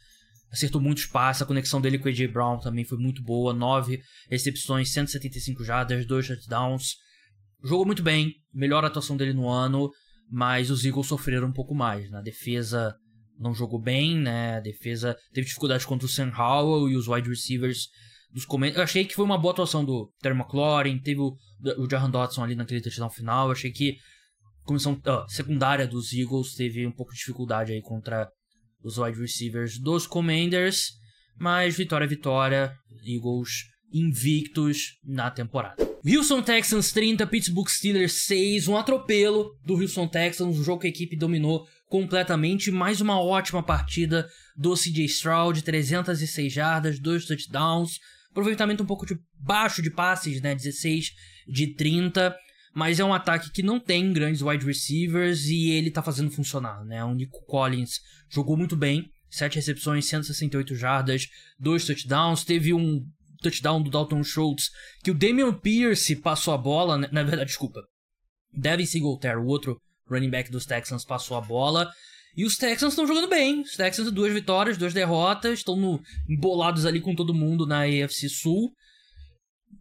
acertou 0.50 0.80
muito 0.80 0.98
espaço, 0.98 1.42
a 1.42 1.46
conexão 1.46 1.80
dele 1.80 1.98
com 1.98 2.06
o 2.06 2.08
AJ 2.08 2.26
Brown 2.32 2.58
também 2.58 2.84
foi 2.84 2.98
muito 2.98 3.22
boa, 3.22 3.52
9 3.52 4.00
recepções, 4.28 4.92
175 4.92 5.64
jardas, 5.64 6.06
dois 6.06 6.26
touchdowns. 6.26 6.96
Jogou 7.62 7.86
muito 7.86 8.02
bem, 8.02 8.34
melhor 8.52 8.84
atuação 8.84 9.16
dele 9.16 9.32
no 9.32 9.48
ano, 9.48 9.90
mas 10.30 10.70
os 10.70 10.84
Eagles 10.84 11.06
sofreram 11.06 11.48
um 11.48 11.52
pouco 11.52 11.74
mais. 11.74 12.10
Na 12.10 12.20
defesa 12.20 12.94
não 13.38 13.54
jogou 13.54 13.80
bem, 13.80 14.16
né? 14.16 14.56
A 14.56 14.60
defesa 14.60 15.16
teve 15.32 15.46
dificuldade 15.46 15.86
contra 15.86 16.06
o 16.06 16.08
Sam 16.08 16.32
Howell 16.36 16.88
e 16.88 16.96
os 16.96 17.08
wide 17.08 17.28
receivers 17.28 17.88
dos 18.32 18.44
comentários. 18.44 18.78
Eu 18.78 18.84
achei 18.84 19.04
que 19.04 19.14
foi 19.14 19.24
uma 19.24 19.38
boa 19.38 19.52
atuação 19.52 19.84
do 19.84 20.12
Terry 20.20 20.36
McLaurin, 20.36 20.98
teve 20.98 21.20
o, 21.20 21.36
o 21.78 21.90
Jahan 21.90 22.10
Dotson 22.10 22.44
ali 22.44 22.54
naquele 22.54 22.80
touchdown 22.80 23.10
final. 23.10 23.46
Eu 23.46 23.52
achei 23.52 23.70
que 23.70 23.96
a 24.62 24.66
comissão 24.66 24.94
uh, 24.94 25.28
secundária 25.28 25.86
dos 25.86 26.12
Eagles 26.12 26.54
teve 26.54 26.86
um 26.86 26.92
pouco 26.92 27.12
de 27.12 27.18
dificuldade 27.18 27.72
aí 27.72 27.80
contra 27.80 28.28
os 28.82 28.98
wide 28.98 29.18
receivers 29.18 29.78
dos 29.78 30.06
Commanders, 30.06 30.92
mas 31.38 31.76
vitória 31.76 32.04
é 32.04 32.08
vitória, 32.08 32.76
Eagles 33.04 33.64
invictos 33.92 34.98
na 35.04 35.30
temporada. 35.30 35.86
Houston 36.04 36.42
Texans 36.42 36.92
30, 36.92 37.26
Pittsburgh 37.26 37.68
Steelers 37.68 38.24
6, 38.26 38.68
um 38.68 38.76
atropelo 38.76 39.50
do 39.64 39.74
Houston 39.74 40.06
Texans, 40.06 40.56
um 40.56 40.62
jogo 40.62 40.82
que 40.82 40.86
a 40.86 40.90
equipe 40.90 41.16
dominou 41.16 41.66
completamente, 41.88 42.70
mais 42.70 43.00
uma 43.00 43.20
ótima 43.20 43.62
partida 43.62 44.28
do 44.56 44.74
CJ 44.74 45.04
Stroud, 45.04 45.62
306 45.62 46.52
jardas, 46.52 46.98
dois 46.98 47.26
touchdowns, 47.26 47.98
aproveitamento 48.30 48.82
um 48.82 48.86
pouco 48.86 49.06
de 49.06 49.18
baixo 49.38 49.80
de 49.80 49.90
passes, 49.90 50.40
né, 50.40 50.54
16 50.54 51.12
de 51.48 51.74
30, 51.74 52.36
mas 52.74 53.00
é 53.00 53.04
um 53.04 53.14
ataque 53.14 53.50
que 53.50 53.62
não 53.62 53.80
tem 53.80 54.12
grandes 54.12 54.42
wide 54.42 54.66
receivers 54.66 55.46
e 55.46 55.70
ele 55.70 55.90
tá 55.90 56.02
fazendo 56.02 56.30
funcionar, 56.30 56.84
né? 56.84 57.02
O 57.04 57.14
Nico 57.14 57.42
Collins 57.46 58.00
jogou 58.28 58.56
muito 58.56 58.76
bem, 58.76 59.08
7 59.30 59.54
recepções, 59.54 60.06
168 60.06 60.74
jardas, 60.74 61.26
2 61.58 61.86
touchdowns, 61.86 62.44
teve 62.44 62.74
um 62.74 63.00
touchdown 63.40 63.82
do 63.82 63.90
Dalton 63.90 64.22
Schultz 64.22 64.70
que 65.02 65.10
o 65.10 65.14
Damian 65.14 65.54
Pierce 65.54 66.16
passou 66.16 66.52
a 66.52 66.58
bola, 66.58 66.98
né? 66.98 67.08
na 67.10 67.22
verdade, 67.22 67.48
desculpa. 67.48 67.82
Devin 68.52 68.86
Singletary, 68.86 69.38
o 69.38 69.46
outro 69.46 69.80
running 70.08 70.30
back 70.30 70.50
dos 70.50 70.66
Texans, 70.66 71.04
passou 71.04 71.36
a 71.36 71.40
bola. 71.40 71.90
E 72.36 72.44
os 72.44 72.56
Texans 72.56 72.92
estão 72.92 73.06
jogando 73.06 73.28
bem. 73.28 73.62
Os 73.62 73.76
Texans, 73.76 74.10
duas 74.12 74.32
vitórias, 74.32 74.76
duas 74.76 74.92
derrotas, 74.92 75.60
estão 75.60 76.00
embolados 76.28 76.84
ali 76.84 77.00
com 77.00 77.14
todo 77.14 77.34
mundo 77.34 77.66
na 77.66 77.82
AFC 77.82 78.28
Sul 78.28 78.72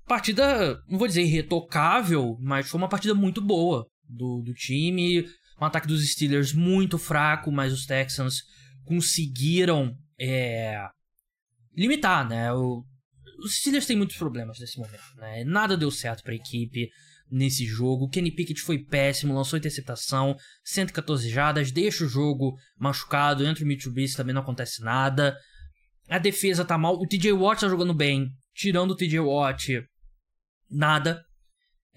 partida, 0.07 0.82
não 0.88 0.97
vou 0.97 1.07
dizer 1.07 1.23
irretocável, 1.23 2.38
mas 2.39 2.69
foi 2.69 2.78
uma 2.78 2.89
partida 2.89 3.13
muito 3.13 3.41
boa 3.41 3.86
do, 4.07 4.41
do 4.41 4.53
time. 4.53 5.26
Um 5.59 5.65
ataque 5.65 5.88
dos 5.88 6.07
Steelers 6.11 6.53
muito 6.53 6.97
fraco, 6.97 7.51
mas 7.51 7.73
os 7.73 7.86
Texans 7.86 8.41
conseguiram 8.84 9.95
é, 10.19 10.80
limitar, 11.76 12.28
né? 12.28 12.51
O, 12.53 12.84
os 13.39 13.57
Steelers 13.57 13.86
têm 13.86 13.97
muitos 13.97 14.17
problemas 14.17 14.59
nesse 14.59 14.78
momento, 14.78 15.15
né? 15.17 15.43
Nada 15.43 15.78
deu 15.78 15.89
certo 15.89 16.23
para 16.23 16.34
a 16.34 16.38
equipe 16.38 16.89
nesse 17.30 17.65
jogo. 17.65 18.09
Kenny 18.09 18.32
Pickett 18.32 18.61
foi 18.61 18.80
péssimo, 18.80 19.34
lançou 19.34 19.57
interceptação, 19.57 20.36
114 20.63 21.30
jadas, 21.30 21.71
deixa 21.71 22.05
o 22.05 22.09
jogo 22.09 22.55
machucado, 22.78 23.45
entre 23.45 23.63
o 23.63 23.67
Mitchell 23.67 23.93
também 24.15 24.34
não 24.34 24.41
acontece 24.41 24.82
nada. 24.84 25.38
A 26.07 26.19
defesa 26.19 26.63
tá 26.63 26.78
mal, 26.78 26.95
o 26.95 27.07
TJ 27.07 27.34
Watt 27.34 27.61
tá 27.61 27.67
jogando 27.67 27.93
bem, 27.93 28.30
tirando 28.53 28.91
o 28.91 28.95
TJ 28.95 29.19
Watt, 29.19 29.84
nada. 30.69 31.23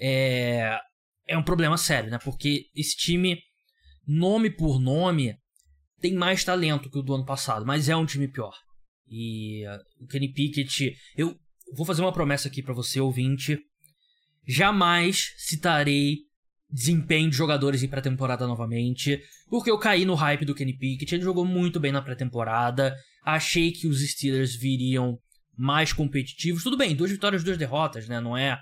É, 0.01 0.79
é 1.27 1.37
um 1.37 1.43
problema 1.43 1.77
sério, 1.77 2.11
né? 2.11 2.19
Porque 2.19 2.67
esse 2.75 2.97
time, 2.97 3.39
nome 4.07 4.51
por 4.51 4.81
nome, 4.81 5.37
tem 6.01 6.15
mais 6.15 6.45
talento 6.45 6.91
que 6.91 6.99
o 6.99 7.03
do 7.03 7.15
ano 7.15 7.25
passado, 7.25 7.67
mas 7.67 7.89
é 7.89 7.97
um 7.97 8.07
time 8.07 8.29
pior. 8.29 8.55
E 9.07 9.67
uh, 9.67 10.05
o 10.05 10.07
Kenny 10.07 10.33
Pickett, 10.33 10.95
eu 11.17 11.37
vou 11.75 11.85
fazer 11.85 12.03
uma 12.03 12.13
promessa 12.13 12.49
aqui 12.49 12.63
para 12.63 12.75
você, 12.75 13.01
ouvinte. 13.01 13.59
Jamais 14.49 15.35
citarei 15.37 16.21
desempenho 16.71 17.29
de 17.29 17.37
jogadores 17.37 17.83
em 17.83 17.89
pré-temporada 17.89 18.47
novamente, 18.47 19.23
porque 19.51 19.71
eu 19.71 19.79
caí 19.79 20.07
no 20.07 20.15
hype 20.15 20.47
do 20.47 20.55
Kenny 20.55 20.77
Pickett, 20.77 21.15
ele 21.15 21.25
jogou 21.25 21.45
muito 21.45 21.79
bem 21.79 21.93
na 21.93 22.01
pré-temporada, 22.01 22.95
achei 23.23 23.71
que 23.71 23.87
os 23.87 24.01
Steelers 24.01 24.55
viriam 24.55 25.19
mais 25.57 25.93
competitivos. 25.93 26.63
Tudo 26.63 26.79
bem, 26.79 26.97
duas 26.97 27.11
vitórias, 27.11 27.45
duas 27.45 27.59
derrotas, 27.59 28.09
né? 28.09 28.21
Não 28.21 28.37
é 28.37 28.59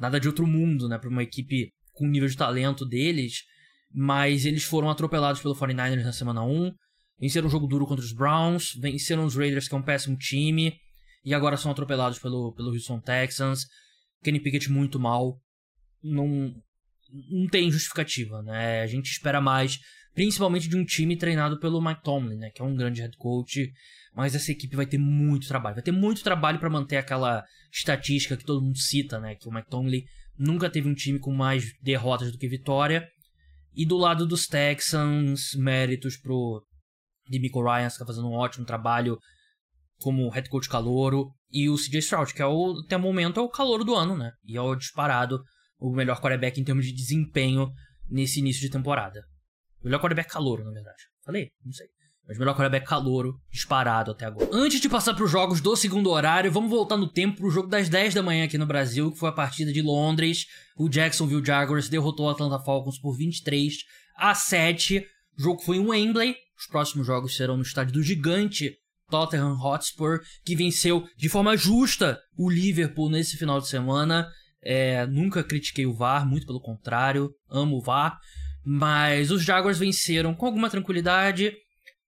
nada 0.00 0.18
de 0.18 0.26
outro 0.26 0.46
mundo, 0.46 0.88
né, 0.88 0.98
para 0.98 1.08
uma 1.08 1.22
equipe 1.22 1.72
com 1.92 2.06
o 2.06 2.10
nível 2.10 2.28
de 2.28 2.36
talento 2.36 2.84
deles, 2.84 3.44
mas 3.92 4.46
eles 4.46 4.64
foram 4.64 4.90
atropelados 4.90 5.40
pelo 5.40 5.54
49ers 5.54 6.02
na 6.02 6.12
semana 6.12 6.42
1, 6.42 6.72
venceram 7.20 7.46
um 7.46 7.50
jogo 7.50 7.66
duro 7.66 7.86
contra 7.86 8.04
os 8.04 8.12
Browns, 8.12 8.74
venceram 8.80 9.26
os 9.26 9.36
Raiders, 9.36 9.68
que 9.68 9.74
é 9.74 9.78
um 9.78 9.82
péssimo 9.82 10.16
time, 10.16 10.74
e 11.24 11.34
agora 11.34 11.56
são 11.56 11.70
atropelados 11.70 12.18
pelo, 12.18 12.52
pelo 12.54 12.70
Houston 12.70 12.98
Texans. 12.98 13.66
Kenny 14.22 14.40
Pickett 14.40 14.70
muito 14.70 14.98
mal. 14.98 15.40
Não, 16.02 16.54
não 17.30 17.46
tem 17.48 17.70
justificativa, 17.70 18.42
né? 18.42 18.82
A 18.82 18.86
gente 18.86 19.10
espera 19.10 19.40
mais, 19.40 19.78
principalmente 20.14 20.68
de 20.68 20.76
um 20.76 20.84
time 20.84 21.16
treinado 21.16 21.58
pelo 21.58 21.80
Mike 21.80 22.02
Tomlin, 22.02 22.36
né? 22.36 22.50
Que 22.50 22.62
é 22.62 22.64
um 22.64 22.74
grande 22.74 23.00
head 23.00 23.16
coach. 23.16 23.70
Mas 24.14 24.34
essa 24.34 24.50
equipe 24.50 24.76
vai 24.76 24.86
ter 24.86 24.98
muito 24.98 25.46
trabalho. 25.46 25.76
Vai 25.76 25.84
ter 25.84 25.92
muito 25.92 26.22
trabalho 26.22 26.58
para 26.58 26.70
manter 26.70 26.96
aquela 26.96 27.44
estatística 27.72 28.36
que 28.36 28.44
todo 28.44 28.62
mundo 28.62 28.78
cita, 28.78 29.20
né? 29.20 29.34
Que 29.34 29.48
o 29.48 29.52
Mike 29.52 29.70
Tomlin 29.70 30.02
nunca 30.36 30.70
teve 30.70 30.88
um 30.88 30.94
time 30.94 31.18
com 31.18 31.32
mais 31.32 31.72
derrotas 31.82 32.32
do 32.32 32.38
que 32.38 32.48
vitória. 32.48 33.06
E 33.74 33.86
do 33.86 33.96
lado 33.96 34.26
dos 34.26 34.46
Texans, 34.46 35.54
méritos 35.54 36.16
pro 36.16 36.64
Demico 37.28 37.62
Ryan, 37.62 37.88
que 37.88 37.98
tá 37.98 38.06
fazendo 38.06 38.28
um 38.28 38.34
ótimo 38.34 38.66
trabalho 38.66 39.16
como 40.00 40.28
head 40.30 40.48
coach 40.48 40.68
calouro. 40.68 41.30
E 41.52 41.68
o 41.68 41.76
CJ 41.76 41.98
Stroud, 41.98 42.34
que 42.34 42.42
é 42.42 42.46
o, 42.46 42.80
até 42.84 42.96
o 42.96 43.00
momento 43.00 43.40
é 43.40 43.42
o 43.42 43.48
calouro 43.48 43.84
do 43.84 43.94
ano, 43.94 44.16
né? 44.16 44.32
E 44.44 44.56
é 44.56 44.60
o 44.60 44.74
disparado 44.74 45.42
o 45.78 45.90
melhor 45.90 46.20
quarterback 46.20 46.60
em 46.60 46.64
termos 46.64 46.84
de 46.84 46.92
desempenho 46.92 47.70
nesse 48.08 48.40
início 48.40 48.60
de 48.60 48.70
temporada. 48.70 49.24
Melhor 49.82 49.98
quarterback 49.98 50.30
calouro, 50.30 50.62
na 50.62 50.70
verdade. 50.70 51.02
Falei? 51.24 51.50
Não 51.64 51.72
sei. 51.72 51.86
Mas 52.28 52.38
melhor 52.38 52.54
quarterback 52.54 52.86
calouro 52.86 53.40
disparado 53.50 54.12
até 54.12 54.26
agora. 54.26 54.48
Antes 54.52 54.80
de 54.80 54.88
passar 54.88 55.14
para 55.14 55.24
os 55.24 55.30
jogos 55.30 55.60
do 55.60 55.74
segundo 55.74 56.10
horário, 56.10 56.52
vamos 56.52 56.70
voltar 56.70 56.96
no 56.96 57.10
tempo 57.10 57.38
para 57.38 57.46
o 57.46 57.50
jogo 57.50 57.68
das 57.68 57.88
10 57.88 58.14
da 58.14 58.22
manhã 58.22 58.44
aqui 58.44 58.58
no 58.58 58.66
Brasil, 58.66 59.10
que 59.10 59.18
foi 59.18 59.30
a 59.30 59.32
partida 59.32 59.72
de 59.72 59.82
Londres. 59.82 60.46
O 60.76 60.88
Jacksonville 60.88 61.44
Jaguars 61.44 61.88
derrotou 61.88 62.26
o 62.26 62.30
Atlanta 62.30 62.62
Falcons 62.62 63.00
por 63.00 63.16
23 63.16 63.74
a 64.16 64.34
7. 64.34 65.04
O 65.38 65.42
jogo 65.42 65.62
foi 65.62 65.78
em 65.78 65.86
Wembley. 65.86 66.36
Os 66.56 66.66
próximos 66.66 67.06
jogos 67.06 67.36
serão 67.36 67.56
no 67.56 67.62
estádio 67.62 67.94
do 67.94 68.02
gigante 68.02 68.76
Tottenham 69.10 69.58
Hotspur, 69.60 70.20
que 70.44 70.56
venceu 70.56 71.06
de 71.16 71.28
forma 71.28 71.56
justa 71.56 72.18
o 72.36 72.48
Liverpool 72.48 73.10
nesse 73.10 73.36
final 73.36 73.60
de 73.60 73.68
semana. 73.68 74.28
É, 74.62 75.06
nunca 75.06 75.42
critiquei 75.42 75.86
o 75.86 75.94
VAR, 75.94 76.26
muito 76.26 76.46
pelo 76.46 76.60
contrário, 76.60 77.30
amo 77.50 77.76
o 77.76 77.82
VAR. 77.82 78.18
Mas 78.64 79.30
os 79.30 79.42
Jaguars 79.42 79.78
venceram 79.78 80.34
com 80.34 80.46
alguma 80.46 80.70
tranquilidade. 80.70 81.52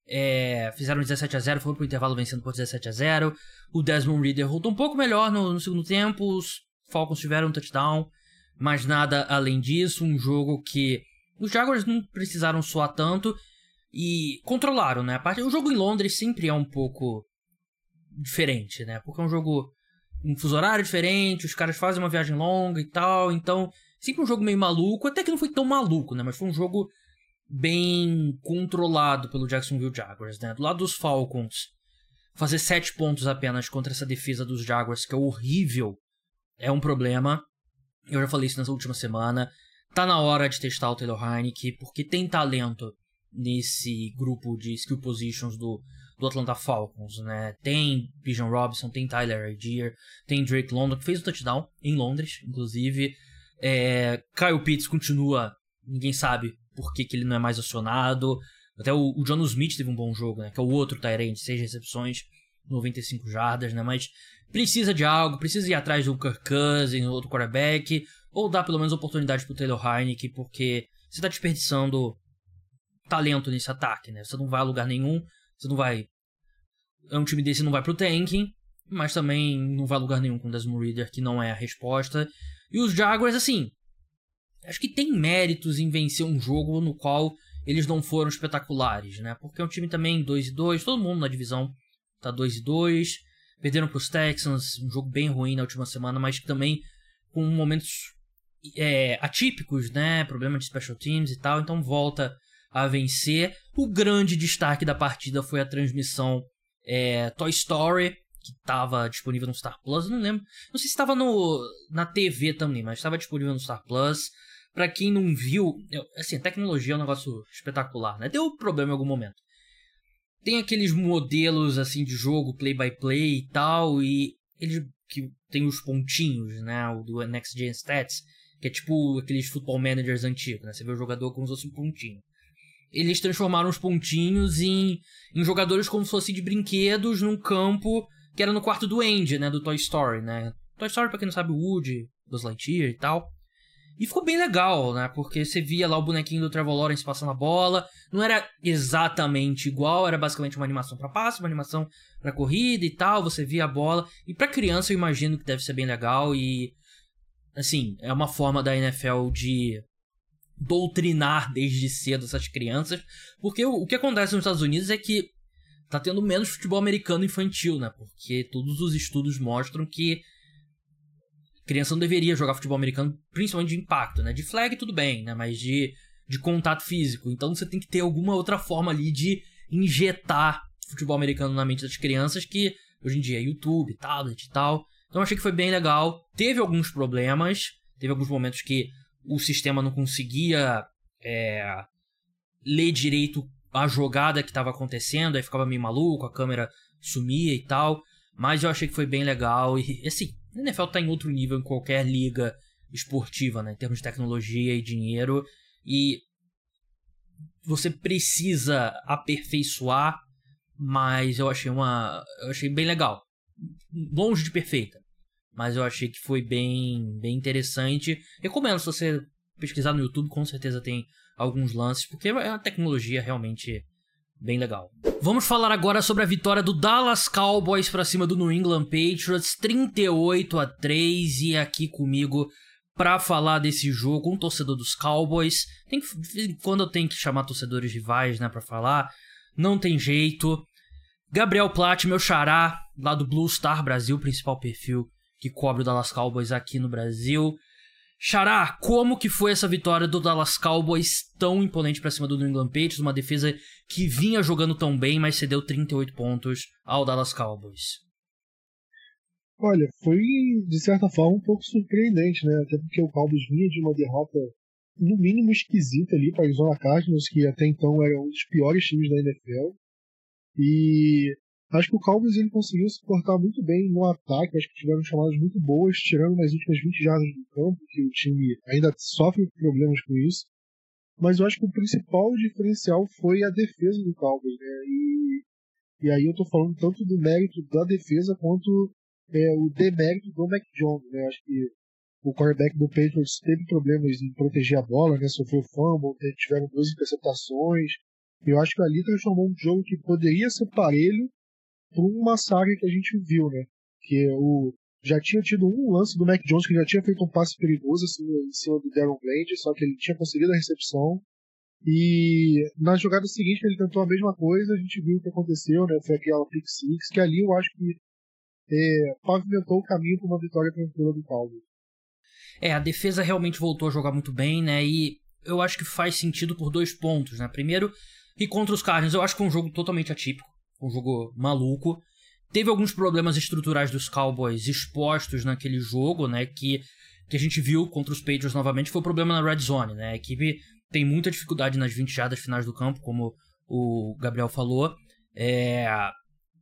É, 0.07 0.73
fizeram 0.77 1.01
17 1.01 1.37
a 1.37 1.41
0 1.41 1.61
foram 1.61 1.77
pro 1.77 1.85
intervalo 1.85 2.15
vencendo 2.15 2.43
por 2.43 2.53
17 2.53 2.89
a 2.89 2.93
0 2.93 3.35
O 3.73 3.83
Desmond 3.83 4.21
Reader 4.21 4.49
voltou 4.49 4.73
um 4.73 4.75
pouco 4.75 4.97
melhor 4.97 5.31
no, 5.31 5.53
no 5.53 5.61
segundo 5.61 5.85
tempo. 5.85 6.37
Os 6.37 6.61
Falcons 6.91 7.19
tiveram 7.19 7.49
um 7.49 7.53
touchdown, 7.53 8.07
mas 8.59 8.85
nada 8.85 9.25
além 9.25 9.61
disso. 9.61 10.05
Um 10.05 10.19
jogo 10.19 10.63
que 10.63 11.03
os 11.39 11.51
Jaguars 11.51 11.85
não 11.85 12.03
precisaram 12.13 12.61
suar 12.61 12.93
tanto 12.95 13.35
e 13.93 14.41
controlaram, 14.45 15.03
né? 15.03 15.21
O 15.45 15.51
jogo 15.51 15.71
em 15.71 15.77
Londres 15.77 16.17
sempre 16.17 16.49
é 16.49 16.53
um 16.53 16.65
pouco 16.65 17.27
diferente, 18.11 18.85
né? 18.85 19.01
Porque 19.05 19.21
é 19.21 19.25
um 19.25 19.29
jogo 19.29 19.73
um 20.25 20.39
fuso 20.39 20.57
horário 20.57 20.85
diferente, 20.85 21.47
os 21.47 21.55
caras 21.55 21.77
fazem 21.77 22.03
uma 22.03 22.09
viagem 22.09 22.37
longa 22.37 22.81
e 22.81 22.89
tal, 22.89 23.33
então 23.33 23.71
sempre 23.99 24.23
um 24.23 24.27
jogo 24.27 24.43
meio 24.43 24.59
maluco, 24.59 25.09
até 25.09 25.25
que 25.25 25.31
não 25.31 25.39
foi 25.39 25.51
tão 25.51 25.65
maluco, 25.65 26.15
né? 26.15 26.23
Mas 26.23 26.37
foi 26.37 26.49
um 26.49 26.53
jogo 26.53 26.89
bem 27.49 28.39
controlado 28.41 29.29
pelo 29.31 29.47
Jacksonville 29.47 29.95
Jaguars, 29.95 30.39
né? 30.39 30.55
Do 30.55 30.63
lado 30.63 30.79
dos 30.79 30.95
Falcons, 30.95 31.69
fazer 32.35 32.59
sete 32.59 32.95
pontos 32.95 33.27
apenas 33.27 33.69
contra 33.69 33.93
essa 33.93 34.07
defesa 34.07 34.45
dos 34.45 34.65
Jaguars, 34.65 35.05
que 35.05 35.15
é 35.15 35.19
horrível, 35.19 35.99
é 36.59 36.71
um 36.71 36.81
problema. 36.81 37.43
Eu 38.09 38.21
já 38.21 38.29
falei 38.29 38.47
isso 38.47 38.59
nessa 38.59 38.73
última 38.73 38.95
semana. 38.95 39.51
Tá 39.95 40.07
na 40.07 40.21
hora 40.21 40.49
de 40.49 40.59
testar 40.59 40.91
o 40.91 40.97
Taylor 40.97 41.23
Heineke, 41.23 41.77
porque 41.77 42.03
tem 42.03 42.27
talento 42.27 42.93
nesse 43.33 44.13
grupo 44.17 44.57
de 44.57 44.75
skill 44.75 44.99
positions 44.99 45.57
do, 45.57 45.83
do 46.19 46.27
Atlanta 46.27 46.55
Falcons, 46.55 47.19
né? 47.19 47.55
Tem 47.63 48.09
Bijan 48.23 48.49
Robinson, 48.49 48.91
tem 48.91 49.09
Tyler 49.09 49.51
Algier, 49.51 49.95
tem 50.27 50.45
Drake 50.45 50.75
London, 50.75 50.97
que 50.97 51.05
fez 51.05 51.21
o 51.21 51.25
touchdown 51.25 51.67
em 51.83 51.97
Londres, 51.97 52.41
inclusive. 52.47 53.15
É, 53.61 54.23
Kyle 54.37 54.63
Pitts 54.63 54.87
continua, 54.87 55.55
ninguém 55.87 56.13
sabe 56.13 56.55
por 56.75 56.93
que, 56.93 57.05
que 57.05 57.17
ele 57.17 57.25
não 57.25 57.37
é 57.37 57.39
mais 57.39 57.59
acionado. 57.59 58.39
Até 58.79 58.93
o, 58.93 59.15
o 59.17 59.25
John 59.25 59.43
Smith 59.45 59.77
teve 59.77 59.91
um 59.91 59.95
bom 59.95 60.13
jogo, 60.13 60.43
né? 60.43 60.51
Que 60.51 60.61
é 60.61 60.63
o 60.63 60.69
outro 60.69 61.01
Tyrant, 61.01 61.37
seis 61.37 61.61
recepções, 61.61 62.25
95 62.69 63.31
jardas, 63.31 63.73
né? 63.73 63.83
Mas 63.83 64.09
precisa 64.51 64.93
de 64.93 65.05
algo, 65.05 65.39
precisa 65.39 65.69
ir 65.69 65.75
atrás 65.75 66.05
do 66.05 66.19
Kirk 66.19 66.41
Cousins, 66.45 67.07
outro 67.07 67.31
quarterback, 67.31 68.05
ou 68.31 68.49
dar 68.49 68.65
pelo 68.65 68.79
menos 68.79 68.93
oportunidade 68.93 69.47
pro 69.47 69.55
Taylor 69.55 69.81
Heineke, 69.85 70.29
porque 70.29 70.87
você 71.11 71.21
tá 71.21 71.29
desperdiçando 71.29 72.17
talento 73.09 73.51
nesse 73.51 73.71
ataque, 73.71 74.13
né? 74.13 74.25
Você 74.25 74.37
não 74.37 74.49
vai 74.49 74.61
a 74.61 74.65
lugar 74.65 74.87
nenhum, 74.87 75.23
você 75.57 75.69
não 75.69 75.77
vai. 75.77 76.07
É 77.11 77.19
um 77.19 77.25
time 77.25 77.43
desse 77.43 77.63
não 77.63 77.73
vai 77.73 77.83
pro 77.83 77.95
tanking, 77.95 78.49
mas 78.89 79.13
também 79.13 79.59
não 79.59 79.87
vai 79.87 79.97
a 79.97 80.01
lugar 80.01 80.21
nenhum 80.21 80.39
com 80.39 80.49
o 80.49 80.51
Desmond 80.51 80.87
Reader, 80.87 81.11
que 81.11 81.21
não 81.21 81.43
é 81.43 81.51
a 81.51 81.55
resposta. 81.55 82.29
E 82.71 82.81
os 82.81 82.93
Jaguars, 82.95 83.35
assim, 83.35 83.71
acho 84.65 84.81
que 84.81 84.89
tem 84.89 85.13
méritos 85.13 85.79
em 85.79 85.91
vencer 85.91 86.25
um 86.25 86.41
jogo 86.41 86.81
no 86.81 86.95
qual 86.95 87.35
eles 87.67 87.87
não 87.87 88.03
foram 88.03 88.29
espetaculares, 88.29 89.19
né? 89.21 89.37
Porque 89.41 89.61
é 89.61 89.65
um 89.65 89.69
time 89.69 89.89
também 89.89 90.23
2 90.23 90.49
e 90.49 90.55
2, 90.55 90.85
todo 90.85 91.03
mundo 91.03 91.21
na 91.21 91.29
divisão 91.29 91.73
tá 92.21 92.31
2 92.31 92.57
e 92.57 92.63
2. 92.63 93.19
Perderam 93.61 93.87
pros 93.87 94.09
Texans, 94.09 94.79
um 94.81 94.91
jogo 94.91 95.09
bem 95.09 95.29
ruim 95.29 95.55
na 95.55 95.63
última 95.63 95.87
semana, 95.87 96.19
mas 96.19 96.41
também 96.41 96.81
com 97.31 97.45
momentos 97.45 98.13
é, 98.77 99.19
atípicos, 99.21 99.91
né? 99.91 100.25
Problema 100.25 100.59
de 100.59 100.65
special 100.65 100.97
teams 100.97 101.31
e 101.31 101.39
tal, 101.39 101.61
então 101.61 101.83
volta 101.83 102.35
a 102.73 102.87
vencer. 102.87 103.55
O 103.77 103.87
grande 103.87 104.37
destaque 104.37 104.85
da 104.85 104.95
partida 104.95 105.43
foi 105.43 105.61
a 105.61 105.67
transmissão 105.67 106.43
é, 106.85 107.31
Toy 107.31 107.51
Story, 107.51 108.17
que 108.41 108.53
estava 108.53 109.09
disponível 109.09 109.47
no 109.47 109.55
Star 109.55 109.77
Plus. 109.85 110.09
Não 110.09 110.21
lembro. 110.21 110.43
Não 110.73 110.79
sei 110.79 110.89
se 110.89 110.95
estava 110.95 111.15
na 111.91 112.07
TV 112.07 112.55
também, 112.55 112.83
mas 112.83 112.99
estava 112.99 113.19
disponível 113.19 113.53
no 113.53 113.61
Star 113.61 113.83
Plus. 113.85 114.31
Para 114.75 114.89
quem 114.89 115.13
não 115.13 115.35
viu, 115.35 115.75
assim, 116.17 116.37
a 116.37 116.41
tecnologia 116.41 116.95
é 116.95 116.97
um 116.97 117.01
negócio 117.01 117.31
espetacular, 117.53 118.19
né? 118.19 118.29
Deu 118.29 118.57
problema 118.57 118.91
em 118.91 118.93
algum 118.93 119.05
momento. 119.05 119.37
Tem 120.43 120.59
aqueles 120.59 120.93
modelos 120.93 121.79
assim 121.79 122.05
de 122.05 122.17
jogo 122.17 122.57
play 122.57 122.75
by 122.75 122.91
play 122.99 123.39
e 123.39 123.49
tal, 123.49 124.03
e 124.03 124.35
eles 124.59 124.83
que 125.09 125.31
tem 125.51 125.67
os 125.67 125.81
pontinhos, 125.83 126.61
né, 126.63 126.89
o 126.89 127.05
do 127.05 127.25
Next 127.27 127.57
Gen 127.57 127.71
Stats, 127.71 128.23
que 128.59 128.69
é 128.69 128.71
tipo 128.71 129.19
aqueles 129.19 129.49
football 129.51 129.79
managers 129.79 130.25
antigos, 130.25 130.65
né? 130.65 130.73
Você 130.73 130.83
vê 130.83 130.91
o 130.91 130.97
jogador 130.97 131.35
como 131.35 131.47
se 131.47 131.53
fosse 131.53 131.67
um 131.69 131.71
pontinho 131.71 132.19
eles 132.93 133.21
transformaram 133.21 133.69
os 133.69 133.79
pontinhos 133.79 134.61
em, 134.61 134.99
em 135.35 135.45
jogadores 135.45 135.89
como 135.89 136.05
se 136.05 136.11
fossem 136.11 136.35
de 136.35 136.43
brinquedos 136.43 137.23
num 137.23 137.37
campo 137.37 138.07
que 138.35 138.43
era 138.43 138.53
no 138.53 138.61
quarto 138.61 138.87
do 138.87 139.01
Andy, 139.01 139.39
né? 139.39 139.51
Do 139.51 139.63
Toy 139.63 139.77
Story, 139.77 140.23
né? 140.23 140.53
Toy 140.79 140.89
Story, 140.89 141.09
pra 141.09 141.19
quem 141.19 141.27
não 141.27 141.33
sabe, 141.33 141.53
o 141.53 141.57
Woody, 141.57 142.09
Buzz 142.27 142.43
Lightyear 142.43 142.91
e 142.91 142.97
tal. 142.97 143.29
E 143.99 144.07
ficou 144.07 144.25
bem 144.25 144.39
legal, 144.39 144.95
né? 144.95 145.09
Porque 145.09 145.45
você 145.45 145.61
via 145.61 145.87
lá 145.87 145.97
o 145.99 146.03
bonequinho 146.03 146.41
do 146.41 146.51
Trevor 146.51 146.75
Lawrence 146.75 147.05
passando 147.05 147.31
a 147.31 147.35
bola. 147.35 147.87
Não 148.11 148.23
era 148.23 148.49
exatamente 148.63 149.69
igual, 149.69 150.09
era 150.09 150.17
basicamente 150.17 150.57
uma 150.57 150.65
animação 150.65 150.97
para 150.97 151.11
passe, 151.11 151.41
uma 151.41 151.47
animação 151.47 151.87
para 152.21 152.33
corrida 152.33 152.85
e 152.85 152.91
tal. 152.91 153.23
Você 153.23 153.45
via 153.45 153.65
a 153.65 153.69
bola. 153.69 154.09
E 154.27 154.35
para 154.35 154.49
criança 154.49 154.93
eu 154.93 154.97
imagino 154.97 155.39
que 155.39 155.45
deve 155.45 155.63
ser 155.63 155.75
bem 155.75 155.87
legal. 155.87 156.35
E, 156.35 156.73
assim, 157.55 157.97
é 158.01 158.13
uma 158.13 158.27
forma 158.27 158.63
da 158.63 158.75
NFL 158.75 159.31
de 159.31 159.83
doutrinar 160.67 161.53
desde 161.53 161.89
cedo 161.89 162.25
essas 162.25 162.49
crianças, 162.49 163.03
porque 163.41 163.65
o, 163.65 163.73
o 163.73 163.87
que 163.87 163.95
acontece 163.95 164.35
nos 164.35 164.43
Estados 164.43 164.63
Unidos 164.63 164.91
é 164.91 164.97
que 164.97 165.31
tá 165.89 166.01
tendo 166.01 166.23
menos 166.23 166.51
futebol 166.51 166.79
americano 166.79 167.25
infantil, 167.25 167.79
né? 167.79 167.91
Porque 167.97 168.49
todos 168.51 168.81
os 168.81 168.95
estudos 168.95 169.39
mostram 169.39 169.87
que 169.87 170.23
criança 171.67 171.95
não 171.95 172.01
deveria 172.01 172.35
jogar 172.35 172.55
futebol 172.55 172.77
americano, 172.77 173.17
principalmente 173.33 173.71
de 173.71 173.81
impacto, 173.81 174.23
né? 174.23 174.33
De 174.33 174.43
flag 174.43 174.77
tudo 174.77 174.93
bem, 174.93 175.23
né? 175.23 175.35
Mas 175.35 175.59
de, 175.59 175.93
de 176.29 176.39
contato 176.39 176.83
físico. 176.83 177.31
Então 177.31 177.55
você 177.55 177.69
tem 177.69 177.81
que 177.81 177.89
ter 177.89 178.01
alguma 178.01 178.35
outra 178.35 178.59
forma 178.59 178.91
ali 178.91 179.13
de 179.13 179.43
injetar 179.71 180.63
futebol 180.89 181.17
americano 181.17 181.55
na 181.55 181.65
mente 181.65 181.83
das 181.83 181.97
crianças, 181.97 182.45
que 182.45 182.75
hoje 183.05 183.19
em 183.19 183.21
dia 183.21 183.39
é 183.39 183.43
YouTube, 183.43 183.97
tablet 183.97 184.45
e 184.45 184.51
tal. 184.51 184.87
Então 185.09 185.21
achei 185.21 185.37
que 185.37 185.43
foi 185.43 185.53
bem 185.53 185.71
legal. 185.71 186.23
Teve 186.37 186.61
alguns 186.61 186.91
problemas, 186.91 187.73
teve 187.99 188.11
alguns 188.11 188.29
momentos 188.29 188.63
que 188.63 188.89
o 189.25 189.39
sistema 189.39 189.83
não 189.83 189.91
conseguia 189.91 190.85
é, 191.25 191.85
ler 192.65 192.93
direito 192.93 193.49
a 193.73 193.89
jogada 193.89 194.43
que 194.43 194.51
estava 194.51 194.71
acontecendo, 194.71 195.37
aí 195.37 195.43
ficava 195.43 195.65
meio 195.65 195.81
maluco, 195.81 196.27
a 196.27 196.33
câmera 196.33 196.69
sumia 197.01 197.55
e 197.55 197.65
tal. 197.65 198.03
Mas 198.35 198.63
eu 198.63 198.71
achei 198.71 198.87
que 198.87 198.95
foi 198.95 199.07
bem 199.07 199.25
legal. 199.25 199.79
E 199.79 200.07
assim, 200.07 200.29
a 200.57 200.61
NFL 200.61 200.87
tá 200.87 201.01
em 201.01 201.09
outro 201.09 201.31
nível 201.31 201.59
em 201.59 201.63
qualquer 201.63 202.05
liga 202.05 202.55
esportiva, 202.93 203.63
né? 203.63 203.73
Em 203.73 203.77
termos 203.77 203.99
de 203.99 204.05
tecnologia 204.05 204.75
e 204.75 204.83
dinheiro. 204.83 205.45
E 205.85 206.21
você 207.65 207.91
precisa 207.91 208.89
aperfeiçoar, 209.07 210.19
mas 210.79 211.39
eu 211.39 211.49
achei 211.49 211.71
uma. 211.71 212.23
Eu 212.43 212.51
achei 212.51 212.69
bem 212.69 212.87
legal. 212.87 213.23
Longe 214.13 214.45
de 214.45 214.51
perfeita. 214.51 215.02
Mas 215.55 215.77
eu 215.77 215.85
achei 215.85 216.09
que 216.09 216.19
foi 216.19 216.43
bem, 216.43 217.19
bem 217.21 217.37
interessante. 217.37 218.19
Recomendo 218.41 218.79
se 218.79 218.87
você 218.87 219.21
pesquisar 219.59 219.93
no 219.93 220.01
YouTube, 220.01 220.29
com 220.29 220.45
certeza 220.45 220.81
tem 220.81 221.05
alguns 221.37 221.73
lances, 221.73 222.07
porque 222.07 222.29
é 222.29 222.33
uma 222.33 222.59
tecnologia 222.59 223.21
realmente 223.21 223.85
bem 224.41 224.59
legal. 224.59 224.91
Vamos 225.21 225.47
falar 225.47 225.71
agora 225.71 226.03
sobre 226.03 226.23
a 226.23 226.27
vitória 226.27 226.63
do 226.63 226.73
Dallas 226.73 227.29
Cowboys 227.29 227.89
para 227.89 228.05
cima 228.05 228.27
do 228.27 228.37
New 228.37 228.51
England 228.51 228.85
Patriots, 228.85 229.57
38 229.57 230.59
a 230.59 230.67
3 230.67 231.41
e 231.43 231.57
aqui 231.57 231.89
comigo 231.89 232.51
para 232.95 233.19
falar 233.19 233.59
desse 233.61 233.91
jogo, 233.93 234.33
um 234.33 234.37
torcedor 234.37 234.77
dos 234.77 234.95
Cowboys. 234.95 235.67
Tem 235.89 236.01
que, 236.01 236.57
quando 236.63 236.83
eu 236.83 236.91
tenho 236.91 237.09
que 237.09 237.15
chamar 237.15 237.45
torcedores 237.45 237.93
rivais, 237.93 238.41
né, 238.41 238.49
para 238.49 238.61
falar, 238.61 239.09
não 239.57 239.79
tem 239.79 239.99
jeito. 239.99 240.63
Gabriel 241.31 241.71
Platt, 241.71 242.07
meu 242.07 242.19
xará, 242.19 242.79
lá 242.99 243.15
do 243.15 243.27
Blue 243.27 243.49
Star 243.49 243.83
Brasil, 243.83 244.19
principal 244.19 244.59
perfil 244.59 245.09
que 245.43 245.51
cobre 245.51 245.83
o 245.83 245.85
Dallas 245.85 246.13
Cowboys 246.13 246.53
aqui 246.53 246.79
no 246.79 246.89
Brasil. 246.89 247.57
Xará, 248.17 248.79
como 248.81 249.19
que 249.19 249.29
foi 249.29 249.51
essa 249.51 249.67
vitória 249.67 250.07
do 250.07 250.21
Dallas 250.21 250.57
Cowboys 250.57 251.25
tão 251.37 251.61
imponente 251.61 252.01
para 252.01 252.13
cima 252.13 252.29
do 252.29 252.39
New 252.39 252.47
England 252.47 252.69
Patriots, 252.69 253.01
uma 253.01 253.13
defesa 253.13 253.53
que 253.89 254.07
vinha 254.07 254.41
jogando 254.41 254.79
tão 254.79 254.97
bem, 254.97 255.19
mas 255.19 255.35
cedeu 255.35 255.61
38 255.61 256.15
pontos 256.15 256.69
ao 256.85 257.05
Dallas 257.05 257.35
Cowboys? 257.35 257.99
Olha, 259.59 259.89
foi 260.05 260.21
de 260.69 260.81
certa 260.81 261.09
forma 261.09 261.39
um 261.39 261.41
pouco 261.41 261.65
surpreendente, 261.65 262.47
né? 262.47 262.63
Até 262.65 262.79
porque 262.79 263.03
o 263.03 263.09
Cowboys 263.09 263.43
vinha 263.49 263.69
de 263.69 263.81
uma 263.81 263.95
derrota 263.95 264.39
no 264.97 265.17
mínimo 265.19 265.51
esquisita 265.51 266.15
ali 266.15 266.31
para 266.31 266.45
a 266.45 266.47
Arizona 266.47 266.79
Cardinals, 266.79 267.29
que 267.29 267.45
até 267.49 267.67
então 267.67 268.01
era 268.05 268.21
um 268.21 268.29
dos 268.29 268.45
piores 268.45 268.85
times 268.85 269.11
da 269.11 269.17
NFL. 269.17 269.75
E 270.57 271.37
Acho 271.73 271.89
que 271.89 271.97
o 271.97 272.01
Cowboys 272.01 272.37
ele 272.37 272.51
conseguiu 272.51 272.87
se 272.91 273.01
portar 273.07 273.39
muito 273.39 273.63
bem 273.65 273.91
no 273.91 274.05
ataque, 274.05 274.59
acho 274.59 274.69
que 274.69 274.75
tiveram 274.75 275.03
chamadas 275.03 275.39
muito 275.39 275.59
boas, 275.59 275.97
tirando 275.97 276.37
nas 276.37 276.53
últimas 276.53 276.79
20 276.83 277.03
jardas 277.03 277.29
do 277.35 277.47
campo, 277.51 277.81
que 277.89 278.05
o 278.05 278.11
time 278.11 278.59
ainda 278.69 278.93
sofre 278.99 279.49
problemas 279.57 280.03
com 280.03 280.15
isso. 280.19 280.45
Mas 281.19 281.39
eu 281.39 281.47
acho 281.47 281.59
que 281.59 281.65
o 281.65 281.73
principal 281.73 282.31
diferencial 282.35 283.07
foi 283.19 283.43
a 283.43 283.49
defesa 283.49 284.03
do 284.05 284.13
Cowboys, 284.13 284.59
né? 284.59 284.67
E, 284.87 285.45
e 286.03 286.11
aí 286.11 286.27
eu 286.27 286.35
tô 286.35 286.45
falando 286.45 286.77
tanto 286.77 287.03
do 287.07 287.19
mérito 287.19 287.63
da 287.71 287.85
defesa 287.85 288.37
quanto 288.39 288.93
é, 289.33 289.57
o 289.57 289.71
demérito 289.71 290.31
do 290.33 290.47
Mac 290.47 290.63
Jones, 290.75 291.11
né? 291.11 291.27
Acho 291.27 291.43
que 291.43 291.71
o 292.23 292.35
quarterback 292.35 292.77
do 292.77 292.89
Patriots 292.89 293.41
teve 293.41 293.65
problemas 293.65 294.21
em 294.21 294.31
proteger 294.35 294.79
a 294.79 294.83
bola, 294.83 295.17
né? 295.17 295.27
Sofreu 295.27 295.63
fumble, 295.73 296.19
tiveram 296.37 296.69
duas 296.69 296.93
interceptações. 296.93 297.93
Eu 298.45 298.61
acho 298.61 298.75
que 298.75 298.83
ali 298.83 299.03
transformou 299.05 299.49
um 299.49 299.55
jogo 299.57 299.83
que 299.85 299.97
poderia 299.97 300.51
ser 300.51 300.67
parelho 300.67 301.31
por 301.95 302.05
uma 302.05 302.37
saga 302.37 302.75
que 302.79 302.87
a 302.87 302.91
gente 302.91 303.19
viu, 303.19 303.49
né? 303.49 303.65
Que 304.01 304.29
o 304.33 304.75
já 305.05 305.21
tinha 305.21 305.43
tido 305.43 305.67
um 305.67 305.93
lance 305.93 306.17
do 306.17 306.25
Mac 306.25 306.41
Jones 306.45 306.67
que 306.67 306.75
já 306.75 306.85
tinha 306.85 307.03
feito 307.03 307.25
um 307.25 307.29
passe 307.29 307.57
perigoso 307.57 308.05
assim, 308.05 308.23
em 308.25 308.53
cima 308.53 308.79
do 308.79 308.89
Darren 308.91 309.19
Bland, 309.21 309.57
só 309.57 309.73
que 309.75 309.85
ele 309.85 309.97
tinha 309.97 310.17
conseguido 310.17 310.53
a 310.53 310.57
recepção. 310.57 311.21
E 311.85 312.71
na 312.79 312.95
jogada 312.95 313.27
seguinte 313.27 313.65
ele 313.65 313.77
tentou 313.77 314.03
a 314.03 314.07
mesma 314.07 314.33
coisa, 314.35 314.73
a 314.73 314.77
gente 314.77 315.03
viu 315.03 315.17
o 315.17 315.21
que 315.21 315.29
aconteceu, 315.29 315.85
né? 315.87 315.99
Foi 316.07 316.15
aquela 316.15 316.47
pick 316.47 316.69
six, 316.69 317.09
que 317.09 317.19
ali 317.19 317.41
eu 317.41 317.53
acho 317.55 317.69
que 317.77 317.97
é, 318.71 319.15
pavimentou 319.25 319.79
o 319.79 319.83
caminho 319.83 320.19
para 320.19 320.29
uma 320.29 320.39
vitória 320.39 320.73
tranquila 320.73 321.13
do 321.13 321.23
Cowboys. 321.25 321.63
É, 322.61 322.73
a 322.73 322.79
defesa 322.79 323.23
realmente 323.23 323.59
voltou 323.59 323.89
a 323.89 323.91
jogar 323.91 324.13
muito 324.13 324.33
bem, 324.33 324.63
né? 324.63 324.85
E 324.87 325.17
eu 325.45 325.61
acho 325.61 325.77
que 325.77 325.85
faz 325.85 326.15
sentido 326.15 326.57
por 326.57 326.71
dois 326.71 326.93
pontos, 326.93 327.41
né? 327.41 327.49
Primeiro, 327.49 327.93
e 328.39 328.47
contra 328.47 328.73
os 328.73 328.83
Cardinals, 328.83 329.15
eu 329.15 329.23
acho 329.23 329.37
que 329.37 329.43
é 329.43 329.47
um 329.47 329.51
jogo 329.51 329.69
totalmente 329.73 330.13
atípico 330.13 330.52
um 330.87 330.91
jogo 330.91 331.33
maluco. 331.37 332.01
Teve 332.53 332.69
alguns 332.69 332.93
problemas 332.93 333.37
estruturais 333.37 333.91
dos 333.91 334.09
Cowboys 334.09 334.69
expostos 334.69 335.45
naquele 335.45 335.81
jogo, 335.81 336.29
né? 336.29 336.45
Que, 336.45 336.81
que 337.29 337.37
a 337.37 337.41
gente 337.41 337.61
viu 337.61 337.87
contra 337.89 338.13
os 338.13 338.21
Patriots 338.21 338.55
novamente. 338.55 338.91
Foi 338.91 339.01
o 339.01 339.05
problema 339.05 339.41
na 339.41 339.49
red 339.49 339.59
zone, 339.59 339.95
né? 339.95 340.11
A 340.11 340.17
equipe 340.17 340.59
tem 340.91 341.05
muita 341.05 341.31
dificuldade 341.31 341.79
nas 341.79 341.93
20 341.93 342.11
jardas 342.11 342.41
finais 342.41 342.67
do 342.67 342.75
campo, 342.75 343.01
como 343.01 343.35
o 343.67 344.15
Gabriel 344.21 344.49
falou. 344.49 344.95
É, 345.35 345.87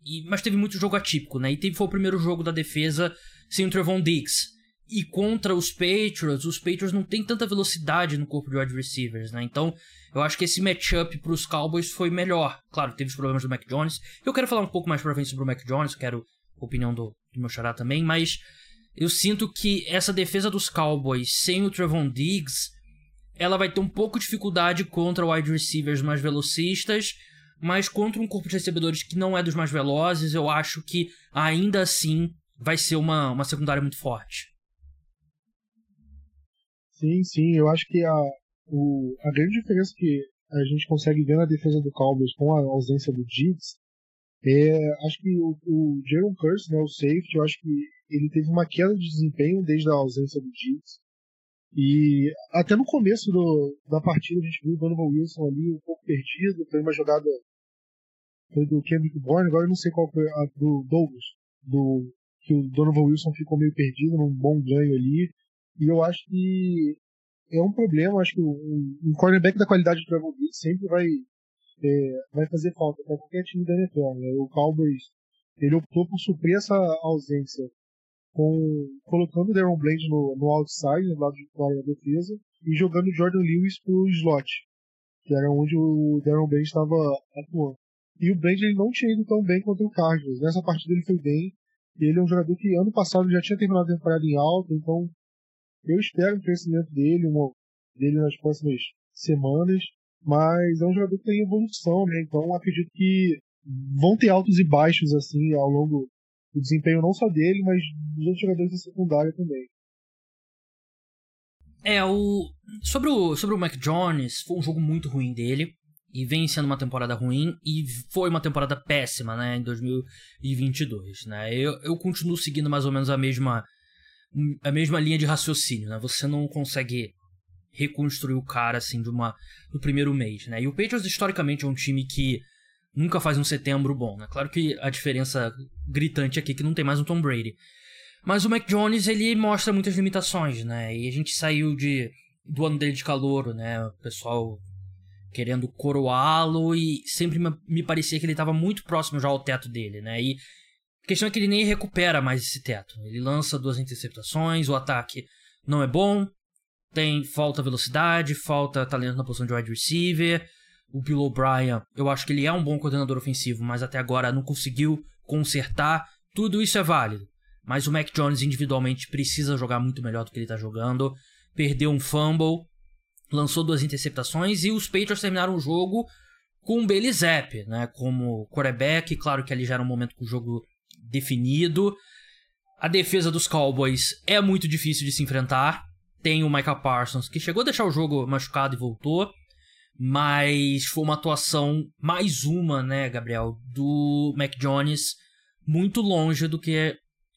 e, 0.04 0.22
mas 0.28 0.42
teve 0.42 0.56
muito 0.56 0.78
jogo 0.78 0.96
atípico, 0.96 1.38
né? 1.38 1.50
E 1.52 1.56
teve, 1.56 1.76
foi 1.76 1.86
o 1.86 1.90
primeiro 1.90 2.18
jogo 2.18 2.42
da 2.42 2.52
defesa 2.52 3.12
sem 3.48 3.66
o 3.66 3.70
Trevon 3.70 4.00
Diggs. 4.00 4.59
E 4.90 5.04
contra 5.04 5.54
os 5.54 5.70
Patriots, 5.70 6.44
os 6.44 6.58
Patriots 6.58 6.92
não 6.92 7.04
tem 7.04 7.24
tanta 7.24 7.46
velocidade 7.46 8.18
no 8.18 8.26
corpo 8.26 8.50
de 8.50 8.56
wide 8.56 8.74
receivers, 8.74 9.30
né? 9.30 9.42
Então, 9.42 9.72
eu 10.14 10.20
acho 10.20 10.36
que 10.36 10.44
esse 10.44 10.60
matchup 10.60 11.16
para 11.18 11.32
os 11.32 11.46
Cowboys 11.46 11.92
foi 11.92 12.10
melhor. 12.10 12.58
Claro, 12.72 12.94
teve 12.94 13.10
os 13.10 13.14
problemas 13.16 13.42
do 13.42 13.48
Mac 13.48 13.62
Jones. 13.68 14.00
Eu 14.26 14.32
quero 14.32 14.48
falar 14.48 14.62
um 14.62 14.66
pouco 14.66 14.88
mais 14.88 15.00
pra 15.00 15.14
frente 15.14 15.30
sobre 15.30 15.44
o 15.44 15.46
Mac 15.46 15.64
Jones, 15.64 15.94
quero 15.94 16.24
a 16.60 16.64
opinião 16.64 16.92
do, 16.92 17.14
do 17.32 17.40
meu 17.40 17.48
xará 17.48 17.72
também, 17.72 18.02
mas 18.02 18.38
eu 18.96 19.08
sinto 19.08 19.50
que 19.50 19.86
essa 19.86 20.12
defesa 20.12 20.50
dos 20.50 20.68
Cowboys 20.68 21.36
sem 21.36 21.64
o 21.64 21.70
Trevon 21.70 22.10
Diggs, 22.10 22.70
ela 23.36 23.56
vai 23.56 23.72
ter 23.72 23.80
um 23.80 23.88
pouco 23.88 24.18
de 24.18 24.24
dificuldade 24.24 24.84
contra 24.84 25.24
wide 25.24 25.50
receivers 25.50 26.02
mais 26.02 26.20
velocistas, 26.20 27.14
mas 27.62 27.88
contra 27.88 28.20
um 28.20 28.26
corpo 28.26 28.48
de 28.48 28.56
recebedores 28.56 29.02
que 29.02 29.16
não 29.16 29.38
é 29.38 29.42
dos 29.42 29.54
mais 29.54 29.70
velozes, 29.70 30.34
eu 30.34 30.50
acho 30.50 30.82
que 30.82 31.08
ainda 31.32 31.80
assim 31.80 32.30
vai 32.58 32.76
ser 32.76 32.96
uma, 32.96 33.30
uma 33.30 33.44
secundária 33.44 33.80
muito 33.80 33.96
forte. 33.96 34.49
Sim, 37.00 37.24
sim, 37.24 37.56
eu 37.56 37.66
acho 37.68 37.86
que 37.88 38.04
a, 38.04 38.14
o, 38.66 39.16
a 39.20 39.32
grande 39.32 39.58
diferença 39.58 39.90
que 39.96 40.22
a 40.52 40.64
gente 40.64 40.86
consegue 40.86 41.24
ver 41.24 41.36
na 41.36 41.46
defesa 41.46 41.80
do 41.80 41.90
Cowboys 41.90 42.34
com 42.34 42.54
a 42.54 42.60
ausência 42.60 43.10
do 43.10 43.24
Diggs 43.24 43.78
é, 44.44 45.06
acho 45.06 45.18
que 45.18 45.34
o, 45.38 45.56
o 45.66 46.02
Jaron 46.06 46.34
Curse, 46.34 46.70
né, 46.70 46.78
o 46.78 46.88
safety, 46.88 47.36
eu 47.36 47.42
acho 47.42 47.58
que 47.58 47.68
ele 48.10 48.28
teve 48.28 48.48
uma 48.50 48.66
queda 48.66 48.94
de 48.94 49.00
desempenho 49.00 49.62
desde 49.62 49.88
a 49.88 49.94
ausência 49.94 50.40
do 50.42 50.50
Diggs. 50.50 51.00
E 51.74 52.30
até 52.52 52.76
no 52.76 52.84
começo 52.84 53.30
do, 53.30 53.78
da 53.88 54.00
partida 54.02 54.40
a 54.40 54.44
gente 54.44 54.60
viu 54.62 54.74
o 54.74 54.78
Donovan 54.78 55.08
Wilson 55.14 55.46
ali 55.46 55.70
um 55.70 55.80
pouco 55.80 56.04
perdido, 56.04 56.66
foi 56.70 56.82
uma 56.82 56.92
jogada 56.92 57.28
foi 58.52 58.66
do 58.66 58.82
Kendrick 58.82 59.18
Bourne, 59.20 59.48
agora 59.48 59.64
eu 59.64 59.68
não 59.68 59.76
sei 59.76 59.90
qual 59.90 60.10
foi 60.10 60.28
a 60.28 60.44
do 60.56 60.84
Douglas, 60.86 61.24
do 61.62 62.12
que 62.40 62.52
o 62.52 62.68
Donovan 62.68 63.04
Wilson 63.04 63.32
ficou 63.32 63.56
meio 63.56 63.72
perdido 63.72 64.18
num 64.18 64.34
bom 64.34 64.60
ganho 64.60 64.96
ali. 64.96 65.30
E 65.78 65.90
eu 65.90 66.02
acho 66.02 66.24
que 66.28 66.96
é 67.52 67.62
um 67.62 67.72
problema. 67.72 68.20
Acho 68.20 68.34
que 68.34 68.42
um, 68.42 69.12
cornerback 69.16 69.58
da 69.58 69.66
qualidade 69.66 70.00
do 70.00 70.06
Trevor 70.06 70.32
Diggs 70.32 70.58
sempre 70.58 70.86
vai, 70.88 71.06
é, 71.06 72.20
vai 72.32 72.46
fazer 72.48 72.72
falta 72.74 73.02
para 73.04 73.16
qualquer 73.16 73.42
time 73.44 73.64
da 73.64 73.74
NFL. 73.74 74.14
Né? 74.18 74.32
O 74.38 74.48
Cowboys 74.48 75.10
ele 75.58 75.74
optou 75.74 76.06
por 76.08 76.18
suprir 76.18 76.56
essa 76.56 76.74
ausência 77.02 77.70
com 78.32 78.88
colocando 79.04 79.50
o 79.50 79.52
Darren 79.52 79.76
Bland 79.76 80.08
no, 80.08 80.36
no 80.38 80.50
outside, 80.52 81.06
no 81.08 81.18
lado 81.18 81.34
de 81.34 81.46
fora 81.52 81.76
da 81.76 81.82
defesa, 81.82 82.34
e 82.64 82.74
jogando 82.76 83.08
o 83.08 83.14
Jordan 83.14 83.40
Lewis 83.40 83.80
pro 83.82 84.08
slot, 84.08 84.48
que 85.24 85.34
era 85.34 85.50
onde 85.50 85.76
o 85.76 86.22
Darren 86.24 86.48
Bland 86.48 86.62
estava 86.62 86.94
atuando. 87.36 87.76
E 88.18 88.30
o 88.30 88.38
Bland 88.38 88.64
ele 88.64 88.74
não 88.74 88.90
tinha 88.90 89.12
ido 89.12 89.24
tão 89.24 89.42
bem 89.42 89.60
contra 89.62 89.84
o 89.84 89.90
Cardinals. 89.90 90.40
Nessa 90.40 90.62
partida 90.62 90.94
ele 90.94 91.04
foi 91.04 91.18
bem. 91.18 91.52
Ele 91.98 92.18
é 92.18 92.22
um 92.22 92.26
jogador 92.26 92.56
que 92.56 92.76
ano 92.76 92.92
passado 92.92 93.30
já 93.30 93.40
tinha 93.40 93.58
terminado 93.58 93.90
a 93.90 93.96
temporada 93.96 94.24
em 94.24 94.36
alta, 94.36 94.72
então 94.72 95.10
eu 95.84 95.98
espero 95.98 96.36
o 96.36 96.42
crescimento 96.42 96.90
dele, 96.92 97.26
uma, 97.26 97.50
dele 97.96 98.16
nas 98.20 98.36
próximas 98.38 98.80
semanas, 99.12 99.82
mas 100.22 100.80
é 100.80 100.86
um 100.86 100.92
jogador 100.92 101.16
que 101.18 101.24
tem 101.24 101.42
evolução, 101.42 102.04
né? 102.06 102.22
Então 102.22 102.54
acredito 102.54 102.90
que 102.92 103.38
vão 104.00 104.16
ter 104.16 104.28
altos 104.28 104.58
e 104.58 104.64
baixos 104.64 105.14
assim 105.14 105.54
ao 105.54 105.68
longo 105.68 106.08
do 106.52 106.60
desempenho 106.60 107.02
não 107.02 107.12
só 107.12 107.28
dele, 107.28 107.62
mas 107.62 107.82
dos 108.16 108.26
outros 108.26 108.40
jogadores 108.40 108.72
da 108.72 108.78
secundária 108.78 109.32
também. 109.34 109.66
É, 111.82 112.04
o 112.04 112.50
sobre 112.82 113.08
o 113.08 113.34
sobre 113.36 113.54
o 113.54 113.58
Mac 113.58 113.74
Jones, 113.76 114.42
foi 114.42 114.58
um 114.58 114.62
jogo 114.62 114.80
muito 114.80 115.08
ruim 115.08 115.32
dele 115.32 115.74
e 116.12 116.26
vem 116.26 116.46
sendo 116.46 116.66
uma 116.66 116.76
temporada 116.76 117.14
ruim 117.14 117.54
e 117.64 117.84
foi 118.10 118.28
uma 118.28 118.40
temporada 118.40 118.76
péssima, 118.76 119.36
né, 119.36 119.56
em 119.56 119.62
2022, 119.62 121.26
né? 121.26 121.54
Eu, 121.54 121.72
eu 121.82 121.96
continuo 121.96 122.36
seguindo 122.36 122.68
mais 122.68 122.84
ou 122.84 122.92
menos 122.92 123.08
a 123.08 123.16
mesma 123.16 123.64
a 124.62 124.70
mesma 124.70 125.00
linha 125.00 125.18
de 125.18 125.26
raciocínio, 125.26 125.88
né? 125.88 125.98
Você 126.00 126.26
não 126.26 126.46
consegue 126.46 127.12
reconstruir 127.72 128.34
o 128.34 128.42
cara 128.42 128.78
assim 128.78 129.02
de 129.02 129.08
uma 129.08 129.34
no 129.72 129.80
primeiro 129.80 130.12
mês, 130.12 130.46
né? 130.46 130.62
E 130.62 130.66
o 130.66 130.72
Patriots 130.72 131.06
historicamente 131.06 131.64
é 131.64 131.68
um 131.68 131.74
time 131.74 132.04
que 132.04 132.40
nunca 132.94 133.20
faz 133.20 133.38
um 133.38 133.44
setembro 133.44 133.94
bom, 133.94 134.16
né? 134.16 134.26
Claro 134.30 134.50
que 134.50 134.76
a 134.80 134.90
diferença 134.90 135.52
gritante 135.88 136.38
aqui 136.38 136.52
é 136.52 136.54
que 136.54 136.62
não 136.62 136.74
tem 136.74 136.84
mais 136.84 137.00
um 137.00 137.04
Tom 137.04 137.20
Brady. 137.20 137.54
Mas 138.24 138.44
o 138.44 138.50
Mac 138.50 138.68
Jones, 138.68 139.08
ele 139.08 139.34
mostra 139.34 139.72
muitas 139.72 139.96
limitações, 139.96 140.64
né? 140.64 140.96
E 140.96 141.08
a 141.08 141.12
gente 141.12 141.34
saiu 141.34 141.74
de 141.74 142.10
do 142.44 142.66
ano 142.66 142.78
dele 142.78 142.92
de 142.92 143.04
calouro, 143.04 143.54
né? 143.54 143.84
O 143.84 143.92
pessoal 144.02 144.58
querendo 145.32 145.68
coroá-lo 145.68 146.74
e 146.74 147.02
sempre 147.06 147.38
me 147.68 147.82
parecia 147.82 148.18
que 148.18 148.26
ele 148.26 148.32
estava 148.32 148.52
muito 148.52 148.82
próximo 148.82 149.20
já 149.20 149.28
ao 149.28 149.42
teto 149.42 149.68
dele, 149.68 150.00
né? 150.00 150.20
E 150.20 150.36
questão 151.10 151.26
é 151.26 151.30
que 151.30 151.40
ele 151.40 151.48
nem 151.48 151.64
recupera 151.64 152.22
mais 152.22 152.42
esse 152.42 152.62
teto. 152.62 152.94
Ele 153.02 153.20
lança 153.20 153.58
duas 153.58 153.78
interceptações, 153.78 154.68
o 154.68 154.76
ataque 154.76 155.26
não 155.66 155.82
é 155.82 155.86
bom, 155.86 156.24
tem 156.94 157.24
falta 157.24 157.64
velocidade, 157.64 158.32
falta 158.32 158.86
talento 158.86 159.16
na 159.16 159.24
posição 159.24 159.44
de 159.44 159.52
wide 159.52 159.70
receiver. 159.70 160.48
O 160.92 161.02
Bill 161.02 161.18
O'Brien, 161.18 161.82
eu 161.96 162.08
acho 162.08 162.24
que 162.24 162.32
ele 162.32 162.46
é 162.46 162.52
um 162.52 162.62
bom 162.62 162.78
coordenador 162.78 163.16
ofensivo, 163.16 163.64
mas 163.64 163.82
até 163.82 163.98
agora 163.98 164.30
não 164.30 164.42
conseguiu 164.42 165.02
consertar. 165.24 166.06
Tudo 166.32 166.62
isso 166.62 166.78
é 166.78 166.82
válido. 166.82 167.26
Mas 167.64 167.88
o 167.88 167.92
Mac 167.92 168.08
Jones 168.14 168.42
individualmente 168.42 169.08
precisa 169.08 169.56
jogar 169.56 169.80
muito 169.80 170.02
melhor 170.02 170.24
do 170.24 170.30
que 170.30 170.38
ele 170.38 170.44
está 170.44 170.56
jogando. 170.56 171.12
Perdeu 171.56 171.90
um 171.90 171.98
fumble, 171.98 172.66
lançou 173.32 173.64
duas 173.64 173.82
interceptações 173.82 174.62
e 174.62 174.70
os 174.70 174.86
Patriots 174.86 175.20
terminaram 175.20 175.56
o 175.56 175.60
jogo 175.60 176.06
com 176.60 176.84
o 176.84 177.12
Zapp, 177.12 177.64
né, 177.66 177.88
como 177.88 178.46
quarterback. 178.46 179.16
Claro 179.16 179.44
que 179.44 179.52
ali 179.52 179.64
já 179.64 179.74
era 179.74 179.82
um 179.82 179.86
momento 179.86 180.14
com 180.14 180.24
o 180.24 180.28
jogo 180.28 180.62
definido. 181.10 181.94
A 182.78 182.88
defesa 182.88 183.30
dos 183.30 183.46
Cowboys 183.46 184.22
é 184.26 184.40
muito 184.40 184.66
difícil 184.66 185.04
de 185.04 185.12
se 185.12 185.22
enfrentar. 185.22 185.84
Tem 186.22 186.44
o 186.44 186.50
Michael 186.50 186.80
Parsons, 186.80 187.28
que 187.28 187.40
chegou 187.40 187.62
a 187.62 187.64
deixar 187.64 187.84
o 187.84 187.90
jogo 187.90 188.26
machucado 188.26 188.74
e 188.74 188.78
voltou. 188.78 189.30
Mas 189.98 190.86
foi 190.86 191.04
uma 191.04 191.14
atuação, 191.14 191.84
mais 192.00 192.44
uma, 192.44 192.82
né, 192.82 193.10
Gabriel, 193.10 193.58
do 193.74 194.32
Mac 194.36 194.56
Jones, 194.58 195.14
muito 195.66 196.00
longe 196.00 196.48
do 196.48 196.58
que 196.58 196.96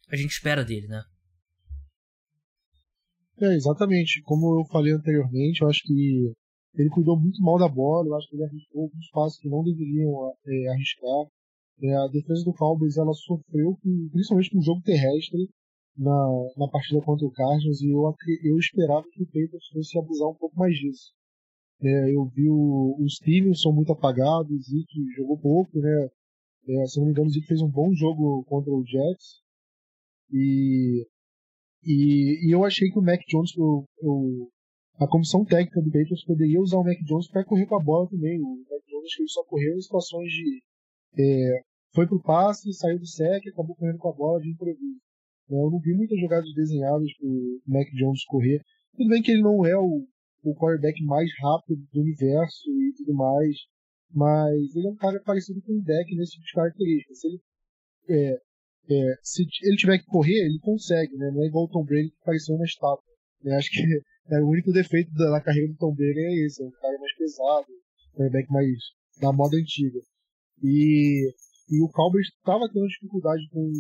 a 0.10 0.16
gente 0.16 0.32
espera 0.32 0.64
dele, 0.64 0.88
né? 0.88 1.04
É, 3.42 3.54
exatamente. 3.56 4.22
Como 4.22 4.62
eu 4.62 4.66
falei 4.72 4.94
anteriormente, 4.94 5.62
eu 5.62 5.68
acho 5.68 5.82
que 5.84 6.32
ele 6.76 6.90
cuidou 6.90 7.20
muito 7.20 7.42
mal 7.42 7.58
da 7.60 7.68
bola, 7.68 8.08
eu 8.08 8.16
acho 8.16 8.30
que 8.30 8.36
ele 8.36 8.46
arriscou 8.46 8.84
alguns 8.84 9.10
passos 9.12 9.40
que 9.40 9.50
não 9.50 9.64
deveriam 9.64 10.32
é, 10.46 10.72
arriscar. 10.72 11.28
É, 11.82 11.96
a 11.96 12.08
defesa 12.08 12.44
do 12.46 12.54
Cowboys 12.54 12.98
ela 12.98 13.14
sofreu, 13.14 13.78
com, 13.82 14.10
principalmente 14.12 14.52
com 14.52 14.60
o 14.60 14.64
jogo 14.64 14.82
terrestre, 14.82 15.50
na, 15.98 16.30
na 16.58 16.68
partida 16.68 17.02
contra 17.02 17.26
o 17.26 17.32
Cardinals, 17.32 17.82
e 17.82 17.90
eu, 17.90 18.02
eu 18.44 18.58
esperava 18.58 19.06
que 19.12 19.22
o 19.22 19.26
Patriots 19.26 19.68
fosse 19.72 19.98
abusar 19.98 20.30
um 20.30 20.36
pouco 20.36 20.58
mais 20.58 20.76
disso. 20.76 21.12
É, 21.82 22.16
eu 22.16 22.26
vi 22.26 22.50
o, 22.50 22.98
os 23.00 23.16
times 23.16 23.62
são 23.62 23.74
muito 23.74 23.92
apagados, 23.92 24.52
o 24.52 24.62
Zeke 24.62 25.16
jogou 25.18 25.38
pouco, 25.38 25.80
né? 25.80 26.10
É, 26.68 26.86
se 26.86 26.98
não 26.98 27.06
me 27.06 27.12
engano, 27.12 27.28
o 27.28 27.32
Zeke 27.32 27.48
fez 27.48 27.62
um 27.62 27.70
bom 27.70 27.94
jogo 27.94 28.44
contra 28.46 28.72
o 28.72 28.84
Jets. 28.86 29.44
E 30.32 31.06
e, 31.86 32.48
e 32.48 32.56
eu 32.56 32.64
achei 32.64 32.90
que 32.90 32.98
o 32.98 33.02
Mac 33.02 33.20
Jones, 33.28 33.56
o, 33.58 33.86
o, 34.02 34.50
a 35.00 35.08
comissão 35.08 35.44
técnica 35.44 35.82
do 35.82 35.92
Patriots 35.92 36.24
poderia 36.26 36.62
usar 36.62 36.78
o 36.78 36.84
Mac 36.84 36.98
Jones 37.04 37.28
para 37.28 37.44
correr 37.44 37.66
com 37.66 37.76
a 37.76 37.84
bola 37.84 38.10
também. 38.10 38.40
O 38.40 38.64
Mac 38.70 38.82
Jones 38.88 39.16
que 39.16 39.22
ele 39.22 39.30
só 39.30 39.44
correu 39.44 39.76
em 39.76 39.82
situações 39.82 40.30
de. 40.30 40.64
É, 41.18 41.62
foi 41.94 42.08
pro 42.08 42.22
passe, 42.22 42.74
saiu 42.74 43.00
do 43.00 43.06
sec 43.06 43.46
acabou 43.48 43.76
correndo 43.76 43.98
com 43.98 44.10
a 44.10 44.14
bola 44.14 44.42
de 44.42 44.50
improviso. 44.50 45.00
É, 45.50 45.56
eu 45.56 45.70
não 45.70 45.80
vi 45.80 45.94
muitas 45.94 46.20
jogadas 46.20 46.52
desenhadas 46.54 47.08
pro 47.18 47.62
Mac 47.68 47.88
Jones 47.94 48.26
correr. 48.26 48.62
Tudo 48.96 49.10
bem 49.10 49.22
que 49.22 49.32
ele 49.32 49.42
não 49.42 49.66
é 49.66 49.78
o, 49.78 50.08
o 50.44 50.56
quarterback 50.56 51.04
mais 51.04 51.30
rápido 51.42 51.82
do 51.92 52.02
universo 52.02 52.70
e 52.70 52.94
tudo 52.98 53.14
mais, 53.14 53.58
mas 54.12 54.76
ele 54.76 54.88
é 54.88 54.92
um 54.92 54.96
cara 54.96 55.22
parecido 55.24 55.62
com 55.62 55.74
o 55.74 55.84
deck 55.84 56.16
nesse 56.16 56.34
tipo 56.34 56.46
de 56.46 56.54
características. 56.54 57.20
Se 57.20 57.28
ele 57.28 57.42
é, 58.10 58.42
é, 58.90 59.16
se 59.22 59.44
ele 59.64 59.78
tiver 59.78 59.98
que 60.00 60.06
correr, 60.06 60.46
ele 60.46 60.60
consegue, 60.60 61.16
né? 61.16 61.32
Não 61.32 61.44
é 61.44 61.48
igual 61.48 61.66
o 61.66 61.70
Tom 61.70 61.84
Brady 61.84 62.10
que 62.10 62.26
pareceu 62.26 62.56
uma 62.56 62.66
estátua. 62.66 63.04
Eu 63.44 63.56
acho 63.56 63.70
que 63.70 63.82
é, 64.34 64.42
o 64.42 64.50
único 64.50 64.72
defeito 64.72 65.14
da, 65.14 65.32
da, 65.32 65.42
carreira 65.42 65.70
do 65.70 65.78
Tom 65.78 65.94
Brady 65.94 66.20
é 66.20 66.46
esse, 66.46 66.62
é 66.62 66.66
um 66.66 66.72
cara 66.72 66.98
mais 67.00 67.16
pesado, 67.16 67.68
um 67.70 68.18
quarterback 68.18 68.52
mais 68.52 68.78
da 69.20 69.32
moda 69.32 69.58
antiga. 69.58 70.00
E, 70.64 71.30
e 71.70 71.84
o 71.84 71.90
Cowboys 71.90 72.28
estava 72.28 72.70
tendo 72.72 72.88
dificuldade 72.88 73.48
com 73.52 73.72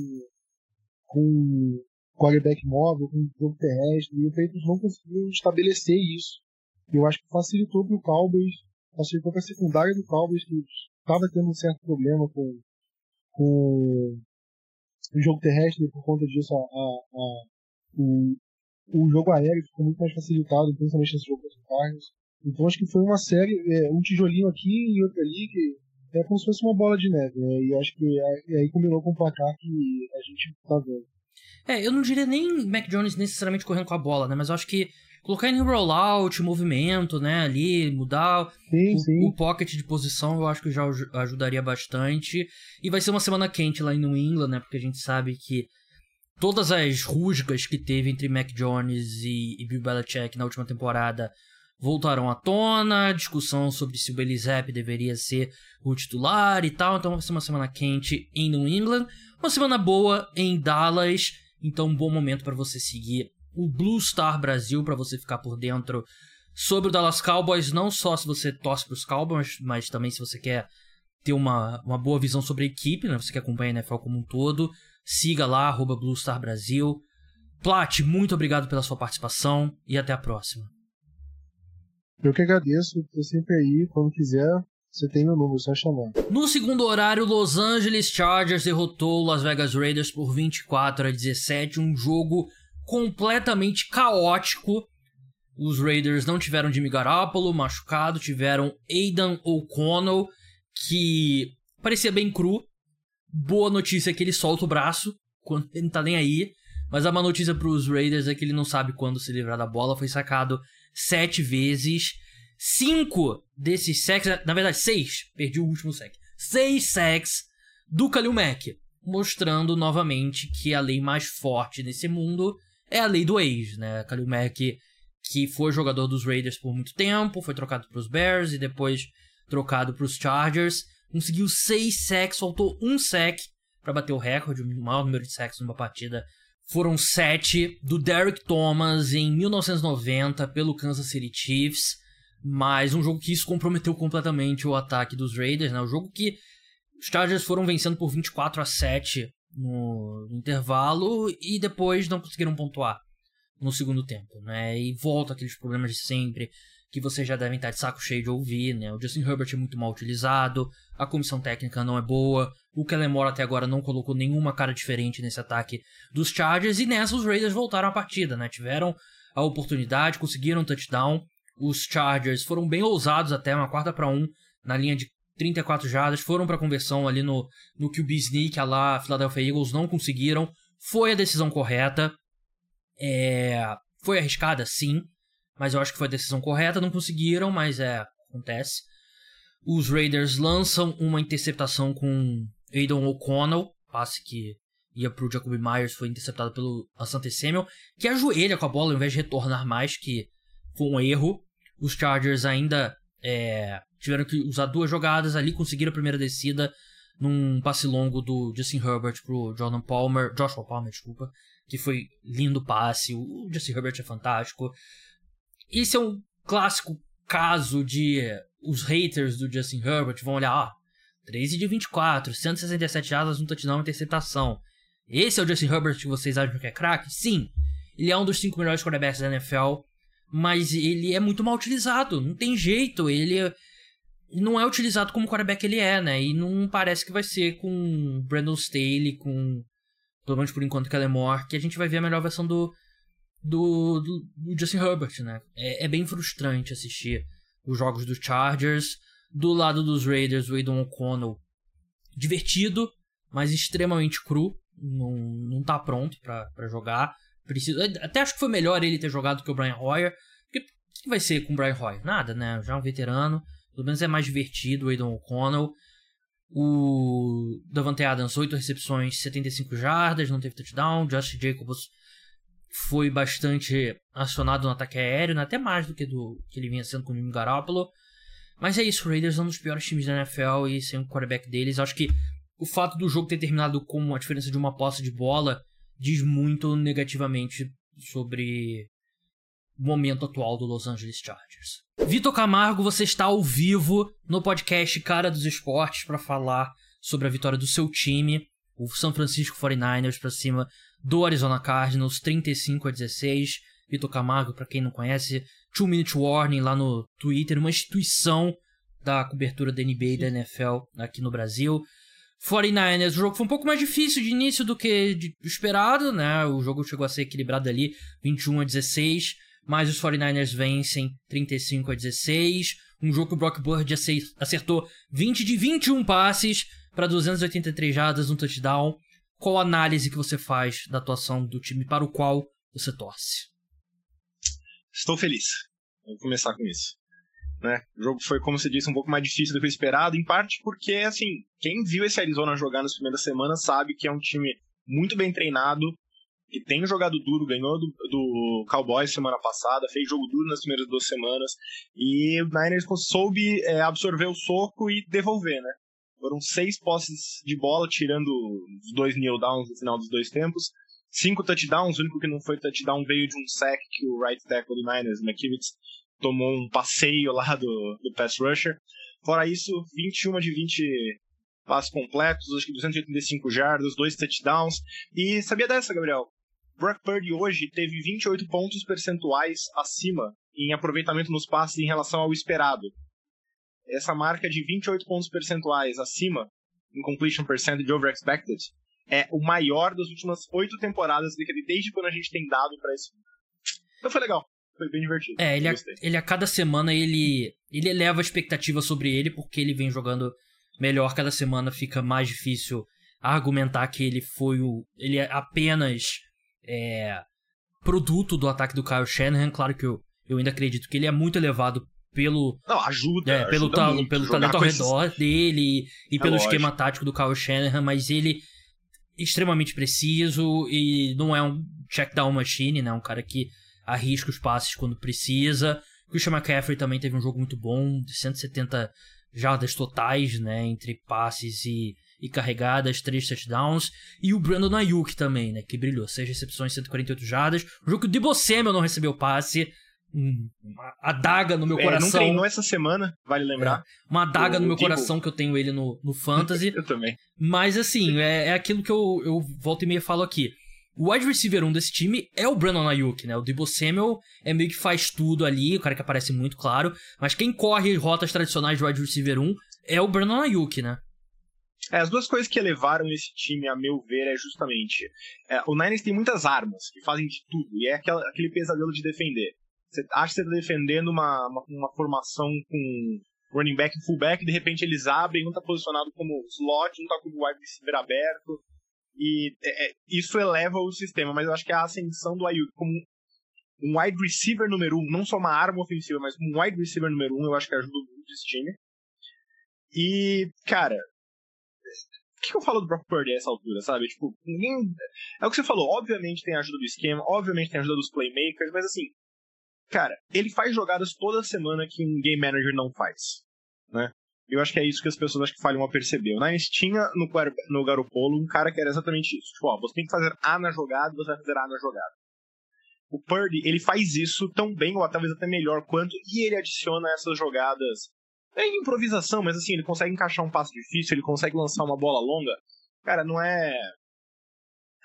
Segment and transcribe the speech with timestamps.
[1.07, 1.83] com
[2.17, 6.41] quarterback móvel, com jogo terrestre, e o Patriots não conseguiu estabelecer isso.
[6.91, 8.55] Eu acho que facilitou para o Cowboys,
[8.95, 10.55] facilitou para a secundária do Cowboys, que
[10.99, 12.59] estava tendo um certo problema com,
[13.31, 14.17] com
[15.13, 17.43] o jogo terrestre, por conta disso, a, a, a,
[17.97, 18.35] o,
[18.87, 22.11] o jogo aéreo ficou muito mais facilitado, principalmente nesse jogo o Cardinals.
[22.45, 25.82] Então acho que foi uma série, é, um tijolinho aqui e outro ali, que
[26.13, 27.59] é como se fosse uma bola de neve, né?
[27.61, 31.05] E acho que é, aí combinou com o placar que a gente tá vendo.
[31.67, 34.35] É, eu não diria nem Mac Jones necessariamente correndo com a bola, né?
[34.35, 34.89] Mas eu acho que
[35.23, 39.25] colocar em rollout, movimento, né, ali, mudar sim, o, sim.
[39.25, 40.83] o, pocket de posição, eu acho que já
[41.13, 42.45] ajudaria bastante.
[42.83, 45.37] E vai ser uma semana quente lá em New England, né, porque a gente sabe
[45.37, 45.65] que
[46.41, 51.31] todas as rusgas que teve entre Mac Jones e, e Bill Belichick na última temporada
[51.83, 54.37] voltaram à tona, discussão sobre se o Bailey
[54.71, 55.51] deveria ser
[55.83, 59.05] o titular e tal, então vai ser uma semana quente em New England,
[59.37, 64.39] uma semana boa em Dallas, então um bom momento para você seguir o Blue Star
[64.39, 66.05] Brasil para você ficar por dentro
[66.55, 70.19] sobre o Dallas Cowboys, não só se você torce para os Cowboys, mas também se
[70.19, 70.65] você quer
[71.21, 73.17] ter uma, uma boa visão sobre a equipe, né?
[73.17, 74.71] Você que acompanha a NFL como um todo,
[75.03, 77.01] siga lá, arroba Blue Star Brasil.
[77.61, 80.72] Plat, muito obrigado pela sua participação e até a próxima.
[82.23, 84.47] Eu que agradeço, estou sempre aí, quando quiser,
[84.89, 86.09] você tem meu número, só chamar.
[86.31, 91.93] No segundo horário, Los Angeles Chargers derrotou Las Vegas Raiders por 24 a 17, um
[91.97, 92.47] jogo
[92.85, 94.87] completamente caótico.
[95.57, 100.29] Os Raiders não tiveram Jimmy Garoppolo machucado, tiveram Aidan O'Connell,
[100.87, 101.51] que
[101.81, 102.63] parecia bem cru.
[103.27, 106.53] Boa notícia é que ele solta o braço, quando ele não tá nem aí.
[106.89, 109.57] Mas a má notícia para os Raiders é que ele não sabe quando se livrar
[109.57, 109.97] da bola.
[109.97, 110.57] Foi sacado
[110.93, 112.13] sete vezes.
[112.57, 116.17] Cinco desses sacks, na verdade seis, perdi o último sack.
[116.37, 117.43] Seis sacks
[117.87, 122.55] do Kalil Mack, mostrando novamente que a lei mais forte nesse mundo
[122.89, 124.03] é a lei do ex, né?
[124.03, 124.77] Khalil Mack,
[125.31, 129.07] que foi jogador dos Raiders por muito tempo, foi trocado para os Bears e depois
[129.49, 130.83] trocado para os Chargers.
[131.09, 133.41] Conseguiu seis sacks, faltou um sack
[133.81, 136.23] para bater o recorde, o maior número de sacks numa partida.
[136.69, 141.97] Foram sete do Derrick Thomas em 1990 pelo Kansas City Chiefs.
[142.43, 145.79] Mas um jogo que isso comprometeu completamente o ataque dos Raiders, né?
[145.79, 146.37] O jogo que
[146.99, 152.55] os Chargers foram vencendo por 24 a 7 no, no intervalo e depois não conseguiram
[152.55, 152.99] pontuar
[153.61, 154.77] no segundo tempo, né?
[154.77, 156.49] E volta aqueles problemas de sempre
[156.93, 158.93] que vocês já devem estar de saco cheio de ouvir, né?
[158.93, 163.07] O Justin Herbert é muito mal utilizado, a comissão técnica não é boa, o Kellen
[163.07, 165.81] Moore até agora não colocou nenhuma cara diferente nesse ataque
[166.13, 168.47] dos Chargers e nessa os Raiders voltaram à partida, né?
[168.47, 168.95] Tiveram
[169.33, 171.23] a oportunidade, conseguiram um touchdown.
[171.57, 174.27] Os Chargers foram bem ousados até, uma quarta para um
[174.63, 178.99] na linha de 34 jardas, foram para conversão ali no, no QB sneak, a lá
[178.99, 180.47] Philadelphia Eagles não conseguiram.
[180.91, 182.13] Foi a decisão correta.
[183.01, 183.65] É,
[184.03, 185.01] foi arriscada, sim,
[185.59, 186.81] mas eu acho que foi a decisão correta.
[186.81, 188.81] Não conseguiram, mas é, acontece.
[189.65, 194.55] Os Raiders lançam uma interceptação com Aidan O'Connell, passe que
[194.95, 198.95] ia pro Jacoby Myers, foi interceptado pelo Asante Samuel, que ajoelha com a bola ao
[198.95, 200.27] invés de retornar mais, que
[200.75, 201.43] foi um erro.
[201.79, 206.71] Os Chargers ainda é, tiveram que usar duas jogadas ali, conseguiram a primeira descida
[207.19, 211.29] num passe longo do Justin Herbert pro Jordan Palmer, Joshua Palmer, desculpa,
[211.67, 213.15] que foi lindo passe.
[213.15, 214.71] O Justin Herbert é fantástico.
[215.73, 218.21] Esse é um clássico caso de
[218.61, 220.71] os haters do Justin Herbert vão olhar, ah,
[221.25, 224.59] 13 de 24, 167 jardas, um touchdown, uma interceptação.
[225.07, 227.11] Esse é o Justin Herbert que vocês acham que é craque?
[227.11, 227.49] Sim.
[227.97, 229.81] Ele é um dos cinco melhores quarterbacks da NFL,
[230.31, 232.21] mas ele é muito mal utilizado.
[232.21, 233.09] Não tem jeito.
[233.09, 233.51] Ele
[234.31, 236.21] não é utilizado como quarterback ele é, né?
[236.21, 239.63] E não parece que vai ser com Brandon Staley, com
[240.25, 242.71] pelo menos por enquanto Kellen Moore, que a gente vai ver a melhor versão do
[243.43, 245.41] do, do, do Justin Herbert, né?
[245.55, 247.25] É, é, bem frustrante assistir
[247.65, 248.97] os jogos dos Chargers.
[249.31, 251.39] Do lado dos Raiders, o Aidan O'Connell
[252.15, 252.87] divertido,
[253.31, 255.11] mas extremamente cru não,
[255.49, 257.15] não tá pronto para jogar.
[257.45, 260.11] Precisa, até acho que foi melhor ele ter jogado que o Brian Hoyer.
[260.11, 262.05] O que vai ser com o Brian Hoyer?
[262.05, 262.61] Nada, né?
[262.63, 263.41] Já é um veterano.
[263.73, 265.73] Pelo menos é mais divertido o Aidan O'Connell.
[266.51, 271.07] O Davante Adams, 8 recepções, 75 jardas, não teve touchdown.
[271.07, 271.89] Josh Jacobs
[272.73, 275.43] foi bastante acionado no ataque aéreo, né?
[275.43, 277.87] até mais do que do que ele vinha sendo com o Jimmy Garoppolo.
[278.59, 281.07] Mas é isso, o Raiders é um dos piores times da NFL e sem o
[281.07, 282.09] quarterback deles, acho que
[282.57, 285.61] o fato do jogo ter terminado com uma diferença de uma posse de bola
[285.99, 287.71] diz muito negativamente
[288.11, 288.87] sobre
[289.77, 291.83] o momento atual do Los Angeles Chargers.
[292.07, 296.71] Vitor Camargo, você está ao vivo no podcast Cara dos Esportes para falar
[297.01, 300.67] sobre a vitória do seu time, o San Francisco 49ers, para cima
[301.03, 303.59] do Arizona Cardinals, 35 a 16.
[303.89, 305.43] Vitor Camargo, para quem não conhece,
[305.75, 308.55] Two Minute Warning lá no Twitter, uma instituição
[309.03, 311.81] da cobertura da NBA e da NFL aqui no Brasil.
[312.47, 316.45] 49ers, o jogo foi um pouco mais difícil de início do que de esperado, né?
[316.45, 319.35] O jogo chegou a ser equilibrado ali, 21 a 16,
[319.65, 322.75] mas os 49ers vencem 35 a 16.
[323.01, 323.93] Um jogo que o Brock Bird
[324.39, 328.95] acertou 20 de 21 passes para 283 jardas, um touchdown.
[329.43, 333.49] Qual análise que você faz da atuação do time para o qual você torce?
[334.89, 335.43] Estou feliz.
[336.05, 336.95] Vou começar com isso.
[337.61, 337.81] Né?
[337.97, 340.23] O jogo foi, como você disse, um pouco mais difícil do que o esperado, em
[340.23, 344.17] parte porque, assim, quem viu esse Arizona jogar nas primeiras semanas sabe que é um
[344.17, 344.49] time
[344.87, 345.91] muito bem treinado,
[346.47, 350.87] que tem jogado duro, ganhou do, do Cowboys semana passada, fez jogo duro nas primeiras
[350.87, 351.51] duas semanas,
[351.93, 355.73] e o Niners soube é, absorver o soco e devolver, né?
[356.23, 360.71] Foram seis posses de bola, tirando os dois kneel downs no final dos dois tempos.
[361.11, 364.41] Cinco touchdowns, o único que não foi touchdown veio de um sack que o right
[364.45, 365.73] tackle do Niners, McKivitz,
[366.21, 368.73] tomou um passeio lá do, do pass rusher.
[369.25, 371.19] Fora isso, 21 de 20
[371.65, 374.75] passos completos, acho que 285 jardas, dois touchdowns.
[375.13, 376.27] E sabia dessa, Gabriel?
[376.79, 382.31] Brock Purdy hoje teve 28 pontos percentuais acima em aproveitamento nos passes em relação ao
[382.31, 382.87] esperado.
[383.87, 386.49] Essa marca de 28 pontos percentuais acima
[386.95, 388.59] em completion percentage over expected
[389.09, 391.35] é o maior das últimas oito temporadas
[391.67, 393.11] desde quando a gente tem dado para isso.
[393.99, 395.41] Então foi legal foi bem divertido.
[395.41, 399.61] É, ele a, ele a cada semana ele, ele eleva a expectativa sobre ele, porque
[399.61, 400.33] ele vem jogando
[400.79, 401.13] melhor.
[401.13, 402.85] Cada semana fica mais difícil
[403.21, 404.85] argumentar que ele foi o.
[404.97, 406.19] Ele é apenas
[406.67, 407.21] é,
[407.83, 409.51] produto do ataque do Kyle Shanahan.
[409.51, 412.59] Claro que eu, eu ainda acredito que ele é muito elevado pelo.
[412.67, 413.31] Não, ajuda.
[413.31, 415.17] É, pelo ajuda ta, pelo talento ao redor esses...
[415.17, 416.51] dele e, e é pelo lógico.
[416.51, 418.41] esquema tático do Kyle Shanahan, mas ele
[419.17, 422.91] extremamente preciso e não é um check down machine, né?
[422.91, 423.47] Um cara que
[423.85, 425.81] arrisca os passes quando precisa.
[426.09, 428.91] Christian McCaffrey também teve um jogo muito bom, de 170
[429.33, 433.89] jardas totais, né, entre passes e, e carregadas, três touchdowns.
[434.21, 437.65] E o Brandon Ayuk também, né, que brilhou, seis recepções, 148 jardas.
[437.85, 439.71] Um jogo que o Debo Samuel não recebeu passe,
[440.13, 442.07] uma adaga no meu é, coração.
[442.07, 443.79] Não treinou essa semana, vale lembrar.
[443.79, 446.71] É, uma adaga no meu coração que eu tenho ele no, no Fantasy.
[446.75, 447.17] eu também.
[447.37, 450.51] Mas assim, é, é aquilo que eu, eu volto e meia falo aqui.
[450.95, 453.35] O wide receiver 1 desse time é o Brandon Ayuk, né?
[453.35, 456.93] O Debo Samuel é meio que faz tudo ali, o cara que aparece muito claro.
[457.19, 459.55] Mas quem corre rotas tradicionais de wide receiver 1
[459.87, 460.97] é o Brandon Ayuk, né?
[461.91, 465.09] É, as duas coisas que elevaram esse time, a meu ver, é justamente.
[465.49, 468.91] É, o Niners tem muitas armas que fazem de tudo, e é aquela, aquele pesadelo
[468.91, 469.51] de defender.
[469.93, 473.21] Você acha que você está defendendo uma, uma, uma, formação com
[473.53, 477.29] running back e fullback, de repente eles abrem, um está posicionado como slot, um com
[477.29, 478.59] o wide receiver aberto,
[479.15, 482.71] e é, é, isso eleva o sistema, mas eu acho que a ascensão do Ayuk
[482.73, 482.91] como
[483.83, 487.35] um wide receiver número um, não só uma arma ofensiva, mas um wide receiver número
[487.35, 488.73] um, eu acho que ajuda muito esse time.
[489.93, 494.07] E, cara, o que, eu falo do Brock Purdy a essa altura, sabe?
[494.07, 494.93] Tipo, ninguém.
[495.41, 497.95] É o que você falou, obviamente tem a ajuda do esquema, obviamente tem a ajuda
[497.95, 499.03] dos playmakers, mas assim,
[499.93, 503.43] cara, ele faz jogadas toda semana que um game manager não faz,
[503.91, 504.11] né?
[504.49, 506.35] Eu acho que é isso que as pessoas acho que falham a perceber.
[506.35, 507.29] O Niners tinha no,
[507.69, 509.53] no Garopolo um cara que era exatamente isso.
[509.53, 512.13] Tipo, ó, você tem que fazer A na jogada, você vai fazer A na jogada.
[513.09, 517.09] O Purdy, ele faz isso tão bem, ou talvez até melhor quanto, e ele adiciona
[517.13, 518.09] essas jogadas.
[518.55, 522.19] É improvisação, mas assim, ele consegue encaixar um passo difícil, ele consegue lançar uma bola
[522.19, 522.55] longa.
[523.03, 523.73] Cara, não é.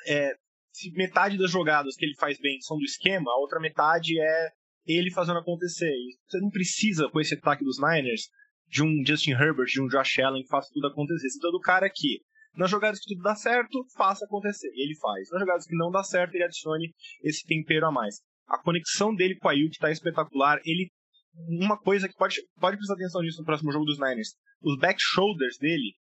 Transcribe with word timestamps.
É. 0.06 0.34
Se 0.72 0.90
metade 0.92 1.38
das 1.38 1.50
jogadas 1.50 1.96
que 1.96 2.04
ele 2.04 2.14
faz 2.16 2.38
bem 2.38 2.60
são 2.60 2.78
do 2.78 2.84
esquema, 2.84 3.30
a 3.30 3.38
outra 3.38 3.60
metade 3.60 4.18
é 4.20 4.57
ele 4.88 5.10
fazendo 5.10 5.38
acontecer. 5.38 5.92
Você 6.26 6.40
não 6.40 6.50
precisa, 6.50 7.08
com 7.10 7.20
esse 7.20 7.34
ataque 7.34 7.64
dos 7.64 7.78
Niners, 7.78 8.28
de 8.66 8.82
um 8.82 9.04
Justin 9.06 9.32
Herbert, 9.32 9.66
de 9.66 9.82
um 9.82 9.88
Josh 9.88 10.18
Allen 10.18 10.42
que 10.42 10.48
faça 10.48 10.68
tudo 10.72 10.86
acontecer. 10.86 11.28
Você 11.28 11.38
todo 11.38 11.60
cara 11.60 11.88
que, 11.94 12.20
nas 12.56 12.70
jogadas 12.70 12.98
que 12.98 13.14
tudo 13.14 13.22
dá 13.22 13.34
certo, 13.34 13.84
faça 13.96 14.24
acontecer. 14.24 14.70
E 14.74 14.84
ele 14.84 14.96
faz. 14.96 15.28
Nas 15.30 15.40
jogadas 15.40 15.66
que 15.66 15.76
não 15.76 15.90
dá 15.90 16.02
certo, 16.02 16.34
ele 16.34 16.44
adicione 16.44 16.94
esse 17.22 17.46
tempero 17.46 17.86
a 17.86 17.92
mais. 17.92 18.16
A 18.46 18.58
conexão 18.62 19.14
dele 19.14 19.36
com 19.36 19.48
a 19.48 19.52
Ayuk 19.52 19.72
está 19.72 19.90
espetacular. 19.90 20.58
Ele 20.64 20.90
uma 21.48 21.78
coisa 21.78 22.08
que 22.08 22.14
pode, 22.14 22.36
pode 22.58 22.76
prestar 22.76 22.94
atenção 22.94 23.22
nisso 23.22 23.40
no 23.40 23.46
próximo 23.46 23.70
jogo 23.70 23.84
dos 23.84 23.98
Niners. 23.98 24.34
Os 24.60 24.76
back 24.78 24.98
shoulders 25.00 25.56
dele 25.58 25.94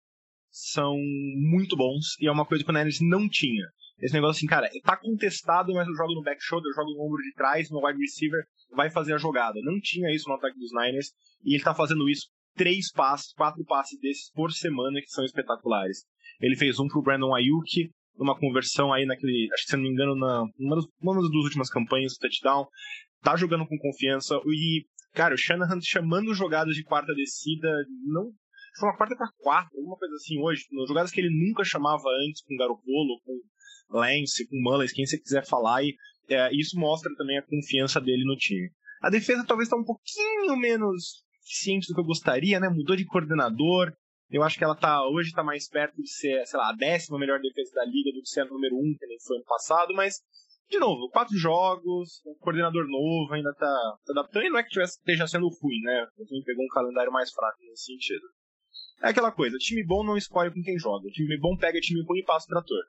são 0.49 0.95
muito 0.97 1.75
bons 1.75 2.15
e 2.19 2.27
é 2.27 2.31
uma 2.31 2.45
coisa 2.45 2.63
que 2.63 2.69
o 2.69 2.73
Niners 2.73 2.99
não 3.01 3.29
tinha. 3.29 3.65
Esse 3.99 4.13
negócio 4.13 4.37
assim, 4.37 4.47
cara, 4.47 4.69
tá 4.83 4.95
contestado, 4.95 5.73
mas 5.73 5.87
eu 5.87 5.95
jogo 5.95 6.13
no 6.13 6.21
back 6.21 6.41
shoulder, 6.41 6.69
eu 6.69 6.75
jogo 6.75 6.91
no 6.93 7.05
ombro 7.05 7.21
de 7.21 7.33
trás, 7.33 7.69
no 7.71 7.83
wide 7.85 7.99
receiver 7.99 8.43
vai 8.71 8.89
fazer 8.91 9.13
a 9.13 9.17
jogada. 9.17 9.59
Não 9.63 9.79
tinha 9.81 10.13
isso 10.13 10.29
no 10.29 10.35
ataque 10.35 10.57
dos 10.59 10.71
Niners 10.71 11.11
e 11.43 11.55
ele 11.55 11.63
tá 11.63 11.73
fazendo 11.73 12.07
isso 12.07 12.27
três 12.55 12.91
passes, 12.91 13.33
quatro 13.33 13.63
passes 13.65 13.99
desses 13.99 14.31
por 14.33 14.51
semana 14.51 14.99
que 15.01 15.09
são 15.09 15.25
espetaculares. 15.25 16.05
Ele 16.39 16.55
fez 16.55 16.79
um 16.79 16.87
pro 16.87 17.01
Brandon 17.01 17.33
Ayuk, 17.33 17.89
numa 18.17 18.37
conversão 18.37 18.91
aí 18.93 19.05
naquele, 19.05 19.47
acho 19.53 19.63
que 19.63 19.69
se 19.71 19.75
não 19.75 19.83
me 19.83 19.89
engano, 19.89 20.15
na 20.15 20.43
uma 20.59 20.75
das, 20.75 20.85
uma 21.01 21.15
das 21.15 21.29
duas 21.31 21.45
últimas 21.45 21.69
campanhas, 21.69 22.17
touchdown. 22.17 22.67
Tá 23.21 23.35
jogando 23.35 23.65
com 23.67 23.77
confiança 23.77 24.35
e, 24.45 24.85
cara, 25.13 25.33
o 25.33 25.37
Shanahan 25.37 25.79
chamando 25.81 26.33
jogadas 26.33 26.75
de 26.75 26.83
quarta 26.83 27.13
descida, 27.15 27.67
não 28.05 28.31
foi 28.79 28.89
uma 28.89 28.97
quarta 28.97 29.15
para 29.15 29.31
quatro, 29.39 29.75
alguma 29.75 29.97
coisa 29.97 30.13
assim 30.15 30.39
hoje, 30.39 30.63
jogadas 30.87 31.11
que 31.11 31.19
ele 31.19 31.31
nunca 31.31 31.63
chamava 31.63 32.03
antes 32.27 32.43
com 32.43 32.55
Garoppolo, 32.55 33.19
com 33.25 33.33
Lance, 33.89 34.47
com 34.47 34.61
Mullins, 34.61 34.91
quem 34.91 35.05
você 35.05 35.17
quiser 35.17 35.45
falar, 35.45 35.83
e 35.83 35.95
é, 36.29 36.53
isso 36.53 36.77
mostra 36.77 37.13
também 37.15 37.37
a 37.37 37.45
confiança 37.45 38.01
dele 38.01 38.25
no 38.25 38.35
time. 38.35 38.69
A 39.01 39.09
defesa 39.09 39.45
talvez 39.45 39.67
está 39.67 39.77
um 39.77 39.83
pouquinho 39.83 40.55
menos 40.57 41.23
eficiente 41.43 41.87
do 41.87 41.93
que 41.93 42.01
eu 42.01 42.05
gostaria, 42.05 42.59
né? 42.59 42.67
Mudou 42.67 42.95
de 42.95 43.05
coordenador. 43.05 43.93
Eu 44.29 44.43
acho 44.43 44.57
que 44.57 44.63
ela 44.63 44.75
tá 44.75 45.07
hoje 45.07 45.29
está 45.29 45.41
mais 45.41 45.69
perto 45.69 45.95
de 46.01 46.09
ser, 46.09 46.45
sei 46.45 46.59
lá, 46.59 46.69
a 46.69 46.75
décima 46.75 47.17
melhor 47.17 47.39
defesa 47.39 47.71
da 47.75 47.85
liga 47.85 48.11
do 48.11 48.21
que 48.21 48.29
ser 48.29 48.41
a 48.41 48.45
número 48.45 48.75
um, 48.75 48.93
que 48.99 49.07
nem 49.07 49.17
foi 49.25 49.37
ano 49.37 49.45
passado, 49.45 49.93
mas 49.93 50.15
de 50.69 50.79
novo, 50.79 51.09
quatro 51.09 51.37
jogos, 51.37 52.21
um 52.25 52.35
coordenador 52.39 52.85
novo, 52.89 53.33
ainda 53.33 53.53
tá, 53.53 53.97
tá 54.05 54.11
adaptando, 54.11 54.45
e 54.45 54.49
não 54.49 54.59
é 54.59 54.63
que 54.63 54.69
tivesse, 54.69 54.97
esteja 54.97 55.25
sendo 55.25 55.47
ruim, 55.47 55.79
né? 55.81 56.07
O 56.17 56.25
time 56.25 56.43
pegou 56.43 56.65
um 56.65 56.67
calendário 56.67 57.11
mais 57.11 57.31
fraco 57.31 57.57
nesse 57.61 57.85
sentido. 57.85 58.25
É 59.01 59.09
aquela 59.09 59.31
coisa, 59.31 59.57
time 59.57 59.85
bom 59.85 60.03
não 60.03 60.17
escolhe 60.17 60.51
com 60.51 60.61
quem 60.61 60.77
joga, 60.77 61.09
time 61.11 61.37
bom 61.39 61.55
pega 61.55 61.79
time 61.79 62.03
ruim 62.03 62.19
e 62.19 62.25
passa 62.25 62.47
o 62.47 62.49
trator. 62.49 62.83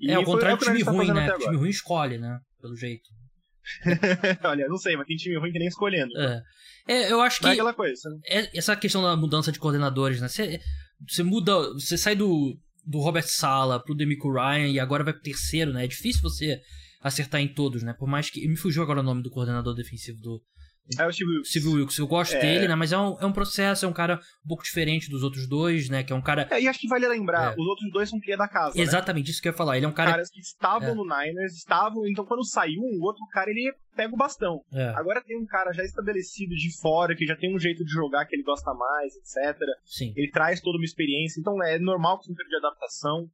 E 0.00 0.10
é, 0.10 0.14
ao 0.14 0.24
contrário 0.24 0.56
do 0.56 0.64
time 0.64 0.82
tá 0.82 0.90
ruim, 0.90 1.12
né? 1.12 1.30
Time 1.38 1.56
ruim 1.56 1.68
escolhe, 1.68 2.18
né? 2.18 2.40
Pelo 2.60 2.74
jeito. 2.74 3.08
Olha, 4.44 4.66
não 4.66 4.78
sei, 4.78 4.96
mas 4.96 5.06
tem 5.06 5.16
time 5.16 5.38
ruim 5.38 5.52
que 5.52 5.58
nem 5.58 5.68
escolhendo. 5.68 6.10
É. 6.18 6.42
é 6.88 7.12
eu 7.12 7.20
acho 7.20 7.40
que. 7.40 7.46
é 7.46 7.50
aquela 7.50 7.74
coisa. 7.74 8.08
É, 8.26 8.56
essa 8.56 8.74
questão 8.74 9.02
da 9.02 9.14
mudança 9.16 9.52
de 9.52 9.58
coordenadores, 9.58 10.20
né? 10.20 10.28
Você, 10.28 10.60
você 11.06 11.22
muda. 11.22 11.72
Você 11.74 11.98
sai 11.98 12.16
do, 12.16 12.58
do 12.84 12.98
Robert 12.98 13.26
Sala 13.26 13.82
pro 13.82 13.94
Demico 13.94 14.32
Ryan 14.32 14.68
e 14.68 14.80
agora 14.80 15.04
vai 15.04 15.12
pro 15.12 15.22
terceiro, 15.22 15.72
né? 15.72 15.84
É 15.84 15.88
difícil 15.88 16.22
você 16.22 16.60
acertar 17.02 17.40
em 17.40 17.48
todos, 17.48 17.82
né? 17.82 17.94
Por 17.98 18.08
mais 18.08 18.30
que. 18.30 18.46
Me 18.48 18.56
fugiu 18.56 18.82
agora 18.82 19.00
o 19.00 19.04
nome 19.04 19.22
do 19.22 19.30
coordenador 19.30 19.74
defensivo 19.74 20.18
do, 20.20 20.42
é 20.98 21.06
o 21.06 21.12
Steve 21.12 21.30
Wilkes. 21.30 21.50
Steve 21.50 21.68
Wilkes. 21.68 21.98
Eu 21.98 22.06
gosto 22.06 22.34
é... 22.34 22.40
dele, 22.40 22.68
né? 22.68 22.74
Mas 22.74 22.92
é 22.92 22.98
um, 22.98 23.16
é 23.20 23.26
um 23.26 23.32
processo, 23.32 23.84
é 23.84 23.88
um 23.88 23.92
cara 23.92 24.20
um 24.44 24.48
pouco 24.48 24.62
diferente 24.62 25.08
dos 25.08 25.22
outros 25.22 25.48
dois, 25.48 25.88
né? 25.88 26.02
Que 26.02 26.12
é 26.12 26.16
um 26.16 26.22
cara. 26.22 26.48
É, 26.50 26.60
e 26.60 26.68
acho 26.68 26.80
que 26.80 26.88
vale 26.88 27.06
lembrar, 27.06 27.52
é. 27.52 27.54
os 27.56 27.66
outros 27.66 27.90
dois 27.92 28.08
são 28.08 28.18
cria 28.18 28.36
da 28.36 28.48
casa. 28.48 28.76
Né? 28.76 28.82
Exatamente, 28.82 29.26
né? 29.26 29.30
isso 29.30 29.42
que 29.42 29.48
eu 29.48 29.52
ia 29.52 29.56
falar. 29.56 29.76
Ele 29.76 29.86
é 29.86 29.88
um 29.88 29.92
cara. 29.92 30.12
Caras 30.12 30.30
que 30.30 30.40
estavam 30.40 30.90
é. 30.90 30.94
no 30.94 31.04
Niners, 31.04 31.54
estavam. 31.54 32.06
Então 32.06 32.24
quando 32.24 32.44
saiu 32.44 32.80
um 32.80 33.00
outro 33.02 33.24
cara, 33.32 33.50
ele 33.50 33.72
pega 33.94 34.14
o 34.14 34.16
bastão. 34.16 34.62
É. 34.72 34.88
Agora 34.96 35.22
tem 35.22 35.38
um 35.38 35.46
cara 35.46 35.72
já 35.72 35.84
estabelecido 35.84 36.54
de 36.54 36.76
fora, 36.80 37.14
que 37.14 37.26
já 37.26 37.36
tem 37.36 37.54
um 37.54 37.58
jeito 37.58 37.84
de 37.84 37.90
jogar 37.90 38.24
que 38.26 38.34
ele 38.34 38.42
gosta 38.42 38.72
mais, 38.74 39.14
etc. 39.16 39.58
Sim. 39.84 40.12
Ele 40.16 40.30
traz 40.30 40.60
toda 40.60 40.78
uma 40.78 40.84
experiência, 40.84 41.40
então 41.40 41.62
é 41.62 41.78
normal 41.78 42.18
que 42.18 42.30
um 42.30 42.34
de 42.34 42.56
adaptação. 42.56 43.28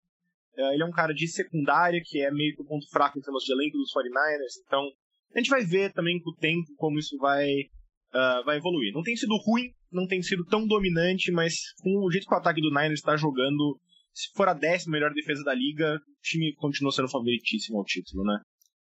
É, 0.56 0.74
ele 0.74 0.82
é 0.82 0.86
um 0.86 0.90
cara 0.90 1.12
de 1.12 1.28
secundária, 1.28 2.00
que 2.02 2.22
é 2.22 2.30
meio 2.30 2.54
que 2.54 2.62
o 2.62 2.64
ponto 2.64 2.88
fraco 2.90 3.18
em 3.18 3.22
termos 3.22 3.44
de 3.44 3.52
elenco 3.52 3.76
dos 3.76 3.92
49ers, 3.92 4.64
então 4.66 4.90
a 5.36 5.38
gente 5.38 5.50
vai 5.50 5.64
ver 5.64 5.92
também 5.92 6.18
com 6.18 6.30
o 6.30 6.36
tempo 6.36 6.66
como 6.76 6.98
isso 6.98 7.16
vai 7.18 7.46
uh, 8.14 8.44
vai 8.44 8.56
evoluir. 8.56 8.92
Não 8.94 9.02
tem 9.02 9.14
sido 9.14 9.36
ruim, 9.36 9.70
não 9.92 10.06
tem 10.06 10.22
sido 10.22 10.44
tão 10.46 10.66
dominante, 10.66 11.30
mas 11.30 11.54
com 11.82 12.06
o 12.06 12.10
jeito 12.10 12.26
que 12.26 12.34
o 12.34 12.38
ataque 12.38 12.60
do 12.60 12.70
Niners 12.70 13.00
está 13.00 13.16
jogando, 13.16 13.78
se 14.14 14.30
for 14.34 14.48
a 14.48 14.54
décima 14.54 14.92
melhor 14.92 15.12
defesa 15.12 15.44
da 15.44 15.54
liga, 15.54 15.96
o 15.96 16.22
time 16.22 16.54
continua 16.54 16.90
sendo 16.90 17.08
favoritíssimo 17.08 17.78
ao 17.78 17.84
título, 17.84 18.24
né? 18.24 18.38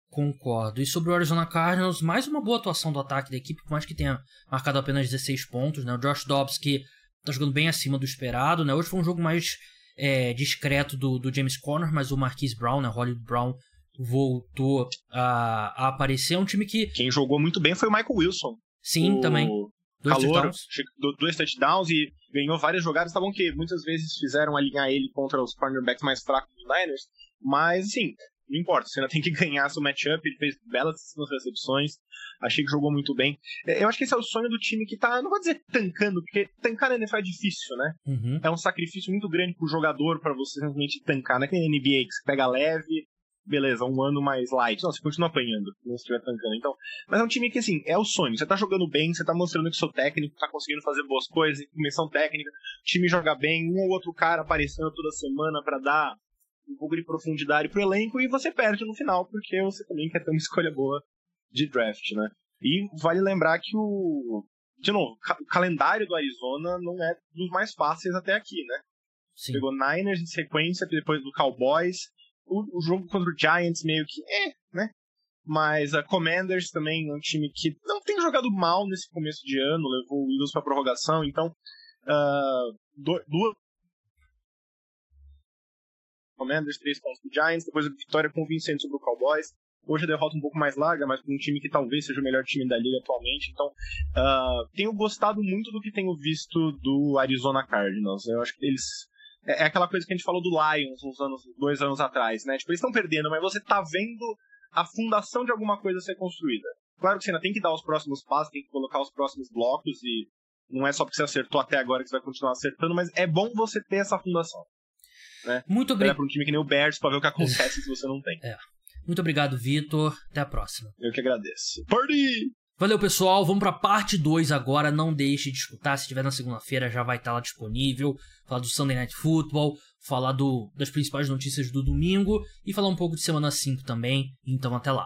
Concordo. 0.08 0.80
E 0.80 0.86
sobre 0.86 1.10
o 1.10 1.14
Arizona 1.14 1.44
Cardinals, 1.44 2.00
mais 2.00 2.28
uma 2.28 2.40
boa 2.40 2.58
atuação 2.58 2.92
do 2.92 3.00
ataque 3.00 3.30
da 3.30 3.36
equipe, 3.36 3.60
por 3.64 3.72
mais 3.72 3.84
que 3.84 3.94
tenha 3.94 4.18
marcado 4.50 4.78
apenas 4.78 5.10
16 5.10 5.48
pontos, 5.48 5.84
né? 5.84 5.92
O 5.94 5.98
Josh 5.98 6.24
Dobbs, 6.24 6.58
que 6.58 6.80
tá 7.24 7.32
jogando 7.32 7.52
bem 7.52 7.68
acima 7.68 7.98
do 7.98 8.04
esperado, 8.04 8.64
né? 8.64 8.72
Hoje 8.72 8.88
foi 8.88 9.00
um 9.00 9.04
jogo 9.04 9.20
mais 9.20 9.56
é, 9.98 10.32
discreto 10.32 10.96
do, 10.96 11.18
do 11.18 11.34
James 11.34 11.58
Conner, 11.58 11.92
mas 11.92 12.12
o 12.12 12.16
Marquise 12.16 12.56
Brown, 12.56 12.80
né? 12.80 12.88
Hollywood 12.88 13.24
Brown 13.24 13.52
voltou 13.98 14.88
a, 15.10 15.84
a 15.84 15.88
aparecer. 15.88 16.34
É 16.34 16.38
um 16.38 16.44
time 16.44 16.66
que. 16.66 16.86
Quem 16.88 17.10
jogou 17.10 17.40
muito 17.40 17.60
bem 17.60 17.74
foi 17.74 17.88
o 17.88 17.92
Michael 17.92 18.16
Wilson. 18.16 18.56
Sim, 18.82 19.18
o 19.18 19.20
também. 19.20 19.48
Dois 20.02 20.18
calor, 20.18 20.42
touchdowns. 20.42 20.66
dois 21.18 21.36
touchdowns 21.36 21.90
e 21.90 22.12
ganhou 22.32 22.58
várias 22.58 22.84
jogadas. 22.84 23.12
Tá 23.12 23.20
bom 23.20 23.32
que 23.32 23.52
muitas 23.52 23.82
vezes 23.82 24.16
fizeram 24.18 24.56
alinhar 24.56 24.88
ele 24.88 25.10
contra 25.12 25.42
os 25.42 25.54
cornerbacks 25.54 26.02
mais 26.02 26.22
fracos 26.22 26.54
dos 26.54 26.64
Niners, 26.64 27.02
mas 27.40 27.86
assim, 27.86 28.14
não 28.48 28.60
importa, 28.60 28.88
você 28.88 29.00
ainda 29.00 29.10
tem 29.10 29.20
que 29.20 29.30
ganhar 29.32 29.68
seu 29.68 29.82
matchup. 29.82 30.20
Ele 30.24 30.36
fez 30.36 30.56
belas 30.70 31.00
recepções, 31.30 31.92
achei 32.40 32.64
que 32.64 32.70
jogou 32.70 32.92
muito 32.92 33.14
bem. 33.14 33.38
É, 33.66 33.82
eu 33.82 33.88
acho 33.88 33.98
que 33.98 34.04
esse 34.04 34.14
é 34.14 34.16
o 34.16 34.22
sonho 34.22 34.48
do 34.48 34.58
time 34.58 34.86
que 34.86 34.96
tá, 34.96 35.20
não 35.22 35.30
vou 35.30 35.38
dizer 35.38 35.62
tancando, 35.72 36.22
porque 36.22 36.48
tancar 36.60 36.90
na 36.90 36.96
NFL 36.96 37.16
é 37.16 37.22
difícil, 37.22 37.76
né? 37.76 37.92
Uhum. 38.06 38.40
É 38.42 38.50
um 38.50 38.56
sacrifício 38.56 39.10
muito 39.10 39.28
grande 39.28 39.54
pro 39.54 39.68
jogador 39.68 40.20
para 40.20 40.34
você 40.34 40.60
simplesmente 40.60 41.02
tancar. 41.02 41.38
Não 41.38 41.46
é 41.46 41.48
que 41.48 41.58
na 41.58 41.68
NBA 41.68 42.04
que 42.06 42.12
você 42.12 42.22
pega 42.24 42.46
leve, 42.46 43.06
beleza, 43.46 43.84
um 43.84 44.02
ano 44.02 44.20
mais 44.20 44.50
light. 44.50 44.82
Não, 44.82 44.92
você 44.92 45.00
continua 45.00 45.28
apanhando, 45.28 45.72
se 45.82 45.94
estiver 45.94 46.18
tancando. 46.20 46.54
Então, 46.56 46.74
mas 47.08 47.20
é 47.20 47.22
um 47.22 47.28
time 47.28 47.50
que, 47.50 47.58
assim, 47.58 47.82
é 47.86 47.96
o 47.96 48.04
sonho. 48.04 48.36
Você 48.36 48.46
tá 48.46 48.56
jogando 48.56 48.88
bem, 48.88 49.14
você 49.14 49.24
tá 49.24 49.34
mostrando 49.34 49.70
que 49.70 49.76
seu 49.76 49.90
técnico 49.92 50.36
tá 50.36 50.48
conseguindo 50.50 50.82
fazer 50.82 51.02
boas 51.04 51.26
coisas, 51.26 51.64
comissão 51.70 52.08
técnica, 52.08 52.50
o 52.50 52.84
time 52.84 53.08
joga 53.08 53.34
bem, 53.34 53.70
um 53.70 53.84
ou 53.84 53.90
outro 53.90 54.12
cara 54.12 54.42
aparecendo 54.42 54.92
toda 54.92 55.10
semana 55.12 55.62
para 55.62 55.78
dar 55.78 56.14
um 56.68 56.76
pouco 56.76 56.96
de 56.96 57.04
profundidade 57.04 57.68
pro 57.68 57.80
elenco 57.80 58.20
e 58.20 58.28
você 58.28 58.50
perde 58.50 58.84
no 58.84 58.94
final, 58.94 59.26
porque 59.28 59.62
você 59.62 59.86
também 59.86 60.08
quer 60.08 60.24
ter 60.24 60.30
uma 60.30 60.36
escolha 60.38 60.72
boa 60.72 61.00
de 61.50 61.68
draft, 61.68 62.12
né? 62.12 62.28
E 62.60 62.88
vale 63.00 63.20
lembrar 63.20 63.58
que 63.60 63.76
o. 63.76 64.44
De 64.78 64.92
novo, 64.92 65.16
o 65.40 65.46
calendário 65.46 66.06
do 66.06 66.14
Arizona 66.14 66.78
não 66.80 67.02
é 67.02 67.14
dos 67.32 67.48
mais 67.50 67.72
fáceis 67.72 68.14
até 68.14 68.34
aqui, 68.34 68.62
né? 68.66 68.80
Sim. 69.34 69.52
Pegou 69.52 69.72
Niners 69.72 70.20
em 70.20 70.26
sequência, 70.26 70.86
depois 70.86 71.22
do 71.22 71.32
Cowboys, 71.32 72.10
o, 72.46 72.78
o 72.78 72.80
jogo 72.80 73.06
contra 73.08 73.30
o 73.30 73.38
Giants 73.38 73.82
meio 73.84 74.04
que 74.06 74.22
é, 74.22 74.54
né? 74.72 74.90
Mas 75.44 75.94
a 75.94 76.02
Commanders 76.02 76.70
também 76.70 77.08
é 77.08 77.14
um 77.14 77.20
time 77.20 77.50
que 77.54 77.76
não 77.84 78.00
tem 78.00 78.20
jogado 78.20 78.50
mal 78.50 78.86
nesse 78.88 79.08
começo 79.10 79.44
de 79.44 79.60
ano, 79.60 79.88
levou 79.88 80.26
o 80.26 80.32
Eagles 80.32 80.50
para 80.50 80.62
prorrogação, 80.62 81.24
então 81.24 81.48
uh, 81.48 82.78
duas 82.96 83.54
Commanders, 86.36 86.78
3 86.78 87.00
pontos 87.00 87.20
pro 87.20 87.32
Giants, 87.32 87.64
depois 87.64 87.86
a 87.86 87.90
vitória 87.90 88.30
convincente 88.30 88.82
sobre 88.82 88.96
o 88.96 89.00
Cowboys. 89.00 89.54
Hoje 89.86 90.04
a 90.04 90.08
derrota 90.08 90.36
um 90.36 90.40
pouco 90.40 90.58
mais 90.58 90.76
larga, 90.76 91.06
mas 91.06 91.22
para 91.22 91.32
um 91.32 91.38
time 91.38 91.60
que 91.60 91.68
talvez 91.68 92.04
seja 92.04 92.20
o 92.20 92.24
melhor 92.24 92.44
time 92.44 92.68
da 92.68 92.76
liga 92.76 92.98
atualmente. 92.98 93.52
Então, 93.52 93.66
uh, 93.68 94.68
tenho 94.74 94.92
gostado 94.92 95.40
muito 95.42 95.70
do 95.70 95.80
que 95.80 95.92
tenho 95.92 96.14
visto 96.16 96.72
do 96.82 97.18
Arizona 97.18 97.64
Cardinals. 97.66 98.26
Eu 98.26 98.42
acho 98.42 98.54
que 98.56 98.66
eles 98.66 98.82
é, 98.82 99.15
é 99.46 99.64
aquela 99.64 99.88
coisa 99.88 100.04
que 100.06 100.12
a 100.12 100.16
gente 100.16 100.24
falou 100.24 100.42
do 100.42 100.50
Lions 100.50 101.02
uns 101.04 101.20
anos, 101.20 101.42
dois 101.58 101.80
anos 101.80 102.00
atrás, 102.00 102.44
né? 102.44 102.56
Tipo, 102.58 102.72
eles 102.72 102.80
estão 102.80 102.92
perdendo, 102.92 103.30
mas 103.30 103.40
você 103.40 103.60
tá 103.60 103.82
vendo 103.82 104.36
a 104.72 104.84
fundação 104.84 105.44
de 105.44 105.52
alguma 105.52 105.80
coisa 105.80 106.00
ser 106.00 106.16
construída. 106.16 106.68
Claro 106.98 107.18
que 107.18 107.24
você 107.24 107.30
ainda 107.30 107.40
tem 107.40 107.52
que 107.52 107.60
dar 107.60 107.72
os 107.72 107.82
próximos 107.82 108.24
passos, 108.24 108.50
tem 108.50 108.62
que 108.62 108.68
colocar 108.68 109.00
os 109.00 109.10
próximos 109.10 109.48
blocos 109.50 110.02
e 110.02 110.28
não 110.68 110.86
é 110.86 110.92
só 110.92 111.04
porque 111.04 111.16
você 111.16 111.22
acertou 111.22 111.60
até 111.60 111.78
agora 111.78 112.02
que 112.02 112.08
você 112.08 112.16
vai 112.16 112.24
continuar 112.24 112.52
acertando, 112.52 112.94
mas 112.94 113.08
é 113.14 113.26
bom 113.26 113.50
você 113.54 113.80
ter 113.84 113.96
essa 113.96 114.18
fundação. 114.18 114.64
Né? 115.44 115.62
Muito 115.68 115.92
obrigado. 115.92 116.16
para 116.16 116.24
um 116.24 116.28
time 116.28 116.44
que 116.44 116.50
nem 116.50 116.60
o 116.60 116.64
Bears 116.64 116.98
para 116.98 117.10
ver 117.10 117.16
o 117.16 117.20
que 117.20 117.26
acontece 117.26 117.80
se 117.82 117.88
você 117.88 118.06
não 118.06 118.20
tem. 118.20 118.38
É. 118.42 118.56
Muito 119.06 119.20
obrigado, 119.20 119.56
Vitor. 119.56 120.16
Até 120.30 120.40
a 120.40 120.46
próxima. 120.46 120.90
Eu 120.98 121.12
que 121.12 121.20
agradeço. 121.20 121.84
Party! 121.86 122.50
Valeu, 122.78 122.98
pessoal. 122.98 123.44
Vamos 123.44 123.60
para 123.60 123.72
parte 123.72 124.18
2 124.18 124.52
agora. 124.52 124.90
Não 124.90 125.12
deixe 125.12 125.50
de 125.50 125.56
escutar. 125.56 125.96
Se 125.96 126.06
tiver 126.06 126.22
na 126.22 126.30
segunda-feira, 126.30 126.90
já 126.90 127.02
vai 127.02 127.16
estar 127.16 127.32
lá 127.32 127.40
disponível. 127.40 128.14
Falar 128.46 128.60
do 128.60 128.66
Sunday 128.66 128.96
Night 128.96 129.14
Football, 129.14 129.76
falar 130.06 130.32
do, 130.32 130.70
das 130.76 130.90
principais 130.90 131.28
notícias 131.28 131.70
do 131.70 131.82
domingo 131.82 132.40
e 132.64 132.72
falar 132.72 132.88
um 132.88 132.96
pouco 132.96 133.16
de 133.16 133.22
semana 133.22 133.50
5 133.50 133.82
também. 133.82 134.26
Então, 134.46 134.74
até 134.76 134.92
lá. 134.92 135.04